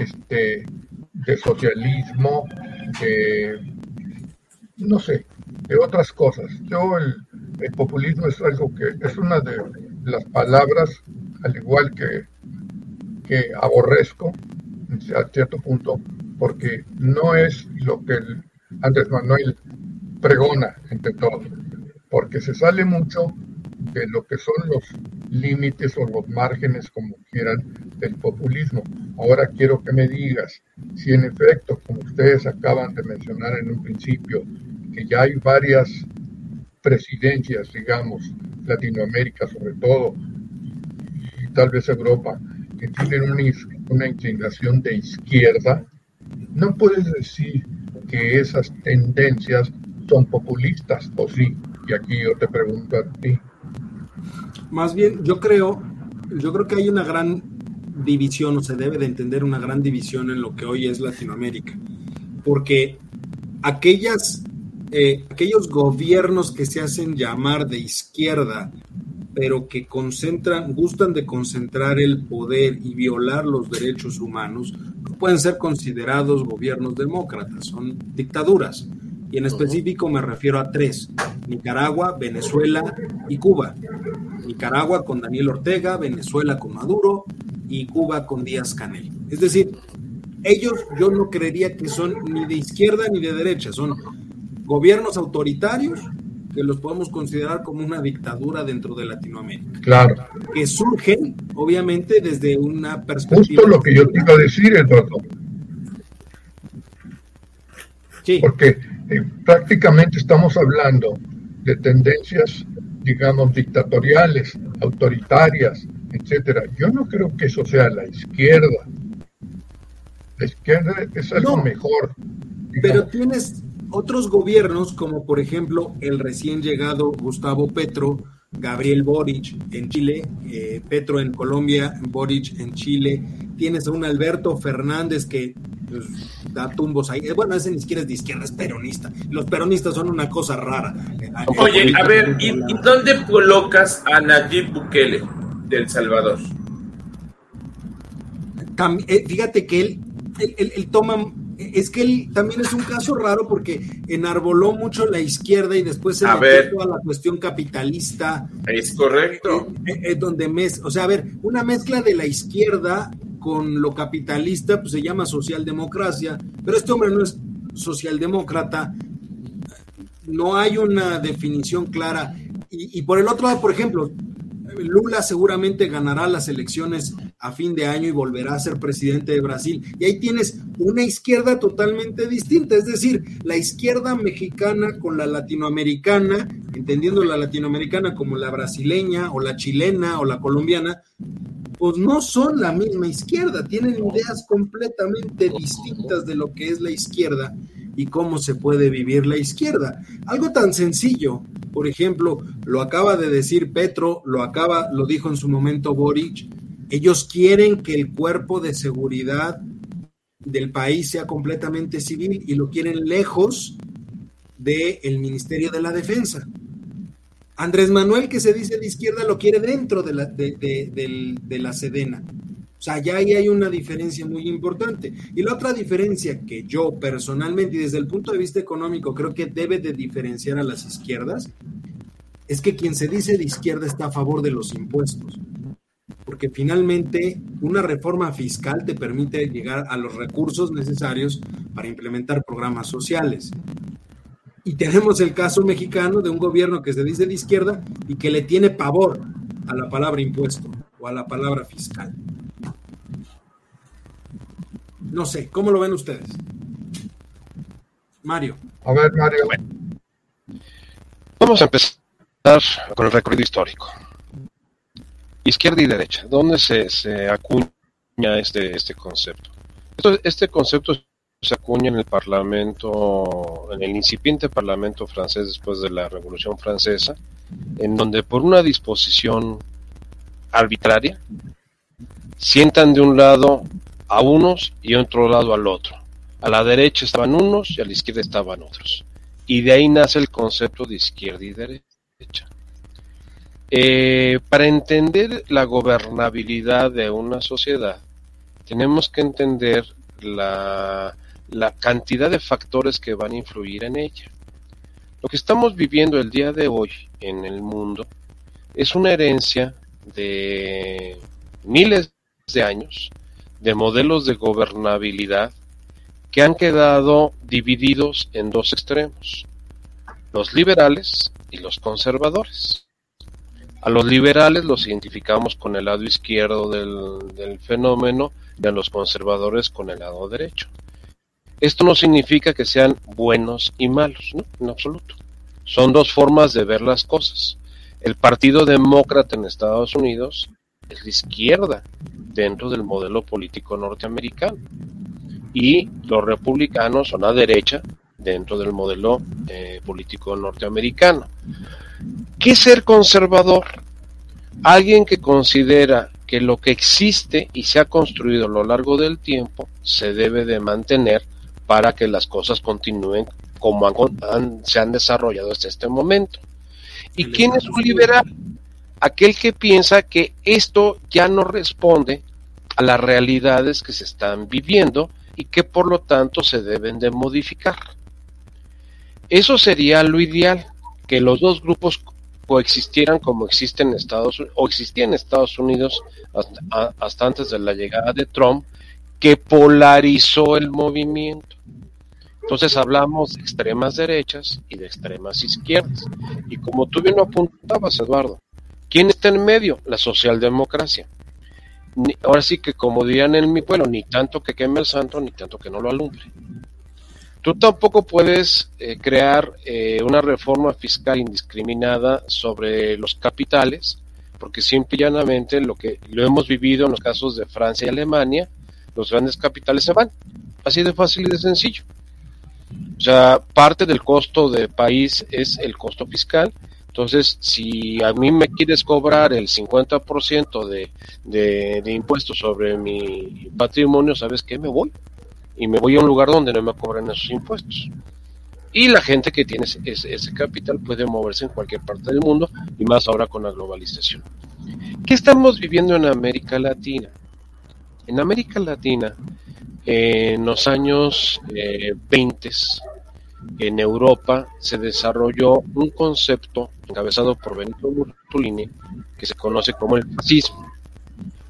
este, 0.00 0.64
de 1.12 1.36
socialismo, 1.36 2.44
de, 3.00 3.60
no 4.78 4.98
sé, 4.98 5.26
de 5.68 5.76
otras 5.76 6.12
cosas. 6.12 6.50
Yo 6.62 6.98
el, 6.98 7.14
el 7.60 7.72
populismo 7.72 8.26
es 8.26 8.42
algo 8.42 8.74
que 8.74 9.06
es 9.06 9.16
una 9.16 9.38
de 9.40 9.56
las 10.02 10.24
palabras, 10.24 10.90
al 11.44 11.54
igual 11.54 11.92
que 11.94 12.24
que 13.30 13.52
aborrezco 13.62 14.32
a 15.14 15.28
cierto 15.32 15.58
punto, 15.58 16.00
porque 16.36 16.84
no 16.98 17.36
es 17.36 17.68
lo 17.76 18.04
que 18.04 18.18
Andrés 18.82 19.08
Manuel 19.08 19.56
pregona 20.20 20.74
entre 20.90 21.12
todos, 21.14 21.46
porque 22.10 22.40
se 22.40 22.54
sale 22.54 22.84
mucho 22.84 23.32
de 23.92 24.06
lo 24.08 24.24
que 24.24 24.36
son 24.38 24.54
los 24.68 24.84
límites 25.30 25.96
o 25.96 26.06
los 26.06 26.28
márgenes, 26.28 26.90
como 26.90 27.16
quieran, 27.30 27.58
del 27.98 28.14
populismo. 28.16 28.82
Ahora 29.18 29.48
quiero 29.48 29.82
que 29.82 29.92
me 29.92 30.08
digas 30.08 30.62
si 30.96 31.12
en 31.12 31.24
efecto, 31.24 31.80
como 31.86 32.00
ustedes 32.00 32.46
acaban 32.46 32.94
de 32.94 33.02
mencionar 33.02 33.58
en 33.58 33.72
un 33.72 33.82
principio, 33.82 34.42
que 34.94 35.06
ya 35.06 35.22
hay 35.22 35.34
varias 35.34 35.88
presidencias, 36.82 37.72
digamos, 37.72 38.32
Latinoamérica 38.66 39.46
sobre 39.46 39.74
todo, 39.74 40.14
y 41.42 41.52
tal 41.52 41.70
vez 41.70 41.88
Europa, 41.88 42.40
que 42.78 42.88
tienen 42.88 43.32
una, 43.90 44.06
inclinación 44.06 44.80
de 44.82 44.96
izquierda, 44.96 45.84
no 46.54 46.74
puedes 46.76 47.04
decir 47.12 47.66
que 48.08 48.40
esas 48.40 48.72
tendencias 48.82 49.70
son 50.08 50.26
populistas, 50.26 51.10
o 51.16 51.28
sí, 51.28 51.56
y 51.86 51.92
aquí 51.92 52.22
yo 52.22 52.36
te 52.38 52.48
pregunto 52.48 52.96
a 52.96 53.12
ti. 53.20 53.38
Más 54.70 54.94
bien, 54.94 55.22
yo 55.24 55.40
creo, 55.40 55.82
yo 56.30 56.52
creo 56.52 56.66
que 56.66 56.76
hay 56.76 56.88
una 56.88 57.04
gran 57.04 57.42
división, 58.04 58.56
o 58.56 58.62
se 58.62 58.76
debe 58.76 58.98
de 58.98 59.06
entender 59.06 59.44
una 59.44 59.58
gran 59.58 59.82
división 59.82 60.30
en 60.30 60.40
lo 60.40 60.54
que 60.54 60.64
hoy 60.64 60.86
es 60.86 61.00
Latinoamérica, 61.00 61.78
porque 62.44 62.98
aquellas, 63.62 64.44
eh, 64.90 65.24
aquellos 65.30 65.68
gobiernos 65.68 66.52
que 66.52 66.66
se 66.66 66.80
hacen 66.80 67.16
llamar 67.16 67.66
de 67.66 67.78
izquierda 67.78 68.72
pero 69.34 69.68
que 69.68 69.86
concentran, 69.86 70.74
gustan 70.74 71.12
de 71.12 71.24
concentrar 71.24 71.98
el 71.98 72.24
poder 72.24 72.78
y 72.82 72.94
violar 72.94 73.46
los 73.46 73.70
derechos 73.70 74.20
humanos, 74.20 74.72
no 74.72 75.16
pueden 75.16 75.38
ser 75.38 75.56
considerados 75.58 76.44
gobiernos 76.44 76.94
demócratas, 76.94 77.66
son 77.66 77.96
dictaduras. 78.14 78.88
Y 79.32 79.38
en 79.38 79.46
específico 79.46 80.08
me 80.08 80.20
refiero 80.20 80.58
a 80.58 80.72
tres, 80.72 81.08
Nicaragua, 81.46 82.16
Venezuela 82.18 82.82
y 83.28 83.38
Cuba. 83.38 83.74
Nicaragua 84.50 85.04
con 85.04 85.20
Daniel 85.20 85.50
Ortega, 85.50 85.96
Venezuela 85.96 86.58
con 86.58 86.74
Maduro 86.74 87.24
y 87.68 87.86
Cuba 87.86 88.26
con 88.26 88.42
Díaz 88.42 88.74
Canel. 88.74 89.10
Es 89.30 89.40
decir, 89.40 89.70
ellos 90.42 90.74
yo 90.98 91.10
no 91.10 91.30
creería 91.30 91.76
que 91.76 91.88
son 91.88 92.14
ni 92.24 92.46
de 92.46 92.54
izquierda 92.54 93.04
ni 93.12 93.20
de 93.20 93.32
derecha, 93.32 93.72
son 93.72 93.94
gobiernos 94.64 95.16
autoritarios 95.16 96.00
que 96.52 96.64
los 96.64 96.80
podemos 96.80 97.10
considerar 97.10 97.62
como 97.62 97.84
una 97.84 98.02
dictadura 98.02 98.64
dentro 98.64 98.96
de 98.96 99.04
Latinoamérica. 99.04 99.80
Claro. 99.82 100.14
Que 100.52 100.66
surgen, 100.66 101.36
obviamente, 101.54 102.20
desde 102.20 102.56
una 102.56 103.04
perspectiva. 103.04 103.62
Justo 103.62 103.68
lo 103.68 103.80
que 103.80 103.94
yo 103.94 104.08
te 104.08 104.18
iba 104.18 104.32
a 104.32 104.36
decir, 104.36 104.76
Eduardo. 104.76 105.18
Sí. 108.24 108.38
Porque 108.40 108.78
eh, 109.10 109.22
prácticamente 109.44 110.18
estamos 110.18 110.56
hablando 110.56 111.16
de 111.62 111.76
tendencias, 111.76 112.66
digamos, 113.02 113.54
dictatoriales, 113.54 114.58
autoritarias, 114.80 115.86
etcétera. 116.12 116.62
Yo 116.78 116.88
no 116.88 117.06
creo 117.06 117.34
que 117.36 117.46
eso 117.46 117.64
sea 117.64 117.88
la 117.90 118.06
izquierda. 118.06 118.86
La 120.38 120.46
izquierda 120.46 120.94
es 121.14 121.32
algo 121.32 121.56
mejor. 121.62 122.14
Pero 122.82 123.06
tienes 123.06 123.62
otros 123.90 124.28
gobiernos, 124.28 124.92
como 124.92 125.24
por 125.24 125.40
ejemplo 125.40 125.94
el 126.00 126.18
recién 126.18 126.62
llegado 126.62 127.10
Gustavo 127.12 127.68
Petro, 127.68 128.18
Gabriel 128.52 129.02
Boric 129.02 129.56
en 129.72 129.88
Chile, 129.88 130.22
eh, 130.46 130.80
Petro 130.88 131.20
en 131.20 131.32
Colombia, 131.32 131.94
Boric 132.08 132.58
en 132.58 132.72
Chile, 132.74 133.22
tienes 133.60 133.86
a 133.86 133.90
un 133.90 134.06
Alberto 134.06 134.56
Fernández 134.56 135.26
que 135.26 135.52
pues, 135.86 136.06
da 136.50 136.70
tumbos 136.70 137.10
ahí. 137.10 137.20
Bueno, 137.36 137.54
ese 137.54 137.70
ni 137.70 137.78
siquiera 137.78 138.00
es 138.00 138.08
de 138.08 138.14
izquierda, 138.14 138.44
es 138.44 138.52
peronista. 138.52 139.12
Los 139.28 139.44
peronistas 139.44 139.96
son 139.96 140.08
una 140.08 140.30
cosa 140.30 140.56
rara. 140.56 140.94
Oye, 141.58 141.92
a 141.94 142.02
ver, 142.04 142.38
¿y, 142.40 142.52
dónde 142.82 143.22
colocas 143.26 144.02
a 144.10 144.18
Nayib 144.22 144.72
Bukele 144.72 145.22
del 145.68 145.90
Salvador? 145.90 146.38
Eh, 149.06 149.24
fíjate 149.28 149.66
que 149.66 149.80
él, 149.82 150.00
él, 150.56 150.88
toma 150.90 151.30
es 151.74 151.90
que 151.90 152.02
él 152.02 152.30
también 152.32 152.60
es 152.60 152.72
un 152.72 152.82
caso 152.82 153.14
raro 153.14 153.46
porque 153.46 153.80
enarboló 154.08 154.72
mucho 154.72 155.06
la 155.06 155.20
izquierda 155.20 155.76
y 155.76 155.82
después 155.82 156.18
se 156.18 156.26
a 156.26 156.36
metió 156.36 156.80
a 156.80 156.86
la 156.86 156.98
cuestión 157.04 157.36
capitalista. 157.38 158.48
Es 158.66 158.94
correcto. 158.94 159.68
Es, 159.84 159.96
eh, 160.02 160.14
donde 160.14 160.48
mes, 160.48 160.80
o 160.82 160.90
sea, 160.90 161.04
a 161.04 161.08
ver, 161.08 161.26
una 161.42 161.62
mezcla 161.62 162.02
de 162.02 162.14
la 162.14 162.26
izquierda 162.26 163.10
con 163.38 163.80
lo 163.80 163.94
capitalista, 163.94 164.80
pues 164.80 164.92
se 164.92 165.02
llama 165.02 165.26
socialdemocracia, 165.26 166.38
pero 166.64 166.76
este 166.76 166.92
hombre 166.92 167.10
no 167.10 167.22
es 167.22 167.38
socialdemócrata, 167.74 168.94
no 170.26 170.56
hay 170.56 170.78
una 170.78 171.18
definición 171.18 171.86
clara. 171.86 172.34
Y, 172.70 173.02
por 173.02 173.18
el 173.18 173.26
otro 173.26 173.48
lado, 173.48 173.60
por 173.60 173.72
ejemplo, 173.72 174.10
Lula 174.84 175.22
seguramente 175.22 175.88
ganará 175.88 176.28
las 176.28 176.48
elecciones 176.48 177.14
a 177.38 177.52
fin 177.52 177.74
de 177.74 177.86
año 177.86 178.08
y 178.08 178.12
volverá 178.12 178.54
a 178.54 178.60
ser 178.60 178.78
presidente 178.78 179.32
de 179.32 179.40
Brasil. 179.40 179.84
Y 179.98 180.04
ahí 180.04 180.18
tienes 180.18 180.58
una 180.78 181.02
izquierda 181.02 181.58
totalmente 181.58 182.26
distinta, 182.26 182.76
es 182.76 182.86
decir, 182.86 183.22
la 183.44 183.56
izquierda 183.56 184.14
mexicana 184.14 184.98
con 184.98 185.16
la 185.16 185.26
latinoamericana, 185.26 186.48
entendiendo 186.74 187.24
la 187.24 187.36
latinoamericana 187.36 188.14
como 188.14 188.36
la 188.36 188.50
brasileña 188.50 189.32
o 189.32 189.40
la 189.40 189.56
chilena 189.56 190.20
o 190.20 190.24
la 190.24 190.40
colombiana, 190.40 191.02
pues 191.78 191.96
no 191.96 192.20
son 192.20 192.60
la 192.60 192.72
misma 192.72 193.08
izquierda, 193.08 193.64
tienen 193.64 193.94
ideas 193.94 194.44
completamente 194.46 195.48
distintas 195.48 196.26
de 196.26 196.34
lo 196.34 196.52
que 196.52 196.68
es 196.68 196.80
la 196.80 196.90
izquierda 196.90 197.54
y 197.96 198.06
cómo 198.06 198.38
se 198.38 198.54
puede 198.54 198.90
vivir 198.90 199.26
la 199.26 199.36
izquierda. 199.36 200.02
Algo 200.26 200.52
tan 200.52 200.72
sencillo, 200.74 201.42
por 201.72 201.86
ejemplo, 201.86 202.38
lo 202.64 202.80
acaba 202.80 203.16
de 203.16 203.28
decir 203.28 203.72
Petro, 203.72 204.22
lo 204.24 204.42
acaba, 204.42 204.88
lo 204.92 205.06
dijo 205.06 205.28
en 205.28 205.36
su 205.36 205.48
momento 205.48 205.94
Boric, 205.94 206.48
ellos 206.90 207.24
quieren 207.24 207.82
que 207.82 207.94
el 207.94 208.12
cuerpo 208.12 208.60
de 208.60 208.74
seguridad 208.74 209.60
del 210.44 210.70
país 210.70 211.10
sea 211.10 211.26
completamente 211.26 212.00
civil 212.00 212.42
y 212.46 212.54
lo 212.54 212.70
quieren 212.70 213.04
lejos 213.04 213.76
del 214.58 215.18
Ministerio 215.18 215.70
de 215.70 215.82
la 215.82 215.92
Defensa. 215.92 216.46
Andrés 217.56 217.90
Manuel, 217.90 218.28
que 218.28 218.40
se 218.40 218.54
dice 218.54 218.78
de 218.78 218.86
izquierda, 218.86 219.24
lo 219.24 219.38
quiere 219.38 219.60
dentro 219.60 220.02
de 220.02 220.14
la, 220.14 220.24
de, 220.24 221.58
la 221.60 221.72
Sedena. 221.74 222.22
O 222.80 222.82
sea, 222.82 222.98
ya 222.98 223.16
ahí 223.16 223.34
hay 223.34 223.46
una 223.46 223.68
diferencia 223.68 224.24
muy 224.24 224.48
importante. 224.48 225.12
Y 225.34 225.42
la 225.42 225.52
otra 225.52 225.74
diferencia 225.74 226.40
que 226.40 226.62
yo 226.62 226.98
personalmente 226.98 227.76
y 227.76 227.80
desde 227.80 227.98
el 227.98 228.06
punto 228.06 228.32
de 228.32 228.38
vista 228.38 228.58
económico 228.58 229.14
creo 229.14 229.34
que 229.34 229.44
debe 229.44 229.80
de 229.80 229.92
diferenciar 229.92 230.58
a 230.58 230.62
las 230.62 230.86
izquierdas 230.86 231.50
es 232.48 232.62
que 232.62 232.76
quien 232.76 232.94
se 232.94 233.06
dice 233.06 233.36
de 233.36 233.44
izquierda 233.44 233.86
está 233.86 234.06
a 234.06 234.10
favor 234.10 234.40
de 234.40 234.50
los 234.50 234.74
impuestos. 234.74 235.38
Porque 236.24 236.48
finalmente 236.48 237.38
una 237.60 237.82
reforma 237.82 238.32
fiscal 238.32 238.82
te 238.86 238.94
permite 238.94 239.50
llegar 239.50 239.84
a 239.90 239.98
los 239.98 240.14
recursos 240.14 240.72
necesarios 240.72 241.38
para 241.74 241.86
implementar 241.86 242.42
programas 242.46 242.86
sociales. 242.86 243.50
Y 244.64 244.76
tenemos 244.76 245.20
el 245.20 245.34
caso 245.34 245.62
mexicano 245.64 246.22
de 246.22 246.30
un 246.30 246.38
gobierno 246.38 246.80
que 246.80 246.94
se 246.94 247.04
dice 247.04 247.26
de 247.26 247.34
izquierda 247.34 247.84
y 248.08 248.14
que 248.14 248.30
le 248.30 248.40
tiene 248.40 248.70
pavor 248.70 249.20
a 249.66 249.74
la 249.74 249.90
palabra 249.90 250.22
impuesto 250.22 250.70
o 250.98 251.08
a 251.08 251.12
la 251.12 251.26
palabra 251.26 251.66
fiscal. 251.66 252.14
No 255.10 255.26
sé, 255.26 255.48
¿cómo 255.48 255.70
lo 255.70 255.80
ven 255.80 255.92
ustedes? 255.92 256.28
Mario. 258.22 258.56
A 258.84 258.92
ver, 258.92 259.12
Mario. 259.12 259.48
Vamos 261.38 261.60
a 261.60 261.64
empezar 261.64 262.00
con 262.94 263.06
el 263.06 263.12
recorrido 263.12 263.42
histórico. 263.42 263.88
Izquierda 265.44 265.82
y 265.82 265.86
derecha. 265.86 266.26
¿Dónde 266.28 266.58
se, 266.58 266.88
se 266.88 267.28
acuña 267.28 267.70
este, 268.38 268.76
este 268.76 268.94
concepto? 268.94 269.50
este 270.22 270.48
concepto 270.48 270.94
se 271.42 271.54
acuña 271.54 271.88
en 271.88 271.96
el 271.96 272.04
Parlamento, 272.04 273.68
en 273.72 273.82
el 273.82 273.96
incipiente 273.96 274.48
Parlamento 274.48 275.06
francés 275.06 275.46
después 275.46 275.80
de 275.80 275.90
la 275.90 276.08
Revolución 276.08 276.56
Francesa, 276.58 277.14
en 277.78 277.96
donde 277.96 278.22
por 278.22 278.42
una 278.42 278.62
disposición 278.62 279.58
arbitraria 280.52 281.18
sientan 282.36 282.94
de 282.94 283.00
un 283.00 283.16
lado 283.16 283.62
a 284.10 284.20
unos 284.20 284.72
y 284.82 284.94
otro 284.94 285.28
lado 285.28 285.54
al 285.54 285.66
otro. 285.66 285.96
A 286.42 286.50
la 286.50 286.62
derecha 286.64 287.04
estaban 287.04 287.34
unos 287.34 287.70
y 287.70 287.80
a 287.80 287.84
la 287.84 287.92
izquierda 287.92 288.20
estaban 288.20 288.62
otros. 288.62 289.04
Y 289.46 289.62
de 289.62 289.72
ahí 289.72 289.88
nace 289.88 290.18
el 290.18 290.30
concepto 290.30 290.84
de 290.84 290.96
izquierda 290.96 291.44
y 291.44 291.52
derecha. 291.52 292.46
Eh, 293.70 294.40
para 294.48 294.66
entender 294.66 295.44
la 295.48 295.64
gobernabilidad 295.64 296.90
de 296.90 297.10
una 297.10 297.40
sociedad, 297.40 298.00
tenemos 298.66 299.08
que 299.08 299.20
entender 299.20 299.86
la 300.20 301.14
la 301.50 301.72
cantidad 301.72 302.30
de 302.30 302.38
factores 302.38 302.98
que 302.98 303.14
van 303.14 303.32
a 303.32 303.36
influir 303.36 303.84
en 303.84 303.96
ella. 303.96 304.30
Lo 305.22 305.28
que 305.28 305.36
estamos 305.36 305.74
viviendo 305.74 306.18
el 306.18 306.30
día 306.30 306.52
de 306.52 306.68
hoy 306.68 306.90
en 307.20 307.44
el 307.44 307.60
mundo 307.60 308.06
es 308.74 308.94
una 308.94 309.12
herencia 309.12 309.74
de 310.14 311.18
miles 311.64 312.12
de 312.52 312.62
años 312.62 313.10
de 313.60 313.74
modelos 313.74 314.24
de 314.24 314.34
gobernabilidad 314.34 315.52
que 316.30 316.42
han 316.42 316.54
quedado 316.54 317.32
divididos 317.42 318.28
en 318.32 318.50
dos 318.50 318.72
extremos, 318.72 319.46
los 320.32 320.54
liberales 320.54 321.32
y 321.50 321.58
los 321.58 321.78
conservadores. 321.80 322.86
A 323.82 323.90
los 323.90 324.04
liberales 324.04 324.64
los 324.64 324.86
identificamos 324.86 325.56
con 325.56 325.74
el 325.74 325.86
lado 325.86 326.04
izquierdo 326.04 326.68
del, 326.68 327.58
fenómeno 327.60 328.32
y 328.62 328.66
a 328.66 328.70
los 328.70 328.90
conservadores 328.90 329.70
con 329.70 329.90
el 329.90 330.00
lado 330.00 330.28
derecho. 330.28 330.68
Esto 331.60 331.84
no 331.84 331.94
significa 331.94 332.54
que 332.54 332.64
sean 332.64 332.96
buenos 333.06 333.72
y 333.78 333.88
malos, 333.88 334.32
¿no? 334.34 334.44
En 334.60 334.70
absoluto. 334.70 335.14
Son 335.64 335.92
dos 335.92 336.12
formas 336.12 336.52
de 336.52 336.64
ver 336.64 336.80
las 336.80 337.04
cosas. 337.04 337.58
El 338.00 338.14
Partido 338.16 338.64
Demócrata 338.64 339.36
en 339.36 339.44
Estados 339.44 339.94
Unidos 339.94 340.50
es 340.90 341.04
de 341.04 341.10
izquierda 341.10 341.82
dentro 342.12 342.70
del 342.70 342.82
modelo 342.82 343.22
político 343.22 343.76
norteamericano 343.76 344.58
y 345.52 345.88
los 346.04 346.24
republicanos 346.24 347.08
son 347.08 347.24
a 347.24 347.32
derecha 347.32 347.82
dentro 348.16 348.58
del 348.58 348.72
modelo 348.72 349.20
eh, 349.48 349.80
político 349.84 350.36
norteamericano. 350.36 351.26
¿Qué 352.38 352.50
es 352.52 352.58
ser 352.58 352.84
conservador? 352.84 353.64
Alguien 354.62 355.04
que 355.04 355.18
considera 355.18 356.10
que 356.26 356.40
lo 356.40 356.58
que 356.58 356.70
existe 356.70 357.48
y 357.52 357.64
se 357.64 357.80
ha 357.80 357.86
construido 357.86 358.46
a 358.46 358.48
lo 358.48 358.62
largo 358.62 358.96
del 358.96 359.18
tiempo 359.18 359.68
se 359.82 360.12
debe 360.12 360.44
de 360.44 360.60
mantener 360.60 361.22
para 361.66 361.92
que 361.94 362.06
las 362.06 362.26
cosas 362.26 362.60
continúen 362.60 363.26
como 363.58 363.92
se 364.64 364.78
han 364.78 364.92
desarrollado 364.92 365.52
hasta 365.52 365.68
este 365.68 365.88
momento. 365.88 366.40
¿Y 367.16 367.26
quién 367.26 367.52
es 367.54 367.68
un 367.68 367.82
liberal? 367.82 368.24
Aquel 369.00 369.34
que 369.36 369.52
piensa 369.52 370.02
que 370.02 370.34
esto 370.44 370.98
ya 371.10 371.26
no 371.28 371.42
responde 371.42 372.22
a 372.76 372.82
las 372.82 373.00
realidades 373.00 373.82
que 373.82 373.92
se 373.92 374.04
están 374.04 374.48
viviendo 374.48 375.10
y 375.36 375.46
que 375.46 375.64
por 375.64 375.88
lo 375.88 376.00
tanto 376.00 376.42
se 376.42 376.62
deben 376.62 376.98
de 376.98 377.10
modificar. 377.10 377.76
Eso 379.28 379.56
sería 379.56 380.02
lo 380.02 380.20
ideal, 380.20 380.66
que 381.06 381.20
los 381.20 381.40
dos 381.40 381.62
grupos 381.62 382.02
coexistieran 382.46 383.20
como 383.20 383.46
existen 383.46 383.88
en 383.88 383.94
Estados 383.94 384.42
o 384.54 384.66
existían 384.66 385.10
en 385.10 385.14
Estados 385.14 385.58
Unidos 385.58 386.02
hasta, 386.34 386.94
hasta 386.98 387.26
antes 387.26 387.50
de 387.50 387.58
la 387.58 387.72
llegada 387.72 388.12
de 388.12 388.26
Trump, 388.26 388.64
que 389.18 389.36
polarizó 389.36 390.56
el 390.56 390.70
movimiento. 390.70 391.56
Entonces 392.42 392.76
hablamos 392.76 393.34
de 393.34 393.42
extremas 393.42 393.94
derechas 393.94 394.60
y 394.68 394.76
de 394.76 394.86
extremas 394.86 395.44
izquierdas. 395.44 396.04
Y 396.48 396.56
como 396.56 396.86
tú 396.86 397.00
bien 397.00 397.14
lo 397.16 397.22
apuntabas, 397.22 398.00
Eduardo, 398.00 398.40
¿quién 398.90 399.08
está 399.08 399.28
en 399.28 399.42
medio? 399.44 399.78
La 399.86 399.96
socialdemocracia. 399.96 401.06
ahora 402.22 402.42
sí 402.42 402.58
que 402.58 402.74
como 402.74 403.04
dirían 403.04 403.34
en 403.34 403.52
mi 403.52 403.62
pueblo, 403.62 403.86
ni 403.86 404.02
tanto 404.02 404.42
que 404.42 404.54
queme 404.54 404.80
el 404.80 404.86
santo, 404.86 405.20
ni 405.20 405.30
tanto 405.30 405.58
que 405.58 405.70
no 405.70 405.80
lo 405.80 405.90
alumbre. 405.90 406.22
Tú 407.42 407.54
tampoco 407.54 408.02
puedes 408.02 408.70
eh, 408.78 408.98
crear 409.00 409.50
eh, 409.64 410.02
una 410.02 410.20
reforma 410.20 410.74
fiscal 410.74 411.18
indiscriminada 411.18 412.22
sobre 412.26 412.98
los 412.98 413.14
capitales, 413.14 413.98
porque 414.38 414.60
simple 414.60 414.96
y 414.96 415.00
llanamente 415.00 415.60
lo 415.60 415.74
que 415.74 415.98
lo 416.10 416.24
hemos 416.24 416.46
vivido 416.46 416.84
en 416.84 416.90
los 416.90 417.00
casos 417.00 417.36
de 417.36 417.46
Francia 417.46 417.86
y 417.86 417.88
Alemania, 417.88 418.48
los 418.94 419.10
grandes 419.10 419.36
capitales 419.36 419.84
se 419.84 419.94
van. 419.94 420.10
Así 420.64 420.82
de 420.82 420.92
fácil 420.92 421.26
y 421.26 421.30
de 421.30 421.38
sencillo. 421.38 421.82
O 422.98 423.00
sea, 423.00 423.40
parte 423.54 423.86
del 423.86 424.02
costo 424.02 424.50
del 424.50 424.68
país 424.68 425.24
es 425.30 425.58
el 425.58 425.76
costo 425.78 426.06
fiscal 426.06 426.52
Entonces, 426.90 427.38
si 427.38 428.02
a 428.02 428.12
mí 428.12 428.32
me 428.32 428.48
quieres 428.48 428.82
cobrar 428.82 429.32
el 429.32 429.46
50% 429.46 430.66
de, 430.66 430.90
de, 431.24 431.92
impuestos 431.92 432.36
sobre 432.36 432.76
mi 432.76 433.48
patrimonio, 433.56 434.16
¿sabes 434.16 434.42
qué? 434.42 434.58
Me 434.58 434.66
voy. 434.66 434.90
Y 435.56 435.68
me 435.68 435.78
voy 435.78 435.94
a 435.94 436.00
un 436.00 436.06
lugar 436.06 436.28
donde 436.28 436.52
no 436.52 436.62
me 436.62 436.74
cobran 436.74 437.08
esos 437.08 437.30
impuestos. 437.30 437.88
Y 438.72 438.88
la 438.88 439.00
gente 439.00 439.30
que 439.30 439.44
tiene 439.44 439.66
ese, 439.66 439.80
ese, 439.84 440.34
capital 440.34 440.80
puede 440.80 441.06
moverse 441.06 441.44
en 441.44 441.52
cualquier 441.52 441.80
parte 441.82 442.10
del 442.10 442.18
mundo 442.18 442.50
y 442.76 442.84
más 442.84 443.06
ahora 443.06 443.28
con 443.28 443.44
la 443.44 443.52
globalización. 443.52 444.24
¿Qué 445.06 445.14
estamos 445.14 445.60
viviendo 445.60 445.94
en 445.94 446.06
América 446.06 446.58
Latina? 446.58 447.08
En 448.08 448.18
América 448.18 448.58
Latina, 448.58 449.14
en 449.86 450.44
los 450.44 450.66
años 450.66 451.40
20, 452.10 452.48
eh, 452.48 452.50
en 453.58 453.78
Europa 453.78 454.48
se 454.58 454.78
desarrolló 454.78 455.60
un 455.74 455.90
concepto 455.90 456.70
encabezado 456.88 457.34
por 457.34 457.56
Benito 457.56 457.90
Mussolini 457.90 458.68
que 459.18 459.26
se 459.26 459.34
conoce 459.34 459.72
como 459.72 459.96
el 459.96 460.04
fascismo. 460.14 460.66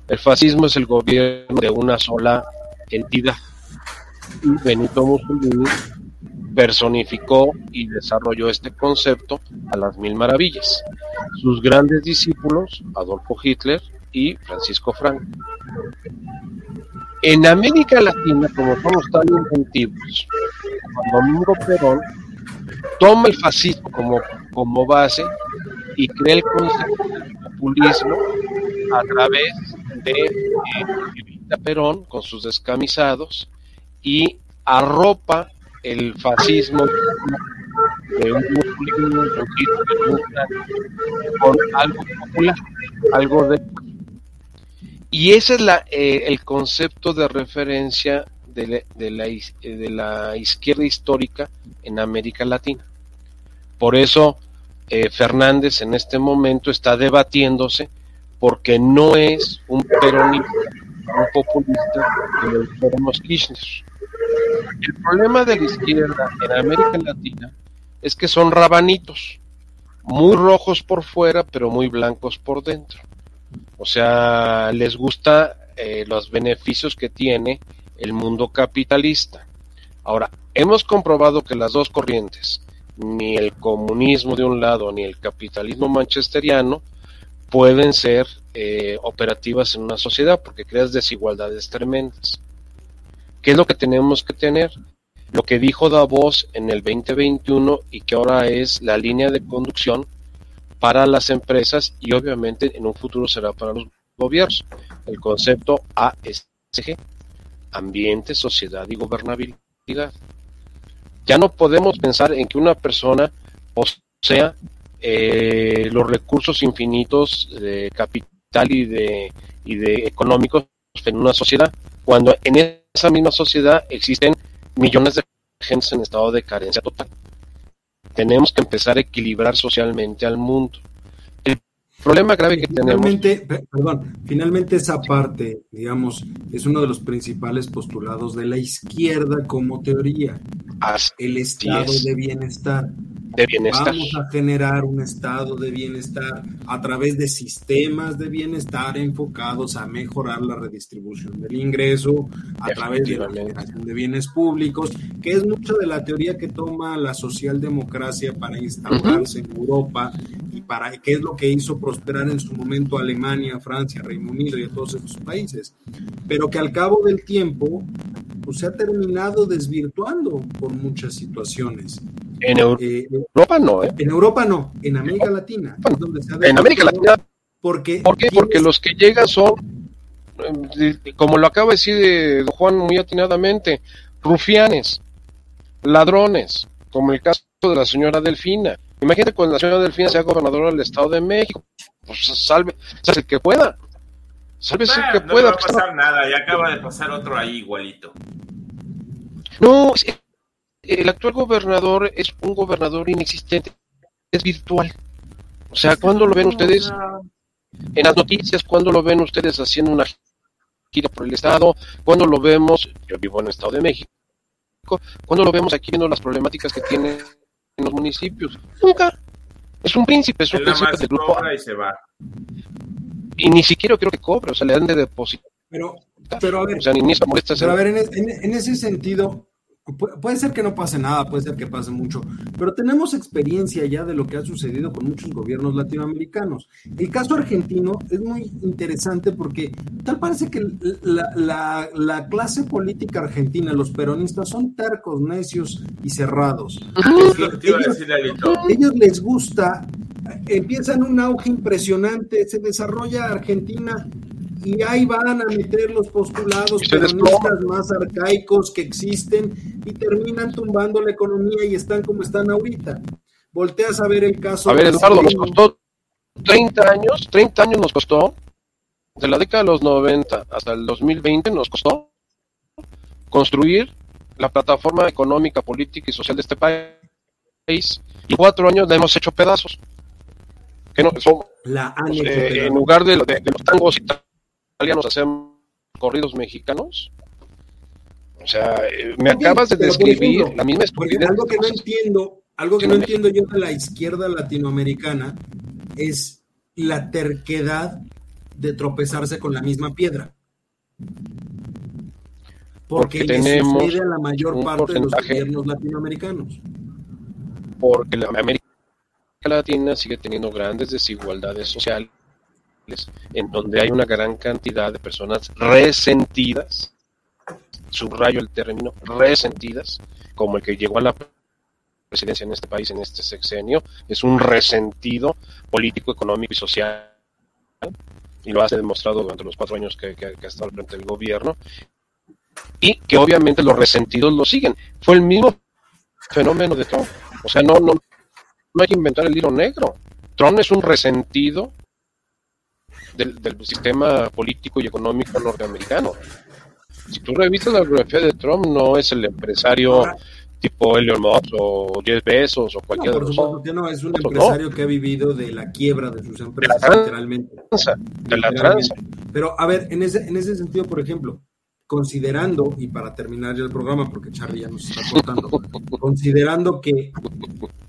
El 0.09 0.18
fascismo 0.18 0.66
es 0.66 0.76
el 0.76 0.86
gobierno 0.86 1.61
de 1.61 1.70
una 1.70 1.99
sola 1.99 2.45
entidad. 2.91 3.36
Y 4.43 4.51
Benito 4.62 5.07
Mussolini 5.07 5.64
personificó 6.55 7.53
y 7.70 7.86
desarrolló 7.86 8.49
este 8.49 8.72
concepto 8.72 9.41
a 9.72 9.76
las 9.76 9.97
mil 9.97 10.14
maravillas. 10.14 10.82
Sus 11.41 11.62
grandes 11.62 12.03
discípulos, 12.03 12.82
Adolfo 12.97 13.36
Hitler 13.43 13.80
y 14.12 14.36
Francisco 14.36 14.93
Franco. 14.93 15.24
En 17.23 17.47
América 17.47 18.01
Latina, 18.01 18.49
como 18.57 18.75
somos 18.81 19.11
tan 19.11 19.29
inventivos, 19.29 20.27
Domingo 21.12 21.53
Perón 21.66 22.01
toma 22.99 23.29
el 23.29 23.37
fascismo 23.37 23.91
como, 23.91 24.21
como 24.55 24.87
base 24.87 25.23
y 25.97 26.09
crea 26.09 26.37
el 26.37 26.43
concepto 26.43 27.09
del 27.09 27.37
populismo 27.39 28.16
a 28.95 29.03
través 29.03 29.53
de 30.03 30.12
eh, 30.12 31.59
Perón 31.62 32.05
con 32.05 32.23
sus 32.23 32.45
descamisados 32.45 33.51
y 34.03 34.39
arropa 34.64 35.49
el 35.83 36.14
fascismo 36.14 36.87
de 38.18 38.33
un 38.33 38.43
con 41.41 41.57
algo 41.75 42.03
popular, 42.03 42.55
algo 43.12 43.49
de 43.49 43.61
y 45.11 45.33
ese 45.33 45.55
es 45.55 45.61
la, 45.61 45.85
eh, 45.91 46.25
el 46.27 46.45
concepto 46.45 47.13
de 47.13 47.27
referencia 47.27 48.25
de, 48.47 48.67
la, 48.67 48.79
de, 48.95 49.11
la, 49.11 49.25
de, 49.25 49.91
la, 49.91 50.37
izquierda 50.37 50.85
histórica 50.85 51.49
en 51.83 51.99
América 51.99 52.45
Latina. 52.45 52.85
Por 53.79 53.97
eso 53.97 54.39
eh, 54.89 55.11
Fernández 55.11 55.83
en 55.83 55.95
este 55.95 56.19
momento 56.19 56.71
está 56.71 56.97
debatiéndose 56.97 57.89
porque 58.39 58.79
no 58.79 59.17
es 59.17 59.61
un 59.69 59.83
peronista, 59.83 60.49
un 61.19 61.27
populista 61.33 62.07
como 62.81 63.11
el 63.11 63.21
Kirchner. 63.21 63.59
El 64.81 64.95
problema 65.03 65.45
de 65.45 65.57
la 65.57 65.65
izquierda 65.65 66.31
en 66.45 66.53
América 66.53 66.99
Latina 67.05 67.53
es 68.01 68.15
que 68.15 68.29
son 68.29 68.51
rabanitos, 68.51 69.41
muy 70.03 70.37
rojos 70.37 70.83
por 70.83 71.03
fuera, 71.03 71.45
pero 71.45 71.71
muy 71.71 71.89
blancos 71.89 72.39
por 72.39 72.63
dentro. 72.63 73.01
O 73.83 73.87
sea, 73.87 74.72
les 74.74 74.95
gusta 74.95 75.57
eh, 75.74 76.05
los 76.07 76.31
beneficios 76.31 76.95
que 76.95 77.09
tiene 77.09 77.61
el 77.97 78.12
mundo 78.12 78.49
capitalista. 78.49 79.47
Ahora, 80.05 80.31
hemos 80.53 80.85
comprobado 80.85 81.41
que 81.41 81.55
las 81.55 81.72
dos 81.72 81.89
corrientes, 81.89 82.61
ni 82.99 83.39
el 83.39 83.55
comunismo 83.55 84.37
de 84.37 84.45
un 84.45 84.61
lado 84.61 84.93
ni 84.93 85.03
el 85.03 85.18
capitalismo 85.18 85.89
manchesteriano, 85.89 86.83
pueden 87.49 87.95
ser 87.95 88.26
eh, 88.53 88.99
operativas 89.03 89.74
en 89.74 89.85
una 89.85 89.97
sociedad 89.97 90.43
porque 90.45 90.66
creas 90.66 90.93
desigualdades 90.93 91.70
tremendas. 91.70 92.39
¿Qué 93.41 93.53
es 93.53 93.57
lo 93.57 93.66
que 93.66 93.74
tenemos 93.74 94.22
que 94.22 94.35
tener? 94.35 94.72
Lo 95.33 95.43
que 95.43 95.59
dijo 95.59 95.89
Davos 95.89 96.49
en 96.53 96.68
el 96.68 96.83
2021 96.83 97.81
y 97.91 98.03
que 98.03 98.14
ahora 98.14 98.47
es 98.47 98.83
la 98.83 98.99
línea 98.99 99.31
de 99.31 99.43
conducción 99.43 100.05
para 100.81 101.07
las 101.07 101.31
empresas 101.31 101.95
y 102.01 102.12
obviamente 102.14 102.76
en 102.76 102.87
un 102.87 102.95
futuro 102.95 103.28
será 103.28 103.53
para 103.53 103.74
los 103.74 103.85
gobiernos. 104.16 104.64
El 105.07 105.20
concepto 105.20 105.83
ASG, 105.95 106.97
ambiente, 107.72 108.35
sociedad 108.35 108.87
y 108.89 108.97
gobernabilidad. 108.97 110.12
Ya 111.26 111.39
no 111.39 111.53
podemos 111.53 111.99
pensar 111.99 112.33
en 112.33 112.49
que 112.49 112.59
una 112.59 112.74
persona 112.74 113.31
posea 113.74 114.55
eh, 115.01 115.89
los 115.93 116.09
recursos 116.09 116.62
infinitos 116.62 117.49
de 117.61 117.91
capital 117.95 118.70
y 118.70 118.87
de, 118.87 119.33
y 119.64 119.76
de 119.76 119.95
económicos 120.07 120.66
en 121.05 121.16
una 121.16 121.33
sociedad, 121.33 121.72
cuando 122.05 122.37
en 122.43 122.81
esa 122.95 123.11
misma 123.11 123.31
sociedad 123.31 123.85
existen 123.89 124.35
millones 124.76 125.14
de 125.14 125.22
gente 125.61 125.95
en 125.95 126.01
estado 126.01 126.33
de 126.33 126.43
carencia 126.43 126.83
total. 126.83 127.07
Tenemos 128.15 128.53
que 128.53 128.63
empezar 128.63 128.97
a 128.97 129.01
equilibrar 129.01 129.57
socialmente 129.57 130.27
al 130.27 130.37
mundo. 130.37 130.79
Problema 132.03 132.34
grave 132.34 132.59
que 132.59 132.66
finalmente, 132.66 133.36
tenemos... 133.46 133.68
Perdón, 133.70 134.12
finalmente 134.24 134.76
esa 134.76 135.01
parte, 135.01 135.62
digamos, 135.70 136.24
es 136.51 136.64
uno 136.64 136.80
de 136.80 136.86
los 136.86 137.01
principales 137.01 137.66
postulados 137.66 138.34
de 138.34 138.46
la 138.46 138.57
izquierda 138.57 139.46
como 139.46 139.82
teoría. 139.82 140.40
el 141.18 141.36
estado 141.36 141.92
de 142.05 142.14
bienestar. 142.14 142.88
De 143.36 143.46
bienestar. 143.46 143.86
Vamos 143.86 144.11
a 144.16 144.28
generar 144.32 144.84
un 144.84 145.01
estado 145.01 145.55
de 145.57 145.70
bienestar 145.70 146.42
a 146.66 146.80
través 146.80 147.16
de 147.16 147.28
sistemas 147.28 148.18
de 148.18 148.28
bienestar 148.28 148.98
enfocados 148.98 149.76
a 149.76 149.86
mejorar 149.86 150.42
la 150.42 150.57
redistribución 150.57 151.40
del 151.40 151.55
ingreso, 151.55 152.28
a 152.61 152.68
través 152.70 153.05
de 153.07 153.18
la 153.18 153.30
generación 153.30 153.84
de 153.84 153.94
bienes 153.94 154.26
públicos, 154.26 154.90
que 155.22 155.32
es 155.32 155.46
mucho 155.46 155.74
de 155.74 155.86
la 155.86 156.03
teoría 156.03 156.36
que 156.36 156.48
toma 156.48 156.96
la 156.96 157.14
socialdemocracia 157.14 158.32
para 158.32 158.59
instaurarse 158.59 159.40
en 159.40 159.57
Europa 159.57 160.12
y 160.53 160.62
para 160.62 160.90
qué 160.98 161.12
es 161.12 161.20
lo 161.20 161.36
que 161.36 161.48
hizo 161.48 161.78
prosperar 161.91 162.30
en 162.30 162.38
su 162.38 162.53
momento 162.55 162.99
Alemania, 162.99 163.59
Francia, 163.59 164.01
Reino 164.01 164.30
Unido 164.30 164.57
y 164.57 164.64
a 164.64 164.68
todos 164.68 164.95
esos 164.95 165.16
países. 165.16 165.74
Pero 166.28 166.49
que 166.49 166.59
al 166.59 166.70
cabo 166.70 167.01
del 167.05 167.24
tiempo 167.24 167.82
pues, 168.45 168.59
se 168.59 168.66
ha 168.66 168.72
terminado 168.72 169.45
desvirtuando 169.45 170.41
por 170.61 170.72
muchas 170.72 171.14
situaciones. 171.14 172.01
En 172.41 172.59
eh, 172.59 173.09
Europa 173.11 173.59
no, 173.59 173.82
¿eh? 173.82 173.93
En 173.99 174.09
Europa 174.09 174.45
no, 174.45 174.72
en 174.82 174.97
América 174.97 175.30
Latina. 175.30 175.76
en 176.43 176.59
América 176.59 176.84
Latina. 176.84 177.16
Porque, 177.61 178.01
¿Por 178.03 178.16
qué? 178.16 178.28
Porque 178.32 178.61
los 178.61 178.78
que 178.78 178.95
llegan 178.95 179.26
son, 179.26 179.55
eh, 180.78 180.97
como 181.16 181.36
lo 181.36 181.47
acaba 181.47 181.70
de 181.70 181.74
decir 181.74 182.47
Juan 182.47 182.78
muy 182.78 182.99
atinadamente, 182.99 183.82
rufianes, 184.22 185.03
ladrones, 185.82 186.68
como 186.91 187.12
el 187.12 187.20
caso 187.20 187.43
de 187.62 187.74
la 187.74 187.84
señora 187.84 188.20
Delfina. 188.20 188.78
Imagínate 189.01 189.32
cuando 189.32 189.55
la 189.55 189.59
señora 189.59 189.78
Delfina 189.78 190.09
sea 190.09 190.22
gobernadora 190.22 190.70
del 190.70 190.80
Estado 190.80 191.09
de 191.09 191.20
México. 191.20 191.64
Pues 192.07 192.24
salve, 192.24 192.76
el 193.07 193.26
que 193.26 193.40
pueda. 193.40 193.78
Salve 194.59 194.84
el 194.84 194.90
que 195.12 195.20
pueda. 195.20 195.51
No 195.51 195.57
va 195.57 195.57
a 195.57 195.59
pasar 195.59 195.94
nada, 195.94 196.28
ya 196.28 196.38
acaba 196.38 196.70
de 196.70 196.76
pasar 196.78 197.11
otro 197.11 197.36
ahí 197.36 197.59
igualito. 197.59 198.12
No, 199.59 199.94
el 200.82 201.09
actual 201.09 201.32
gobernador 201.32 202.11
es 202.14 202.34
un 202.40 202.55
gobernador 202.55 203.09
inexistente, 203.09 203.72
es 204.30 204.42
virtual. 204.42 204.92
O 205.70 205.76
sea, 205.76 205.96
¿cuándo 205.96 206.26
lo 206.26 206.34
ven 206.34 206.48
ustedes 206.48 206.92
en 207.94 208.05
las 208.05 208.16
noticias? 208.16 208.64
¿Cuándo 208.64 208.90
lo 208.90 209.03
ven 209.03 209.20
ustedes 209.20 209.59
haciendo 209.61 209.92
una 209.92 210.05
gira 210.90 211.09
por 211.09 211.26
el 211.26 211.34
Estado? 211.34 211.74
¿Cuándo 212.05 212.26
lo 212.26 212.40
vemos? 212.40 212.88
Yo 213.07 213.18
vivo 213.18 213.40
en 213.40 213.46
el 213.46 213.51
Estado 213.51 213.72
de 213.72 213.80
México. 213.80 214.11
¿Cuándo 215.26 215.44
lo 215.44 215.53
vemos 215.53 215.72
aquí 215.72 215.90
viendo 215.90 216.09
las 216.09 216.20
problemáticas 216.20 216.72
que 216.72 216.80
tienen 216.80 217.18
en 217.81 217.85
los 217.85 217.95
municipios? 217.95 218.59
Nunca. 218.83 219.18
Es 219.83 219.97
un 219.97 220.05
príncipe, 220.05 220.45
es 220.45 220.55
un 220.55 220.62
príncipe 220.62 220.97
del 220.97 221.09
grupo. 221.09 221.37
Y, 221.53 221.59
se 221.59 221.74
va. 221.74 221.95
y 223.37 223.51
ni 223.51 223.62
siquiera 223.62 223.97
creo 223.97 224.11
que 224.11 224.18
cobre, 224.18 224.53
o 224.53 224.55
sea, 224.55 224.66
le 224.66 224.74
dan 224.74 224.87
de 224.87 224.95
depósito. 224.95 225.49
Pero, 225.68 225.97
pero 226.41 226.61
a 226.61 226.66
ver, 226.66 226.78
o 226.78 226.81
sea, 226.81 226.93
ni, 226.93 227.01
ni 227.01 227.14
se 227.14 227.24
molesta 227.26 227.55
pero 227.59 227.72
a 227.72 227.74
ver, 227.74 227.87
en 227.89 228.55
ese 228.55 228.76
sentido, 228.76 229.49
puede 230.20 230.37
ser 230.37 230.53
que 230.53 230.62
no 230.62 230.74
pase 230.74 230.99
nada, 230.99 231.24
puede 231.28 231.43
ser 231.43 231.57
que 231.57 231.66
pase 231.66 231.91
mucho, 231.91 232.20
pero 232.59 232.74
tenemos 232.74 233.14
experiencia 233.14 233.85
ya 233.87 234.05
de 234.05 234.14
lo 234.14 234.26
que 234.26 234.37
ha 234.37 234.45
sucedido 234.45 234.93
con 234.93 235.07
muchos 235.07 235.31
gobiernos 235.31 235.74
latinoamericanos. 235.74 236.68
El 236.97 237.11
caso 237.11 237.35
argentino 237.35 237.99
es 238.11 238.20
muy 238.20 238.53
interesante 238.62 239.33
porque 239.33 239.72
tal 240.05 240.18
parece 240.18 240.51
que 240.51 240.61
la, 241.03 242.26
clase 242.31 242.64
política 242.64 243.20
argentina, 243.20 243.72
los 243.72 243.91
peronistas, 243.91 244.49
son 244.49 244.74
tercos, 244.74 245.20
necios 245.20 245.83
y 246.03 246.11
cerrados. 246.11 246.78
ellos 248.68 248.95
les 248.95 249.20
gusta, 249.20 249.87
empiezan 250.47 251.03
un 251.03 251.18
auge 251.18 251.51
impresionante, 251.51 252.47
se 252.49 252.59
desarrolla 252.59 253.26
Argentina 253.26 254.09
y 254.65 254.83
ahí 254.83 255.07
van 255.07 255.29
a 255.29 255.35
meter 255.35 255.91
los 255.91 256.09
postulados 256.09 256.83
peronistas 256.89 257.61
más 257.67 257.91
arcaicos 257.93 258.71
que 258.73 258.83
existen 258.83 259.55
y 259.85 259.93
terminan 259.93 260.53
tumbando 260.53 261.01
la 261.01 261.13
economía 261.13 261.65
y 261.65 261.75
están 261.75 262.03
como 262.03 262.23
están 262.23 262.51
ahorita. 262.51 263.01
volteas 263.53 264.01
a 264.01 264.09
ver 264.09 264.25
el 264.25 264.39
caso. 264.39 264.71
A 264.71 264.75
ver, 264.75 264.87
Eduardo, 264.87 265.23
nos 265.23 265.35
costó 265.35 265.79
30 266.45 266.91
años, 266.91 267.29
30 267.31 267.63
años 267.63 267.81
nos 267.81 267.93
costó, 267.93 268.35
de 269.17 269.29
la 269.29 269.39
década 269.39 269.65
de 269.65 269.71
los 269.71 269.83
90 269.83 270.47
hasta 270.51 270.73
el 270.73 270.87
2020 270.87 271.51
nos 271.51 271.69
costó 271.69 272.11
construir 273.29 273.93
la 274.37 274.49
plataforma 274.49 275.09
económica, 275.09 275.63
política 275.63 276.11
y 276.11 276.15
social 276.15 276.37
de 276.37 276.43
este 276.43 276.57
país. 276.57 278.01
Y 278.27 278.35
cuatro 278.37 278.69
años 278.69 278.89
la 278.89 278.97
hemos 278.97 279.15
hecho 279.17 279.31
pedazos. 279.31 279.79
Que 280.95 281.03
no, 281.03 281.13
son, 281.19 281.41
la 281.65 281.95
eh, 282.13 282.67
en 282.67 282.75
lugar 282.75 283.05
de, 283.05 283.17
de, 283.17 283.43
los 283.45 283.63
tangos 283.65 283.97
italianos 284.81 285.05
hacer 285.05 285.26
corridos 285.99 286.35
mexicanos. 286.35 287.12
O 288.43 288.47
sea, 288.47 288.76
eh, 288.91 289.14
me 289.22 289.31
acabas 289.31 289.68
de 289.68 289.76
describir 289.76 290.47
la 290.57 290.64
misma 290.64 290.85
Algo 291.28 291.45
que 291.45 291.59
no 291.59 291.68
entiendo, 291.68 292.43
algo 292.57 292.78
que 292.78 292.89
no 292.89 292.95
entiendo 292.95 293.28
yo 293.28 293.43
de 293.43 293.59
la 293.59 293.70
izquierda 293.70 294.28
latinoamericana 294.28 295.37
es 295.97 296.43
la 296.74 297.11
terquedad 297.11 298.01
de 298.57 298.72
tropezarse 298.72 299.39
con 299.39 299.53
la 299.53 299.61
misma 299.61 299.95
piedra. 299.95 300.35
Porque, 302.89 303.24
tenemos 303.24 303.95
a 303.95 304.05
la 304.05 304.18
mayor 304.18 304.64
parte 304.64 304.95
de 304.95 305.01
los 305.01 305.12
gobiernos 305.12 305.66
latinoamericanos. 305.66 306.61
Porque 307.78 308.16
la 308.16 308.28
América 308.28 308.64
Latina 309.45 309.95
sigue 309.95 310.16
teniendo 310.16 310.51
grandes 310.51 310.91
desigualdades 310.91 311.68
sociales, 311.68 312.11
en 313.34 313.51
donde 313.51 313.80
hay 313.80 313.91
una 313.91 314.05
gran 314.05 314.36
cantidad 314.36 314.93
de 314.93 314.99
personas 314.99 315.51
resentidas, 315.57 316.93
subrayo 317.91 318.41
el 318.41 318.49
término, 318.49 318.95
resentidas, 319.03 319.99
como 320.34 320.57
el 320.57 320.62
que 320.62 320.76
llegó 320.76 320.99
a 320.99 321.03
la 321.03 321.14
presidencia 322.09 322.45
en 322.45 322.53
este 322.53 322.68
país 322.68 322.91
en 322.91 322.99
este 322.99 323.22
sexenio, 323.22 323.82
es 324.09 324.24
un 324.24 324.38
resentido 324.38 325.36
político, 325.70 326.12
económico 326.12 326.53
y 326.53 326.57
social, 326.57 327.11
y 328.45 328.53
lo 328.53 328.62
ha 328.62 328.66
demostrado 328.66 329.22
durante 329.22 329.45
los 329.45 329.57
cuatro 329.57 329.76
años 329.76 329.97
que, 329.97 330.09
ha 330.09 330.47
estado 330.47 330.66
al 330.66 330.72
frente 330.72 330.97
del 330.97 331.07
gobierno, 331.07 331.57
y 332.80 332.99
que 333.01 333.16
obviamente 333.16 333.62
los 333.62 333.76
resentidos 333.76 334.32
lo 334.32 334.45
siguen. 334.45 334.76
Fue 335.01 335.14
el 335.14 335.22
mismo 335.22 335.57
fenómeno 336.30 336.74
de 336.74 336.84
Trump. 336.84 337.07
O 337.45 337.49
sea, 337.49 337.62
no, 337.62 337.74
no, 337.78 337.93
no 337.93 338.82
hay 338.82 338.88
que 338.88 338.95
inventar 338.95 339.26
el 339.26 339.36
hilo 339.36 339.51
negro. 339.51 339.97
Trump 340.36 340.59
es 340.59 340.70
un 340.70 340.82
resentido 340.82 341.72
del, 343.25 343.66
sistema 343.66 344.29
político 344.31 344.81
y 344.81 344.87
económico 344.87 345.39
norteamericano. 345.39 346.12
Si 347.11 347.21
tú 347.21 347.35
revisas 347.35 347.73
la 347.73 347.81
biografía 347.81 348.21
de 348.21 348.33
Trump, 348.33 348.66
no 348.66 348.97
es 348.97 349.11
el 349.12 349.25
empresario 349.25 350.05
tipo 350.61 350.99
Elon 350.99 351.21
Musk 351.21 351.55
o 351.59 352.03
Jeff 352.05 352.23
Bezos 352.23 352.77
o 352.77 352.81
cualquier 352.81 353.14
no, 353.14 353.21
por 353.21 353.35
supuesto 353.35 353.62
que 353.62 353.73
no, 353.73 353.89
es 353.89 354.05
un 354.05 354.14
empresario 354.14 354.71
que 354.71 354.83
ha 354.83 354.87
vivido 354.87 355.33
de 355.33 355.53
la 355.53 355.71
quiebra 355.73 356.11
de 356.11 356.23
sus 356.23 356.39
empresas, 356.41 356.81
literalmente. 356.83 357.57
De 358.29 358.37
la 358.37 358.53
tranza. 358.53 358.95
Pero 359.33 359.59
a 359.59 359.66
ver, 359.66 359.89
en 359.91 360.03
ese, 360.03 360.29
en 360.29 360.37
ese 360.37 360.55
sentido, 360.57 360.85
por 360.85 361.01
ejemplo, 361.01 361.41
considerando, 361.91 362.72
y 362.78 362.86
para 362.86 363.12
terminar 363.16 363.57
ya 363.57 363.64
el 363.64 363.68
programa, 363.68 364.09
porque 364.09 364.30
Charlie 364.30 364.61
ya 364.61 364.68
nos 364.68 364.88
está 364.88 365.03
cortando, 365.11 365.51
considerando 365.99 366.80
que 366.80 367.12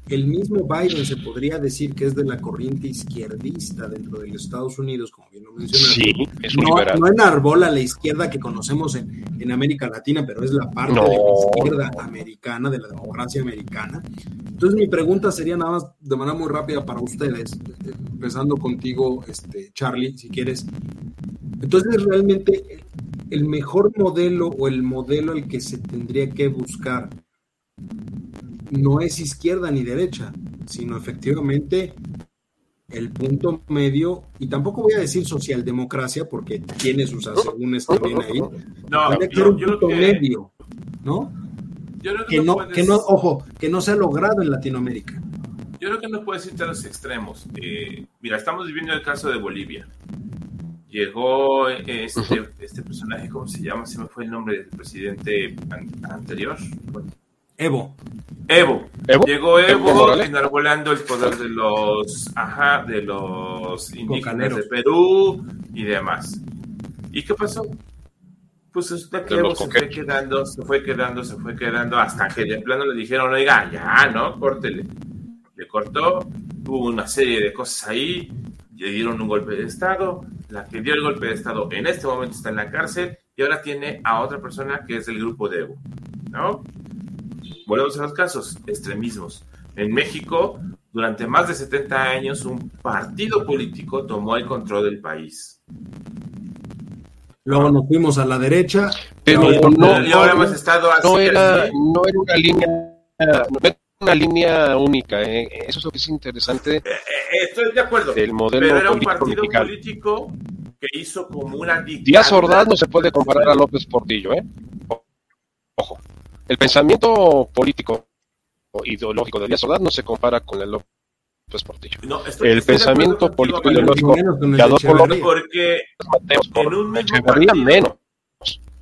el 0.09 0.25
mismo 0.25 0.67
Biden 0.67 1.05
se 1.05 1.17
podría 1.17 1.59
decir 1.59 1.93
que 1.93 2.05
es 2.05 2.15
de 2.15 2.23
la 2.25 2.39
corriente 2.39 2.87
izquierdista 2.87 3.87
dentro 3.87 4.17
de 4.17 4.29
los 4.29 4.45
Estados 4.45 4.79
Unidos, 4.79 5.11
como 5.11 5.29
bien 5.29 5.43
lo 5.43 5.51
mencionaste. 5.53 6.01
Sí, 6.01 6.13
es 6.41 6.57
un 6.57 6.63
no, 6.63 6.69
liberal. 6.71 6.99
no 6.99 7.07
enarbola 7.09 7.69
la 7.69 7.79
izquierda 7.79 8.27
que 8.27 8.39
conocemos 8.39 8.95
en, 8.95 9.23
en 9.39 9.51
América 9.51 9.87
Latina, 9.87 10.25
pero 10.25 10.43
es 10.43 10.51
la 10.51 10.71
parte 10.71 10.99
de 10.99 11.07
la 11.07 11.59
izquierda 11.61 11.91
americana, 11.99 12.71
de 12.71 12.79
la 12.79 12.87
democracia 12.87 13.43
americana. 13.43 14.01
Entonces 14.47 14.79
mi 14.79 14.87
pregunta 14.87 15.31
sería 15.31 15.57
nada 15.57 15.73
más 15.73 15.85
de 15.99 16.15
manera 16.15 16.35
muy 16.35 16.49
rápida 16.49 16.83
para 16.83 17.01
ustedes, 17.01 17.51
empezando 18.11 18.57
contigo, 18.57 19.23
este, 19.27 19.71
Charlie, 19.75 20.17
si 20.17 20.27
quieres. 20.29 20.65
Entonces 21.61 22.03
realmente 22.03 22.81
el 23.29 23.45
mejor 23.45 23.97
modelo 23.97 24.47
o 24.47 24.67
el 24.67 24.83
modelo 24.83 25.31
al 25.31 25.47
que 25.47 25.61
se 25.61 25.77
tendría 25.77 26.29
que 26.29 26.47
buscar 26.47 27.09
no 28.69 29.01
es 29.01 29.19
izquierda 29.19 29.71
ni 29.71 29.83
derecha, 29.83 30.31
sino 30.65 30.97
efectivamente 30.97 31.93
el 32.89 33.09
punto 33.09 33.61
medio, 33.69 34.23
y 34.39 34.47
tampoco 34.47 34.81
voy 34.81 34.93
a 34.93 34.99
decir 34.99 35.25
socialdemocracia 35.25 36.27
porque 36.27 36.59
tiene 36.59 37.07
sus 37.07 37.25
asegúnes 37.27 37.85
también 37.85 38.21
ahí. 38.21 38.39
No, 38.89 39.17
que 39.17 39.29
ser 39.33 39.47
un 39.47 39.57
punto 39.57 39.87
medio, 39.87 40.51
¿no? 41.03 41.31
que, 42.27 42.41
no, 42.41 42.67
que 42.67 42.83
no, 42.83 42.95
ojo, 42.95 43.45
que 43.59 43.69
no 43.69 43.81
se 43.81 43.91
ha 43.91 43.95
logrado 43.95 44.41
en 44.41 44.49
Latinoamérica. 44.49 45.21
Yo 45.79 45.89
creo 45.89 45.99
que 45.99 46.09
no 46.09 46.23
puedes 46.23 46.45
ir 46.45 46.61
a 46.61 46.67
los 46.67 46.85
extremos. 46.85 47.45
Eh, 47.61 48.05
mira, 48.19 48.37
estamos 48.37 48.67
viviendo 48.67 48.93
el 48.93 49.01
caso 49.01 49.29
de 49.29 49.37
Bolivia 49.37 49.87
llegó 50.91 51.69
este, 51.69 52.05
este 52.59 52.81
personaje, 52.83 53.29
¿cómo 53.29 53.47
se 53.47 53.63
llama? 53.63 53.85
Se 53.85 53.97
me 53.97 54.07
fue 54.07 54.25
el 54.25 54.31
nombre 54.31 54.57
del 54.57 54.67
presidente 54.67 55.55
anterior. 56.03 56.57
Evo. 57.57 57.95
Evo. 58.47 58.89
Llegó 59.25 59.59
Evo, 59.59 60.13
enarbolando 60.21 60.91
el 60.91 60.99
poder 60.99 61.37
de 61.37 61.49
los, 61.49 62.29
ajá, 62.35 62.83
de 62.83 63.01
los 63.01 63.93
indígenas 63.95 64.55
de 64.55 64.63
Perú 64.63 65.45
y 65.73 65.83
demás. 65.83 66.39
¿Y 67.11 67.23
qué 67.23 67.33
pasó? 67.33 67.63
Pues 68.73 68.91
resulta 68.91 69.25
que 69.25 69.35
Evo 69.35 69.55
se 69.55 69.69
fue 69.69 69.89
quedando, 69.89 70.45
se 70.45 70.61
fue 70.63 70.83
quedando, 70.83 71.23
se 71.23 71.35
fue 71.35 71.55
quedando, 71.55 71.97
hasta 71.97 72.27
que 72.27 72.45
de 72.45 72.59
plano 72.59 72.85
le 72.85 72.99
dijeron, 72.99 73.33
oiga, 73.33 73.69
ya, 73.71 74.09
¿no? 74.11 74.39
Córtele. 74.39 74.85
Le 75.55 75.67
cortó, 75.67 76.27
hubo 76.67 76.87
una 76.87 77.07
serie 77.07 77.41
de 77.41 77.53
cosas 77.53 77.89
ahí, 77.89 78.31
dieron 78.89 79.21
un 79.21 79.27
golpe 79.27 79.51
de 79.51 79.63
Estado, 79.63 80.25
la 80.49 80.65
que 80.65 80.81
dio 80.81 80.93
el 80.93 81.01
golpe 81.01 81.27
de 81.27 81.33
Estado 81.33 81.69
en 81.71 81.87
este 81.87 82.07
momento 82.07 82.35
está 82.35 82.49
en 82.49 82.55
la 82.55 82.71
cárcel 82.71 83.17
y 83.35 83.41
ahora 83.41 83.61
tiene 83.61 84.01
a 84.03 84.21
otra 84.21 84.41
persona 84.41 84.85
que 84.87 84.97
es 84.97 85.05
del 85.05 85.19
grupo 85.19 85.47
de 85.49 85.59
Evo, 85.59 85.75
¿no? 86.31 86.63
Volvemos 87.67 87.97
a 87.99 88.03
los 88.03 88.13
casos, 88.13 88.57
extremismos. 88.67 89.45
En 89.75 89.93
México, 89.93 90.59
durante 90.91 91.25
más 91.25 91.47
de 91.47 91.53
70 91.53 92.03
años, 92.03 92.43
un 92.45 92.69
partido 92.81 93.45
político 93.45 94.05
tomó 94.05 94.35
el 94.35 94.45
control 94.45 94.85
del 94.85 94.99
país. 94.99 95.61
Luego 97.43 97.71
nos 97.71 97.87
fuimos 97.87 98.17
a 98.17 98.25
la 98.25 98.37
derecha, 98.37 98.89
pero 99.23 99.41
no, 99.41 99.97
estado 100.53 100.89
no, 101.03 101.19
era, 101.19 101.69
no 101.73 102.01
era 102.05 102.19
una 102.19 102.35
línea, 102.35 102.67
una 104.01 104.15
línea 104.15 104.77
única. 104.77 105.21
¿eh? 105.21 105.47
Eso 105.67 105.79
es 105.79 105.85
lo 105.85 105.91
que 105.91 105.97
es 105.97 106.09
interesante. 106.09 106.77
Eh, 106.77 106.83
eh, 106.85 107.43
estoy 107.49 107.71
de 107.71 107.79
acuerdo. 107.79 108.15
El 108.15 108.33
modelo 108.33 108.67
pero 108.67 108.79
era 108.79 108.91
un 108.91 108.99
partido 108.99 109.43
político 109.43 110.31
que 110.79 110.99
hizo 110.99 111.27
como 111.27 111.57
una 111.57 111.81
dictadura. 111.81 112.03
Díaz 112.05 112.31
Ordaz 112.31 112.67
no 112.67 112.75
se 112.75 112.87
puede 112.87 113.11
comparar 113.11 113.49
a 113.49 113.55
López 113.55 113.85
Portillo, 113.85 114.33
¿eh? 114.33 114.43
Ojo. 115.75 115.99
El 116.47 116.57
pensamiento 116.57 117.49
político 117.53 118.07
o 118.71 118.81
ideológico 118.83 119.39
de 119.39 119.47
Díaz 119.47 119.63
Ordaz 119.63 119.81
no 119.81 119.91
se 119.91 120.03
compara 120.03 120.39
con 120.41 120.61
el 120.61 120.71
López 120.71 121.63
Portillo. 121.65 121.99
No, 122.03 122.21
el 122.25 122.63
pensamiento 122.63 123.31
político 123.31 123.71
ideológico 123.71 124.15
de 124.15 124.61
Adolfo 124.61 124.93
López 124.93 125.19
porque 125.21 125.81
en 126.55 126.73
un 126.73 126.91
mismo 126.91 127.55
menos. 127.55 127.93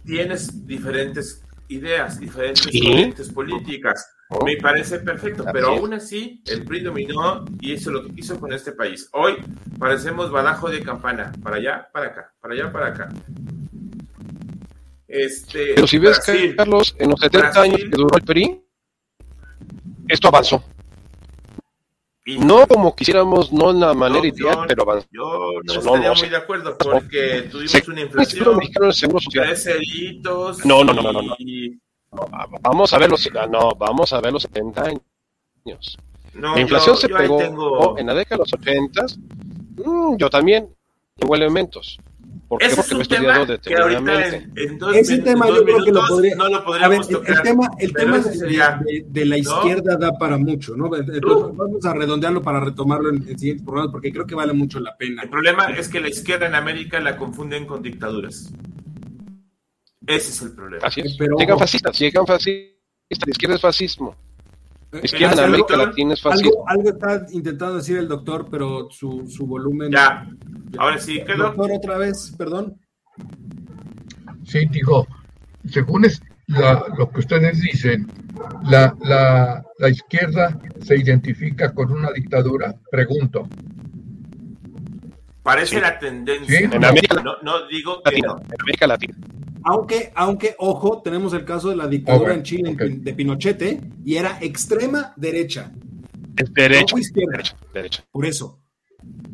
tienes 0.05 0.65
diferentes 0.65 1.43
ideas, 1.67 2.20
diferentes 2.20 3.30
políticas 3.30 4.05
me 4.45 4.57
parece 4.57 4.99
perfecto, 4.99 5.43
pero 5.51 5.69
aún 5.69 5.93
así 5.93 6.43
el 6.45 6.63
PRI 6.63 6.82
dominó 6.82 7.45
y 7.59 7.73
hizo 7.73 7.89
lo 7.89 8.03
que 8.03 8.13
quiso 8.13 8.39
con 8.39 8.53
este 8.53 8.71
país. 8.71 9.09
Hoy 9.13 9.38
parecemos 9.80 10.30
badajo 10.30 10.69
de 10.69 10.82
campana, 10.82 11.32
para 11.41 11.57
allá, 11.57 11.89
para 11.91 12.07
acá, 12.07 12.34
para 12.39 12.53
allá, 12.53 12.71
para 12.71 12.88
acá. 12.88 13.09
Este, 15.07 15.73
pero 15.73 15.88
si 15.88 15.97
ves, 15.97 16.19
que 16.19 16.55
Carlos, 16.55 16.95
en 16.99 17.09
los 17.09 17.19
70 17.19 17.61
años 17.61 17.80
que 17.80 17.89
duró 17.89 18.15
el 18.15 18.23
PRI, 18.23 18.63
esto 20.07 20.27
avanzó. 20.27 20.63
Y 22.25 22.38
no 22.38 22.67
como 22.67 22.95
quisiéramos, 22.95 23.51
no 23.51 23.71
en 23.71 23.80
la 23.80 23.95
manera 23.95 24.27
ideal, 24.27 24.65
pero 24.67 24.84
avanzó. 24.84 25.07
Yo 25.11 25.53
no 25.63 25.73
estaría 25.73 26.13
muy 26.13 26.30
de 26.30 26.38
acuerdo 26.38 26.77
porque 26.77 27.47
tuvimos 27.49 27.88
una 27.88 28.01
inflación, 28.01 28.59
tres 29.32 29.63
ceritos 29.63 30.63
no, 30.63 30.84
no, 30.84 30.93
no, 30.93 31.01
no, 31.01 31.11
no, 31.11 31.21
no. 31.23 31.36
Vamos 32.62 32.93
a 32.93 32.97
ver 32.97 33.10
los, 33.10 33.30
no, 33.49 33.76
vamos 33.76 34.14
a 34.14 34.22
ver 34.22 34.34
los 34.34 34.43
70 34.43 34.84
años. 34.84 35.97
la 36.34 36.60
inflación 36.60 36.97
se 36.97 37.10
pegó 37.10 37.97
en 37.97 38.07
la 38.07 38.14
década 38.14 38.38
de 38.38 38.43
los 38.43 38.53
80. 38.53 39.05
Mm, 39.86 40.18
yo 40.18 40.30
también, 40.30 40.70
tengo 41.16 41.36
elementos. 41.36 41.99
¿Por 42.49 42.60
qué? 42.60 42.70
Porque 42.76 42.93
lo 42.95 42.99
he 42.99 43.03
estudiado 43.03 43.45
detenidamente. 43.45 44.49
Ese 44.95 45.20
tema 45.20 45.47
yo 45.47 45.64
creo 45.64 45.84
que 45.84 45.91
lo 45.91 46.01
podría, 46.07 46.36
no 46.36 46.49
lo 46.49 46.66
podríamos 46.66 46.97
a 46.97 46.99
ver, 46.99 47.07
tocar. 47.07 47.36
El 47.38 47.41
tema, 47.43 47.70
el 47.78 47.93
tema 47.93 48.18
de, 48.18 49.05
de, 49.07 49.26
la 49.26 49.38
izquierda 49.38 49.95
da 49.97 50.18
para 50.18 50.38
mucho, 50.39 50.76
¿no? 50.76 50.89
vamos 50.89 51.86
a 51.86 51.93
redondearlo 51.93 52.41
para 52.41 52.60
retomarlo 52.60 53.10
en, 53.10 53.18
el 53.28 53.38
siguiente 53.38 53.64
programa 53.64 53.91
porque 53.91 54.12
creo 54.12 54.26
que 54.26 54.34
vale 54.34 54.53
mucho 54.53 54.80
la 54.80 54.97
pena. 54.97 55.22
El 55.22 55.30
problema 55.30 55.66
es 55.78 55.89
que 55.89 55.99
la 55.99 56.10
izquierda 56.10 56.47
en 56.47 56.55
América 56.55 56.99
la 56.99 57.18
confunden 57.18 57.68
con 57.68 57.84
dictaduras. 57.84 58.51
Ese 60.10 60.32
es 60.32 60.41
el 60.41 60.53
problema. 60.53 60.88
Así 60.88 61.01
es. 61.01 61.16
Pero, 61.18 61.38
llegan 61.38 61.60
fascistas, 61.60 61.99
llegan 61.99 62.26
fascistas, 62.26 63.28
la 63.28 63.30
izquierda 63.30 63.55
es 63.55 63.62
fascismo. 63.62 64.16
Izquierda 65.03 65.43
en 65.43 65.49
América 65.49 65.78
Latina 65.78 66.14
es 66.16 66.22
fácil. 66.22 66.49
Algo, 66.66 66.89
está 66.89 67.28
intentando 67.32 67.76
decir 67.76 67.97
el 67.97 68.07
doctor, 68.07 68.47
pero 68.49 68.89
su, 68.89 69.28
su 69.28 69.45
volumen. 69.45 69.91
Ya, 69.91 70.28
ahora 70.80 70.97
sí, 70.97 71.22
¿qué 71.24 71.36
Doctor, 71.36 71.72
otra 71.72 71.99
vez, 71.99 72.34
perdón. 72.36 72.82
Sí, 74.45 74.66
dijo, 74.72 75.07
según 75.70 76.05
es 76.05 76.20
lo 76.47 77.12
que 77.12 77.20
ustedes 77.20 77.62
dicen, 77.62 78.12
la, 78.64 78.95
la, 79.01 79.64
la 79.78 79.89
izquierda 79.89 80.60
se 80.82 80.95
identifica 80.95 81.72
con 81.72 81.91
una 81.91 82.12
dictadura. 82.12 82.74
Pregunto. 82.89 83.47
Parece 85.43 85.80
la 85.80 85.99
tendencia. 85.99 86.62
En 86.62 86.84
América 86.84 87.22
no, 87.22 87.36
no 87.43 87.68
digo 87.68 88.01
que 88.01 88.10
Latina, 88.10 88.36
En 88.39 88.62
América 88.62 88.88
Latina. 88.88 89.16
Aunque, 89.72 90.11
aunque, 90.15 90.55
ojo, 90.57 90.99
tenemos 91.03 91.32
el 91.34 91.45
caso 91.45 91.70
de 91.70 91.76
la 91.76 91.88
dictadura 91.88 92.34
en 92.34 92.41
Chile 92.41 92.76
de 92.76 93.13
Pinochet 93.13 93.61
¿eh? 93.61 93.80
y 94.03 94.15
era 94.15 94.39
extrema 94.41 95.13
derecha. 95.15 95.72
Es 96.36 96.51
derecha, 96.51 96.95
derecha, 97.13 97.55
derecha, 97.72 98.03
Por 98.09 98.26
eso. 98.26 98.59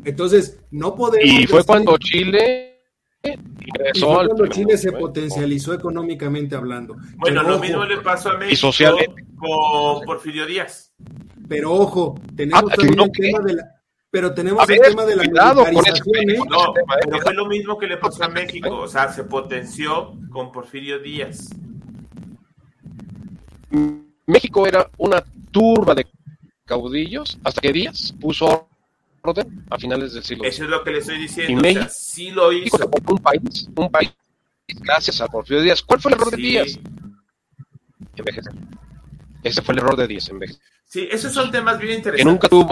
Entonces, 0.04 0.60
no 0.70 0.94
podemos. 0.94 1.26
Y 1.26 1.46
fue 1.46 1.64
cuando 1.64 1.96
Chile 1.96 2.82
ingresó 3.24 3.94
y 3.94 4.00
fue 4.00 4.26
cuando 4.26 4.46
Chile 4.48 4.76
se 4.76 4.92
potencializó 4.92 5.72
económicamente 5.72 6.54
hablando. 6.54 6.96
Bueno, 7.16 7.42
lo 7.42 7.58
mismo 7.58 7.86
le 7.86 7.96
pasó 8.02 8.28
a 8.28 8.32
México 8.34 8.52
y 8.52 8.56
socialmente. 8.56 9.24
con 9.38 10.04
Porfirio 10.04 10.44
Díaz. 10.44 10.92
Pero 11.48 11.72
ojo, 11.72 12.20
tenemos 12.36 12.72
ah, 12.72 12.74
también 12.76 13.00
el 13.00 13.10
tema 13.10 13.38
de 13.40 13.54
la, 13.54 13.75
pero 14.16 14.32
tenemos 14.32 14.66
el 14.66 14.80
tema 14.80 15.04
de 15.04 15.14
la 15.14 15.22
militarización. 15.24 16.30
¿eh? 16.30 16.38
No, 16.48 16.72
pero 17.04 17.20
fue 17.20 17.34
lo 17.34 17.44
mismo 17.44 17.76
que 17.76 17.86
le 17.86 17.98
pasó 17.98 18.24
a 18.24 18.28
México, 18.28 18.74
o 18.74 18.88
sea, 18.88 19.12
se 19.12 19.24
potenció 19.24 20.14
con 20.30 20.50
Porfirio 20.50 20.98
Díaz. 21.00 21.50
México 24.24 24.66
era 24.66 24.90
una 24.96 25.22
turba 25.50 25.94
de 25.94 26.06
caudillos 26.64 27.38
hasta 27.44 27.60
que 27.60 27.70
Díaz 27.74 28.14
puso 28.18 28.70
orden 29.20 29.66
a 29.68 29.76
finales 29.76 30.14
del 30.14 30.24
siglo. 30.24 30.44
Eso 30.44 30.64
es 30.64 30.70
lo 30.70 30.82
que 30.82 30.92
le 30.92 30.98
estoy 31.00 31.18
diciendo. 31.18 31.52
Y 31.52 31.56
México, 31.56 31.86
sí 31.90 32.30
lo 32.30 32.50
hizo. 32.52 32.90
Un 33.08 33.18
país, 33.18 33.68
un 33.76 33.90
país, 33.90 34.14
gracias 34.66 35.20
a 35.20 35.26
Porfirio 35.26 35.62
Díaz. 35.62 35.82
¿Cuál 35.82 36.00
fue 36.00 36.10
el 36.12 36.16
error 36.16 36.30
de 36.30 36.38
Díaz? 36.38 36.78
Envejecer. 38.16 38.54
Ese 39.42 39.60
fue 39.60 39.74
el 39.74 39.80
error 39.80 39.94
de 39.94 40.06
Díaz, 40.06 40.30
envejecer. 40.30 40.62
Sí, 40.86 41.06
esos 41.10 41.34
son 41.34 41.50
temas 41.50 41.78
bien 41.78 41.98
interesantes. 41.98 42.24
Que 42.24 42.30
nunca 42.30 42.48
tuvo 42.48 42.66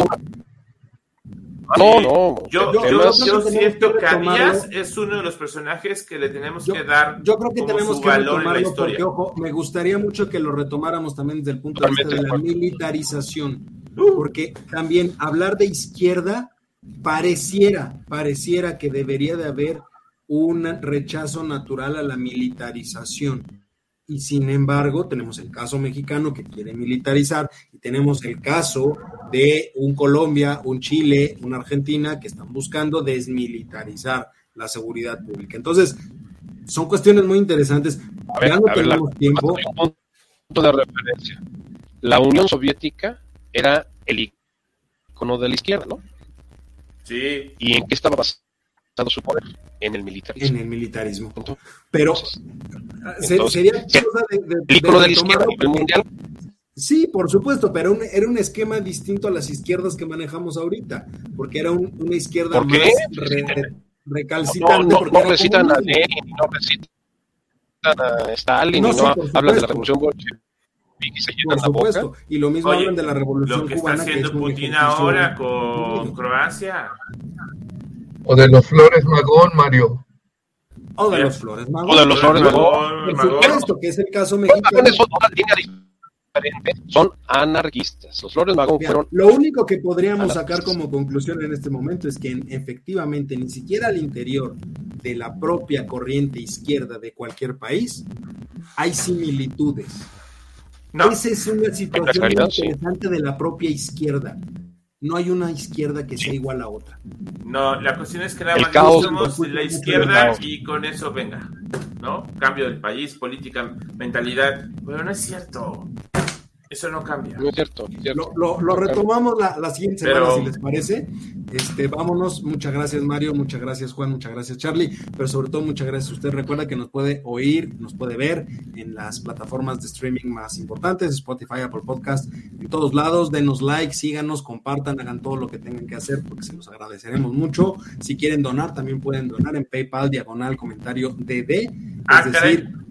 no, 1.76 2.00
no. 2.00 2.48
Yo, 2.48 2.72
yo, 2.72 3.12
yo 3.12 3.42
siento 3.42 3.94
que 3.94 4.18
Díaz 4.18 4.68
es 4.70 4.96
uno 4.96 5.16
de 5.16 5.22
los 5.22 5.34
personajes 5.34 6.02
que 6.02 6.18
le 6.18 6.28
tenemos 6.28 6.64
que 6.64 6.84
dar. 6.84 7.22
Yo 7.22 7.38
creo 7.38 7.52
que 7.52 7.62
tenemos 7.62 8.00
que 8.00 8.10
retomarlo 8.10 8.74
porque, 8.74 9.02
ojo, 9.02 9.34
me 9.36 9.52
gustaría 9.52 9.98
mucho 9.98 10.28
que 10.28 10.38
lo 10.38 10.52
retomáramos 10.52 11.14
también 11.14 11.38
desde 11.40 11.52
el 11.52 11.60
punto 11.60 11.82
de 11.82 11.90
vista 11.90 12.08
de 12.08 12.22
la 12.22 12.38
militarización. 12.38 13.64
Uh. 13.96 14.14
Porque 14.16 14.54
también 14.70 15.14
hablar 15.18 15.56
de 15.56 15.66
izquierda 15.66 16.50
pareciera, 17.02 17.94
pareciera 18.08 18.78
que 18.78 18.90
debería 18.90 19.36
de 19.36 19.46
haber 19.46 19.80
un 20.26 20.64
rechazo 20.82 21.42
natural 21.42 21.96
a 21.96 22.02
la 22.02 22.16
militarización 22.16 23.63
y 24.06 24.20
sin 24.20 24.50
embargo 24.50 25.06
tenemos 25.08 25.38
el 25.38 25.50
caso 25.50 25.78
mexicano 25.78 26.34
que 26.34 26.44
quiere 26.44 26.74
militarizar 26.74 27.50
y 27.72 27.78
tenemos 27.78 28.24
el 28.24 28.40
caso 28.40 28.98
de 29.32 29.72
un 29.76 29.94
Colombia, 29.94 30.60
un 30.64 30.80
Chile, 30.80 31.36
una 31.42 31.58
Argentina 31.58 32.20
que 32.20 32.28
están 32.28 32.52
buscando 32.52 33.02
desmilitarizar 33.02 34.28
la 34.54 34.68
seguridad 34.68 35.24
pública. 35.24 35.56
Entonces, 35.56 35.96
son 36.66 36.86
cuestiones 36.86 37.24
muy 37.24 37.38
interesantes. 37.38 37.98
ya 38.40 38.56
no 38.56 38.62
tenemos 38.74 39.10
tiempo. 39.14 39.56
punto 39.74 40.62
de 40.62 40.72
referencia. 40.72 41.42
La 42.00 42.20
Unión 42.20 42.48
Soviética 42.48 43.22
era 43.52 43.86
el 44.04 44.32
icono 45.10 45.38
de 45.38 45.48
la 45.48 45.54
izquierda, 45.54 45.86
¿no? 45.88 46.02
Sí. 47.02 47.52
¿Y 47.58 47.76
en 47.76 47.86
qué 47.86 47.94
estaba 47.94 48.16
basado 48.16 49.10
su 49.10 49.22
poder? 49.22 49.44
En 49.80 49.94
el 49.94 50.02
militarismo. 50.02 50.48
En 50.48 50.62
el 50.62 50.68
militarismo. 50.68 51.32
Pero 51.90 52.14
sería 53.20 53.72
cosa 53.82 54.24
de, 54.30 54.38
de, 54.38 54.54
el 54.68 54.80
de, 54.80 54.92
la 54.92 55.08
izquierda 55.08 55.44
a 55.44 55.68
mundial 55.68 56.02
Sí, 56.76 57.06
por 57.06 57.30
supuesto, 57.30 57.72
pero 57.72 57.96
era 58.12 58.26
un 58.28 58.36
esquema 58.36 58.80
distinto 58.80 59.28
a 59.28 59.30
las 59.30 59.48
izquierdas 59.48 59.94
que 59.94 60.06
manejamos 60.06 60.56
ahorita, 60.56 61.06
porque 61.36 61.60
era 61.60 61.70
una 61.70 62.16
izquierda 62.16 62.60
más 62.60 62.78
recalcitrante. 64.04 64.94
No, 64.94 65.00
no, 65.02 65.22
recitan 65.22 65.70
a 65.70 65.78
Lenin, 65.78 66.24
no 66.36 66.48
recitan 66.50 66.88
a 67.84 68.32
Stalin, 68.32 68.82
no, 68.82 68.92
no 68.92 69.14
hablan 69.34 69.54
de 69.54 69.60
la 69.60 69.66
revolución 69.68 69.98
bolchevique. 70.00 70.44
Por 71.44 71.60
supuesto, 71.60 72.12
y 72.28 72.38
lo 72.38 72.50
mismo 72.50 72.72
hablan 72.72 72.96
de 72.96 73.02
la 73.04 73.14
revolución 73.14 73.60
lo 73.60 73.66
que 73.66 73.76
cubana. 73.76 74.02
Está 74.02 74.10
haciendo 74.10 74.32
Putin 74.32 74.74
ahora 74.74 75.34
con 75.36 76.12
Croacia. 76.12 76.90
O 78.24 78.34
de 78.34 78.48
los 78.48 78.66
Flores 78.66 79.04
Magón, 79.04 79.50
Mario. 79.54 80.04
O 80.96 81.10
de 81.10 81.18
los 81.18 81.38
Flores 81.38 81.68
Magón. 81.70 81.90
O 81.90 82.00
de 82.00 82.06
los 82.06 82.20
Flores 82.20 82.42
Magón. 82.42 83.16
Por 83.16 83.20
supuesto, 83.20 83.78
que 83.80 83.88
es 83.88 83.98
el 83.98 84.06
caso 84.12 84.38
mexicano 84.38 84.88
son 86.88 87.10
anarquistas. 87.28 88.20
Los 88.22 88.32
Flores 88.32 88.56
Magón 88.56 88.80
fueron. 88.80 89.06
Lo 89.12 89.28
único 89.28 89.64
que 89.64 89.78
podríamos 89.78 90.32
sacar 90.32 90.64
como 90.64 90.90
conclusión 90.90 91.40
en 91.42 91.52
este 91.52 91.70
momento 91.70 92.08
es 92.08 92.18
que 92.18 92.42
efectivamente 92.48 93.36
ni 93.36 93.48
siquiera 93.48 93.88
al 93.88 93.98
interior 93.98 94.56
de 95.02 95.14
la 95.14 95.38
propia 95.38 95.86
corriente 95.86 96.40
izquierda 96.40 96.98
de 96.98 97.12
cualquier 97.12 97.56
país 97.56 98.04
hay 98.76 98.92
similitudes. 98.92 99.86
Esa 100.92 101.28
es 101.28 101.46
una 101.46 101.72
situación 101.72 102.32
interesante 102.32 103.08
de 103.08 103.20
la 103.20 103.36
propia 103.36 103.70
izquierda. 103.70 104.36
No 105.04 105.16
hay 105.16 105.28
una 105.28 105.50
izquierda 105.50 106.06
que 106.06 106.16
sea 106.16 106.32
igual 106.32 106.62
a 106.62 106.68
otra. 106.68 106.98
No, 107.44 107.78
la 107.78 107.94
cuestión 107.94 108.22
es 108.22 108.34
que 108.34 108.42
nada 108.42 108.56
más 108.56 108.72
somos 108.72 109.38
la 109.40 109.62
izquierda 109.62 110.34
y 110.40 110.62
con 110.62 110.82
eso 110.86 111.12
venga, 111.12 111.46
¿no? 112.00 112.26
Cambio 112.38 112.64
del 112.64 112.80
país, 112.80 113.14
política, 113.14 113.76
mentalidad. 113.98 114.66
Pero 114.86 115.04
no 115.04 115.10
es 115.10 115.20
cierto. 115.20 115.90
Eso 116.70 116.90
no 116.90 117.04
cambia. 117.04 117.36
No 117.36 117.48
es 117.48 117.54
cierto. 117.54 117.86
Lo, 118.36 118.76
retomamos 118.76 119.34
la, 119.38 119.70
siguiente 119.70 120.04
semana, 120.04 120.34
si 120.34 120.42
les 120.42 120.58
parece. 120.58 121.06
Este, 121.52 121.88
vámonos. 121.88 122.42
Muchas 122.42 122.72
gracias, 122.72 123.02
Mario. 123.02 123.34
Muchas 123.34 123.60
gracias, 123.60 123.92
Juan. 123.92 124.10
Muchas 124.10 124.32
gracias, 124.32 124.58
Charlie. 124.58 124.96
Pero 125.16 125.28
sobre 125.28 125.50
todo, 125.50 125.62
muchas 125.62 125.86
gracias 125.86 126.10
a 126.10 126.14
usted. 126.14 126.30
Recuerda 126.30 126.66
que 126.66 126.74
nos 126.74 126.88
puede 126.88 127.20
oír, 127.24 127.74
nos 127.78 127.94
puede 127.94 128.16
ver 128.16 128.46
en 128.76 128.94
las 128.94 129.20
plataformas 129.20 129.80
de 129.80 129.86
streaming 129.86 130.26
más 130.26 130.58
importantes, 130.58 131.10
Spotify, 131.14 131.60
Apple 131.62 131.82
Podcast, 131.84 132.32
en 132.32 132.68
todos 132.68 132.94
lados. 132.94 133.30
Denos 133.30 133.60
like, 133.62 133.92
síganos, 133.92 134.42
compartan, 134.42 134.98
hagan 135.00 135.20
todo 135.20 135.36
lo 135.36 135.48
que 135.48 135.58
tengan 135.58 135.86
que 135.86 135.96
hacer 135.96 136.22
porque 136.26 136.44
se 136.44 136.54
los 136.54 136.68
agradeceremos 136.68 137.32
mucho. 137.32 137.76
Si 138.00 138.16
quieren 138.16 138.42
donar, 138.42 138.74
también 138.74 139.00
pueden 139.00 139.28
donar 139.28 139.54
en 139.56 139.64
PayPal, 139.64 140.10
diagonal, 140.10 140.56
comentario 140.56 141.10
DD. 141.10 141.70
Ah, 142.06 142.22
es 142.26 142.32
decir, 142.32 142.83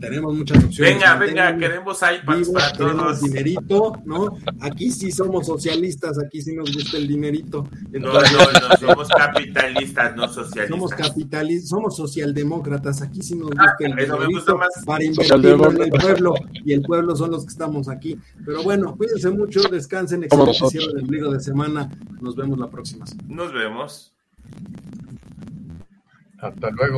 tenemos 0.00 0.34
muchas 0.34 0.62
opciones. 0.64 0.94
Venga, 0.94 1.16
venga, 1.16 1.56
queremos 1.56 2.02
ahí 2.02 2.18
para 2.24 2.72
todos. 2.72 3.22
dinerito, 3.22 4.02
¿no? 4.04 4.36
Aquí 4.60 4.90
sí 4.90 5.10
somos 5.10 5.46
socialistas, 5.46 6.18
aquí 6.18 6.42
sí 6.42 6.54
nos 6.54 6.72
gusta 6.72 6.96
el 6.96 7.08
dinerito. 7.08 7.68
no, 7.92 8.12
no, 8.12 8.20
no, 8.20 8.76
somos 8.78 9.08
capitalistas, 9.08 10.16
no 10.16 10.28
socialistas. 10.28 10.68
Somos 10.68 10.90
capitalistas, 10.92 11.68
somos 11.68 11.96
socialdemócratas, 11.96 13.02
aquí 13.02 13.22
sí 13.22 13.34
nos 13.36 13.50
gusta 13.50 13.76
el 13.80 13.90
dinerito 13.92 14.18
me 14.18 14.26
gusta 14.26 14.54
más. 14.54 14.68
para 14.84 15.04
invertirlo 15.04 15.70
en 15.70 15.82
el 15.82 15.90
pueblo, 15.90 16.34
y 16.52 16.72
el 16.72 16.82
pueblo 16.82 17.16
son 17.16 17.30
los 17.30 17.44
que 17.44 17.50
estamos 17.50 17.88
aquí. 17.88 18.18
Pero 18.44 18.62
bueno, 18.62 18.96
cuídense 18.96 19.30
mucho, 19.30 19.60
descansen, 19.68 20.24
excelente 20.24 20.68
cierre 20.70 20.92
del 20.94 21.06
libro 21.06 21.30
de 21.30 21.40
semana, 21.40 21.90
nos 22.20 22.36
vemos 22.36 22.58
la 22.58 22.68
próxima. 22.68 23.04
Nos 23.28 23.52
vemos. 23.52 24.12
Hasta 26.38 26.70
luego. 26.70 26.94